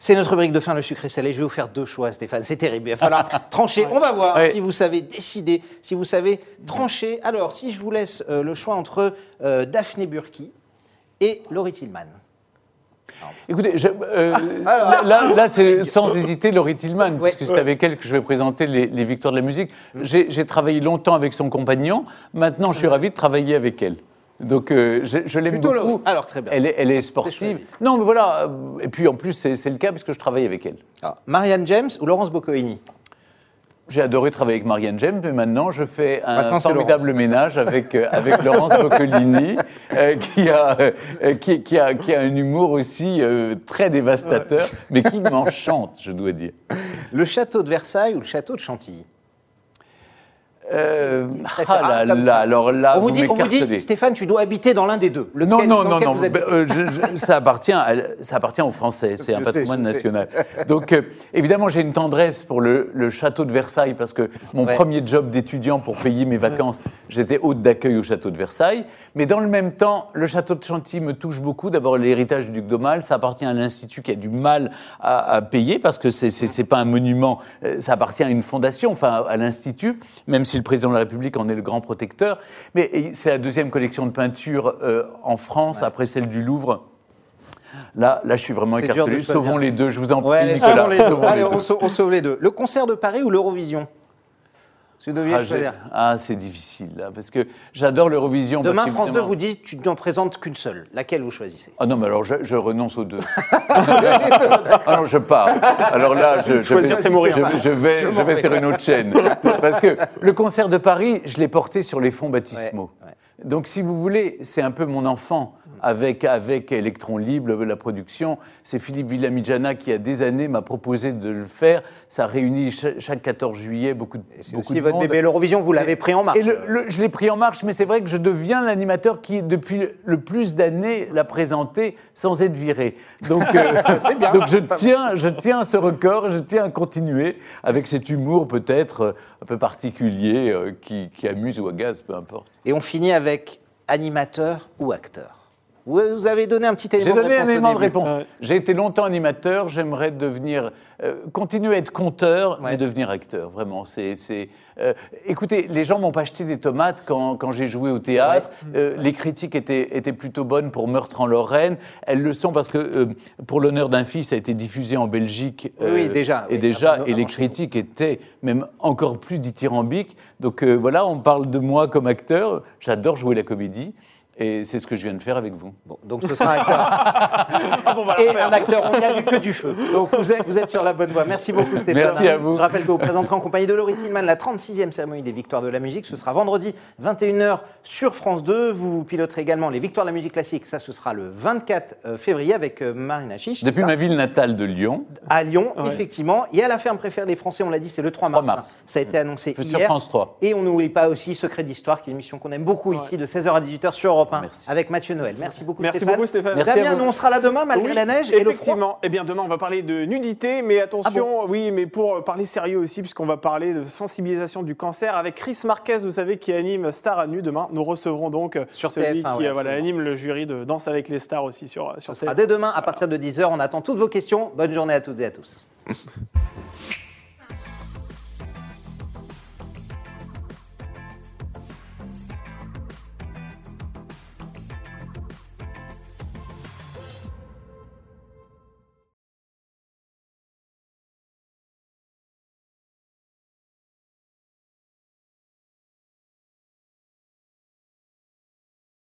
C'est 0.09 0.15
notre 0.15 0.31
rubrique 0.31 0.53
de 0.53 0.59
fin, 0.59 0.73
le 0.73 0.81
sucré 0.81 1.07
salé. 1.07 1.33
Je 1.33 1.37
vais 1.37 1.43
vous 1.43 1.49
faire 1.49 1.67
deux 1.69 1.85
choix, 1.85 2.11
Stéphane. 2.11 2.41
C'est 2.43 2.55
terrible. 2.55 2.89
Il 2.89 2.93
va 2.93 2.97
falloir 2.97 3.29
trancher. 3.51 3.85
On 3.91 3.99
va 3.99 4.11
voir 4.11 4.43
si 4.47 4.59
vous 4.59 4.71
savez 4.71 5.01
décider, 5.01 5.61
si 5.83 5.93
vous 5.93 6.03
savez 6.03 6.39
trancher. 6.65 7.19
Alors, 7.21 7.51
si 7.51 7.71
je 7.71 7.79
vous 7.79 7.91
laisse 7.91 8.23
euh, 8.27 8.41
le 8.41 8.55
choix 8.55 8.73
entre 8.73 9.13
euh, 9.43 9.65
Daphné 9.65 10.07
Burki 10.07 10.51
et 11.21 11.43
Laurie 11.51 11.73
Tillman. 11.73 12.07
Écoutez, 13.47 13.77
je- 13.77 13.87
euh, 14.01 14.35
là, 14.65 15.03
là- 15.03 15.31
là, 15.35 15.47
c'est 15.47 15.83
sans 15.83 16.15
hésiter 16.15 16.49
Laurie 16.51 16.75
Tillman, 16.75 17.11
Ouais. 17.19 17.31
puisque 17.35 17.53
c'est 17.53 17.59
avec 17.59 17.83
elle 17.83 17.95
que 17.95 18.07
je 18.07 18.11
vais 18.13 18.21
présenter 18.21 18.65
les, 18.65 18.87
les 18.87 19.05
victoires 19.05 19.31
de 19.31 19.37
la 19.37 19.45
musique. 19.45 19.69
J'ai 20.01 20.25
j'ai 20.31 20.45
travaillé 20.47 20.79
longtemps 20.79 21.13
avec 21.13 21.35
son 21.35 21.51
compagnon. 21.51 22.05
Maintenant, 22.33 22.73
je 22.73 22.79
suis 22.79 22.87
ravi 22.87 23.11
de 23.11 23.15
travailler 23.15 23.53
avec 23.53 23.79
elle. 23.83 23.97
Donc, 24.39 24.71
euh, 24.71 25.01
je, 25.03 25.19
je 25.25 25.39
l'aime 25.39 25.59
beaucoup. 25.59 26.01
Alors, 26.05 26.25
très 26.25 26.41
bien. 26.41 26.51
Elle 26.55 26.65
est, 26.65 26.75
elle 26.77 26.91
est 26.91 27.01
C'est 27.01 27.07
sportive. 27.07 27.59
Non, 27.81 27.97
mais 27.97 28.03
voilà. 28.05 28.43
euh, 28.43 28.79
Et 28.81 28.87
puis, 28.87 29.07
en 29.07 29.13
plus, 29.15 29.33
c'est 29.33 29.69
le 29.69 29.77
cas 29.77 29.91
puisque 29.91 30.13
je 30.13 30.19
travaille 30.19 30.45
avec 30.45 30.65
elle. 30.65 30.77
Alors, 31.01 31.17
Marianne 31.27 31.67
James 31.67 31.89
ou 31.99 32.05
Laurence 32.05 32.31
Boccoini 32.31 32.79
J'ai 33.89 34.01
adoré 34.01 34.31
travailler 34.31 34.55
avec 34.57 34.65
Marianne 34.67 34.97
James, 34.99 35.19
mais 35.23 35.31
maintenant 35.33 35.71
je 35.71 35.83
fais 35.83 36.21
un 36.23 36.35
Maintenant, 36.43 36.59
formidable 36.59 37.07
Laurence. 37.07 37.21
ménage 37.21 37.57
avec, 37.57 37.95
euh, 37.95 38.07
avec 38.11 38.41
Laurence 38.43 38.71
Boccolini, 38.79 39.57
euh, 39.95 40.15
qui, 40.15 40.49
a, 40.49 40.77
euh, 40.79 41.33
qui, 41.35 41.61
qui 41.63 41.77
a, 41.79 41.93
qui 41.95 42.13
a 42.15 42.21
un 42.21 42.35
humour 42.35 42.71
aussi 42.71 43.17
euh, 43.21 43.55
très 43.65 43.89
dévastateur, 43.89 44.65
mais 44.91 45.01
qui 45.03 45.19
m'enchante, 45.19 45.97
je 45.99 46.11
dois 46.11 46.31
dire. 46.31 46.51
Le 47.11 47.25
château 47.25 47.63
de 47.63 47.69
Versailles 47.69 48.13
ou 48.15 48.19
le 48.19 48.25
château 48.25 48.53
de 48.55 48.59
Chantilly? 48.59 49.05
Euh, 50.71 51.27
ah 51.67 52.03
là 52.05 52.05
là, 52.05 52.25
ça. 52.25 52.35
alors 52.37 52.71
là, 52.71 52.93
on 52.97 52.99
vous, 52.99 53.07
vous 53.07 53.11
dit, 53.11 53.25
on 53.29 53.33
vous 53.35 53.43
dit, 53.47 53.55
m'écartelez. 53.55 53.79
Stéphane, 53.79 54.13
tu 54.13 54.25
dois 54.25 54.41
habiter 54.41 54.73
dans 54.73 54.85
l'un 54.85 54.97
des 54.97 55.09
deux. 55.09 55.29
Non, 55.35 55.65
non, 55.65 55.83
non, 55.83 55.99
non. 55.99 56.13
vous 56.13 56.23
euh, 56.25 56.65
je- 56.67 56.91
je- 57.11 57.15
ça, 57.15 57.37
appartient 57.37 57.71
à, 57.73 57.87
ça 58.21 58.35
appartient 58.35 58.61
aux 58.61 58.71
Français. 58.71 59.15
C'est 59.17 59.33
un 59.33 59.39
sais, 59.39 59.43
patrimoine 59.45 59.81
sais. 59.83 59.93
national. 59.93 60.27
Donc, 60.67 60.93
euh, 60.93 61.01
évidemment, 61.33 61.69
j'ai 61.69 61.81
une 61.81 61.93
tendresse 61.93 62.43
pour 62.43 62.61
le, 62.61 62.91
le 62.93 63.09
château 63.09 63.45
de 63.45 63.51
Versailles 63.51 63.95
parce 63.95 64.13
que 64.13 64.29
mon 64.53 64.65
Ouais. 64.65 64.75
premier 64.75 65.01
job 65.05 65.29
d'étudiant 65.31 65.79
pour 65.79 65.95
payer 65.95 66.25
mes 66.25 66.37
vacances, 66.37 66.81
j'étais 67.09 67.39
hôte 67.41 67.61
d'accueil 67.61 67.97
au 67.97 68.03
château 68.03 68.29
de 68.29 68.37
Versailles. 68.37 68.85
Mais 69.15 69.25
dans 69.25 69.39
le 69.39 69.47
même 69.47 69.71
temps, 69.71 70.09
le 70.13 70.27
château 70.27 70.53
de 70.55 70.63
Chantilly 70.63 71.01
me 71.01 71.13
touche 71.13 71.41
beaucoup. 71.41 71.69
D'abord, 71.71 71.97
l'héritage 71.97 72.45
du 72.45 72.51
duc 72.51 72.67
d'Aumale, 72.67 73.03
ça 73.03 73.15
appartient 73.15 73.45
à 73.45 73.53
l'institut 73.53 74.01
qui 74.03 74.11
a 74.11 74.15
du 74.15 74.29
mal 74.29 74.69
à, 74.99 75.33
à 75.37 75.41
payer 75.41 75.79
parce 75.79 75.97
que 75.97 76.11
c'est 76.11 76.63
pas 76.65 76.77
un 76.77 76.85
monument, 76.85 77.39
ça 77.79 77.93
appartient 77.93 78.23
à 78.23 78.29
une 78.29 78.43
fondation, 78.43 78.91
enfin 78.91 79.23
à 79.27 79.37
l'institut, 79.37 79.99
même 80.27 80.45
si 80.45 80.58
le 80.59 80.63
président 80.63 80.89
de 80.89 80.93
la 80.93 80.99
République 80.99 81.35
en 81.37 81.49
est 81.49 81.55
le 81.55 81.61
grand 81.61 81.81
protecteur. 81.81 82.37
Mais 82.75 83.11
c'est 83.13 83.29
la 83.29 83.37
deuxième 83.37 83.69
collection 83.71 84.05
de 84.05 84.11
peinture 84.11 84.75
euh, 84.83 85.03
en 85.23 85.37
France 85.37 85.83
après 85.83 86.05
celle 86.05 86.27
du 86.27 86.43
Louvre. 86.43 86.85
Là, 87.95 88.21
là, 88.23 88.35
je 88.35 88.43
suis 88.43 88.53
vraiment 88.53 88.77
écartelé. 88.77 89.21
Sauvons 89.23 89.57
les 89.57 89.71
deux, 89.71 89.89
je 89.89 89.99
vous 89.99 90.11
en 90.11 90.21
prie, 90.21 90.29
Ouais, 90.31 90.53
Nicolas. 90.53 90.75
sauvons 90.75 90.89
les 90.89 90.97
deux. 90.97 91.03
sauvons 91.07 91.27
Allez, 91.27 91.41
les 91.41 91.47
on, 91.47 91.51
deux. 91.53 91.59
sauve, 91.59 91.77
on 91.81 91.87
sauve 91.89 92.11
les 92.11 92.21
deux. 92.21 92.37
Le 92.39 92.51
concert 92.51 92.87
de 92.87 92.93
Paris 92.93 93.21
ou 93.23 93.29
l'Eurovision? 93.29 93.87
Si 94.99 95.09
vous 95.09 95.15
deviez 95.15 95.35
Ah, 95.35 95.71
ah, 95.93 96.17
c'est 96.17 96.35
difficile, 96.35 96.89
là, 96.97 97.09
parce 97.13 97.29
que 97.31 97.47
j'adore 97.71 98.09
l'Eurovision. 98.09 98.61
parce 98.61 98.73
Demain, 98.75 98.87
France 98.87 98.97
2 99.07 99.13
qu'évidemment- 99.13 99.27
vous 99.27 99.35
dit 99.37 99.57
tu 99.63 99.77
n'en 99.77 99.95
présentes 99.95 100.37
qu'une 100.39 100.55
seule. 100.55 100.83
Laquelle 100.93 101.21
vous 101.21 101.31
choisissez? 101.31 101.71
Ah 101.79 101.85
non, 101.85 101.95
mais 101.95 102.07
alors 102.07 102.25
je, 102.25 102.35
je 102.41 102.57
renonce 102.57 102.97
aux 102.97 103.05
deux. 103.05 103.19
ah 103.69 104.95
non, 104.97 105.05
je 105.05 105.17
pars. 105.17 105.55
Alors 105.93 106.15
là, 106.15 106.41
je, 106.41 106.55
je 106.57 106.61
Choisir, 106.63 106.97
vais, 106.97 107.03
je, 107.03 107.57
je 107.57 107.69
vais, 107.69 108.11
je 108.11 108.21
vais 108.21 108.41
sur 108.41 108.53
une 108.53 108.65
autre 108.65 108.81
chaîne. 108.81 109.13
Parce 109.61 109.79
que 109.79 109.97
le 110.19 110.33
concert 110.33 110.67
de 110.67 110.77
Paris, 110.77 111.21
je 111.23 111.37
l'ai 111.37 111.47
porté 111.47 111.81
sur 111.81 112.01
les 112.01 112.11
fonds 112.11 112.29
baptismaux. 112.29 112.91
Ouais, 113.01 113.07
ouais. 113.07 113.13
Donc, 113.45 113.67
si 113.67 113.81
vous 113.81 114.01
voulez, 114.01 114.37
c'est 114.41 114.61
un 114.61 114.71
peu 114.71 114.85
mon 114.85 115.05
enfant. 115.05 115.55
Avec, 115.81 116.23
avec 116.25 116.71
Electron 116.71 117.17
Libre, 117.17 117.53
la 117.65 117.75
production, 117.75 118.37
c'est 118.63 118.79
Philippe 118.79 119.09
Villamijana 119.09 119.75
qui, 119.75 119.89
il 119.89 119.93
y 119.93 119.95
a 119.95 119.99
des 119.99 120.21
années, 120.21 120.47
m'a 120.47 120.61
proposé 120.61 121.13
de 121.13 121.29
le 121.29 121.45
faire. 121.45 121.83
Ça 122.07 122.25
réunit 122.27 122.71
cha- 122.71 122.99
chaque 122.99 123.21
14 123.21 123.57
juillet 123.57 123.93
beaucoup, 123.93 124.17
de- 124.17 124.23
C'est 124.41 124.51
beaucoup 124.55 124.65
aussi 124.67 124.73
de 124.75 124.81
votre 124.81 124.95
monde. 124.95 125.03
bébé 125.07 125.21
l'Eurovision, 125.21 125.61
vous 125.61 125.73
l'avez 125.73 125.95
pris 125.95 126.13
en 126.13 126.23
marche. 126.23 126.37
Et 126.37 126.43
le- 126.43 126.59
le- 126.67 126.85
je 126.89 127.01
l'ai 127.01 127.09
pris 127.09 127.29
en 127.29 127.37
marche, 127.37 127.63
mais 127.63 127.71
c'est 127.73 127.85
vrai 127.85 128.01
que 128.01 128.07
je 128.09 128.17
deviens 128.17 128.61
l'animateur 128.61 129.21
qui, 129.21 129.41
depuis 129.41 129.81
le 130.05 130.19
plus 130.19 130.55
d'années, 130.55 131.09
l'a 131.13 131.23
présenté 131.23 131.95
sans 132.13 132.41
être 132.41 132.55
viré. 132.57 132.95
Donc, 133.27 133.43
euh, 133.55 133.73
bien. 134.19 134.31
donc 134.31 134.47
je, 134.47 134.57
tiens, 134.75 135.15
je 135.15 135.29
tiens 135.29 135.59
à 135.59 135.63
ce 135.63 135.77
record, 135.77 136.29
je 136.29 136.39
tiens 136.39 136.65
à 136.65 136.69
continuer 136.69 137.37
avec 137.63 137.87
cet 137.87 138.09
humour 138.09 138.47
peut-être 138.47 139.01
euh, 139.01 139.11
un 139.41 139.45
peu 139.45 139.57
particulier 139.57 140.49
euh, 140.51 140.71
qui, 140.79 141.09
qui 141.15 141.27
amuse 141.27 141.59
ou 141.59 141.67
agace, 141.67 142.01
peu 142.01 142.13
importe. 142.15 142.47
Et 142.65 142.73
on 142.73 142.81
finit 142.81 143.11
avec 143.13 143.59
animateur 143.87 144.69
ou 144.79 144.91
acteur. 144.91 145.38
Vous 145.89 145.99
vous 146.13 146.27
avez 146.27 146.45
donné 146.45 146.67
un 146.67 146.75
petit 146.75 146.87
J'ai 146.91 147.01
élément 147.01 147.15
de 147.15 147.21
donné 147.23 147.35
un 147.35 147.39
réponse 147.39 147.47
au 147.47 147.51
élément 147.51 147.73
de 147.73 147.77
réponse. 147.79 148.09
Ouais. 148.09 148.25
J'ai 148.41 148.55
été 148.57 148.73
longtemps 148.75 149.05
animateur, 149.05 149.69
j'aimerais 149.69 150.11
devenir, 150.11 150.71
euh, 151.03 151.15
continuer 151.33 151.73
à 151.73 151.77
être 151.79 151.91
conteur, 151.91 152.59
Ouais. 152.61 152.71
mais 152.71 152.77
devenir 152.77 153.09
acteur, 153.09 153.49
vraiment. 153.49 153.85
C'est, 153.85 154.15
c'est, 154.15 154.49
euh, 154.79 154.93
écoutez, 155.25 155.67
les 155.67 155.85
gens 155.85 155.97
m'ont 155.97 156.11
pas 156.11 156.21
acheté 156.21 156.43
des 156.43 156.59
tomates 156.59 157.03
quand, 157.07 157.37
quand 157.37 157.51
j'ai 157.51 157.65
joué 157.65 157.89
au 157.89 157.97
théâtre. 157.97 158.51
Euh, 158.75 158.93
les 158.97 159.13
critiques 159.13 159.55
étaient, 159.55 159.97
étaient 159.97 160.13
plutôt 160.13 160.43
bonnes 160.43 160.69
pour 160.69 160.87
Meurtre 160.87 161.21
en 161.21 161.25
Lorraine. 161.25 161.77
Elles 162.03 162.21
le 162.21 162.33
sont 162.33 162.51
parce 162.51 162.67
que 162.67 162.77
euh, 162.77 163.05
pour 163.47 163.59
l'honneur 163.59 163.89
d'un 163.89 164.03
fils, 164.03 164.29
ça 164.29 164.35
a 164.35 164.37
été 164.37 164.53
diffusé 164.53 164.95
en 164.95 165.07
Belgique. 165.07 165.73
euh, 165.81 165.91
Oui, 165.95 166.09
déjà, 166.09 166.45
Et 166.49 166.53
oui, 166.53 166.59
déjà, 166.59 166.99
et 167.07 167.13
les 167.15 167.25
critiques 167.25 167.75
étaient 167.75 168.19
même 168.43 168.67
encore 168.77 169.17
plus 169.17 169.39
dithyrambiques. 169.39 170.15
Donc 170.39 170.61
euh, 170.63 170.75
voilà, 170.75 171.07
on 171.07 171.17
parle 171.19 171.49
de 171.49 171.57
moi 171.57 171.87
comme 171.87 172.05
acteur. 172.05 172.61
J'adore 172.79 173.15
jouer 173.17 173.33
la 173.33 173.43
comédie. 173.43 173.95
Et 174.41 174.63
c'est 174.63 174.79
ce 174.79 174.87
que 174.87 174.95
je 174.95 175.03
viens 175.03 175.13
de 175.13 175.21
faire 175.21 175.35
avec 175.37 175.53
vous. 175.53 175.73
Bon, 175.85 175.97
donc 176.03 176.21
ce 176.27 176.33
sera 176.33 176.53
un 176.53 176.57
acteur. 176.59 176.79
Ah 177.85 177.93
bon, 177.93 178.03
voilà, 178.03 178.21
Et 178.21 178.29
un 178.29 178.51
acteur, 178.51 178.83
on 178.93 178.97
n'y 178.99 179.05
a 179.05 179.13
vu 179.13 179.23
que 179.23 179.35
du 179.35 179.53
feu. 179.53 179.75
Donc 179.91 180.09
vous 180.15 180.31
êtes, 180.31 180.45
vous 180.45 180.57
êtes 180.57 180.69
sur 180.69 180.83
la 180.83 180.93
bonne 180.93 181.11
voie. 181.11 181.25
Merci 181.25 181.51
beaucoup 181.51 181.77
Stéphane. 181.77 182.03
Merci 182.03 182.27
à 182.27 182.37
vous. 182.37 182.55
Je 182.55 182.61
rappelle 182.61 182.83
que 182.83 182.91
vous 182.91 182.97
présenterez 182.97 183.35
en 183.35 183.39
compagnie 183.39 183.67
de 183.67 183.73
Laurie 183.73 183.95
Tillman 183.95 184.21
la 184.21 184.35
36e 184.35 184.91
cérémonie 184.91 185.23
des 185.23 185.31
Victoires 185.31 185.61
de 185.61 185.67
la 185.67 185.79
musique. 185.79 186.05
Ce 186.05 186.15
sera 186.15 186.31
vendredi 186.33 186.73
21h 187.03 187.59
sur 187.83 188.15
France 188.15 188.43
2. 188.43 188.71
Vous 188.71 189.03
piloterez 189.03 189.41
également 189.41 189.69
les 189.69 189.79
Victoires 189.79 190.05
de 190.05 190.09
la 190.11 190.13
musique 190.13 190.33
classique. 190.33 190.65
Ça, 190.65 190.79
ce 190.79 190.91
sera 190.91 191.13
le 191.13 191.29
24 191.29 191.97
euh, 192.05 192.17
février 192.17 192.53
avec 192.53 192.81
euh, 192.81 192.93
Marina 192.93 193.37
Chiche. 193.37 193.63
Depuis 193.63 193.83
ma 193.83 193.95
ville 193.95 194.15
natale 194.15 194.55
de 194.55 194.65
Lyon, 194.65 195.05
À 195.29 195.43
Lyon, 195.43 195.73
Ouais. 195.77 195.87
effectivement. 195.87 196.45
Et 196.53 196.63
à 196.63 196.67
la 196.67 196.77
ferme 196.77 196.97
préférée 196.97 197.27
des 197.27 197.35
Français, 197.35 197.63
on 197.63 197.69
l'a 197.69 197.79
dit, 197.79 197.89
c'est 197.89 198.01
le 198.01 198.11
3 198.11 198.29
mars. 198.29 198.43
3 198.43 198.55
mars. 198.55 198.77
Ça 198.85 198.99
a 198.99 199.01
été 199.01 199.17
annoncé 199.17 199.53
sur 199.53 199.63
hier. 199.63 199.85
France 199.85 200.07
3. 200.09 200.37
Et 200.41 200.53
on 200.53 200.61
n'oublie 200.61 200.89
pas 200.89 201.09
aussi 201.09 201.35
Secret 201.35 201.63
d'Histoire, 201.63 202.01
qui 202.01 202.09
est 202.09 202.11
une 202.11 202.17
émission 202.17 202.39
qu'on 202.39 202.51
aime 202.51 202.63
beaucoup 202.63 202.93
ici, 202.93 203.17
de 203.17 203.25
16h 203.25 203.49
à 203.53 203.61
18h 203.61 203.93
sur 203.93 204.11
Europe 204.11 204.28
Europe 204.29 204.33
1 204.33 204.41
Merci. 204.41 204.71
avec 204.71 204.89
Mathieu 204.89 205.15
Noël. 205.15 205.35
Merci 205.39 205.63
beaucoup 205.63 205.81
Merci 205.81 205.97
Stéphane. 205.99 206.15
beaucoup, 206.15 206.25
Stéphane. 206.27 206.55
Merci 206.55 206.71
à 206.71 206.75
Damien, 206.75 206.91
vous. 206.93 206.99
nous 207.03 207.09
on 207.09 207.11
sera 207.11 207.29
là 207.29 207.39
demain 207.39 207.65
malgré 207.65 207.89
Oui, 207.89 207.95
la 207.95 208.05
neige 208.05 208.31
et 208.31 208.35
le 208.35 208.39
froid. 208.39 208.51
Effectivement. 208.53 208.99
Eh 209.03 209.09
bien, 209.09 209.23
demain, 209.23 209.43
on 209.43 209.47
va 209.47 209.57
parler 209.57 209.81
de 209.81 210.05
nudité, 210.05 210.61
mais 210.61 210.79
attention, 210.81 211.41
Ah 211.41 211.45
oui, 211.47 211.71
mais 211.71 211.87
pour 211.87 212.15
euh, 212.17 212.21
parler 212.21 212.45
sérieux 212.45 212.77
aussi, 212.77 213.01
puisqu'on 213.01 213.25
va 213.25 213.37
parler 213.37 213.73
de 213.73 213.83
sensibilisation 213.85 214.63
du 214.63 214.75
cancer 214.75 215.15
avec 215.15 215.35
Chris 215.35 215.57
Marquez, 215.65 215.97
vous 215.99 216.11
savez, 216.11 216.37
qui 216.37 216.53
anime 216.53 216.91
Star 216.91 217.19
à 217.19 217.27
nu. 217.27 217.41
Demain, 217.41 217.67
nous 217.71 217.83
recevrons 217.83 218.29
donc 218.29 218.55
euh, 218.55 218.65
Sur 218.71 218.91
celui 218.91 219.21
TF1, 219.21 219.33
qui 219.37 219.41
ouais, 219.43 219.47
euh, 219.47 219.53
voilà, 219.53 219.71
anime 219.71 219.99
le 220.01 220.15
jury 220.15 220.45
de 220.45 220.63
Danse 220.63 220.87
avec 220.87 221.09
les 221.09 221.19
stars 221.19 221.43
aussi 221.43 221.67
sur, 221.67 221.95
sur 221.99 222.15
Ce 222.15 222.21
sera 222.21 222.33
TF1. 222.33 222.35
dès 222.37 222.47
demain 222.47 222.71
à 222.75 222.81
partir 222.81 223.07
de 223.07 223.17
10h. 223.17 223.45
On 223.49 223.59
attend 223.59 223.81
toutes 223.81 223.97
vos 223.97 224.07
questions. 224.07 224.51
Bonne 224.55 224.73
journée 224.73 224.93
à 224.93 225.01
toutes 225.01 225.19
et 225.19 225.25
à 225.25 225.31
tous. 225.31 225.69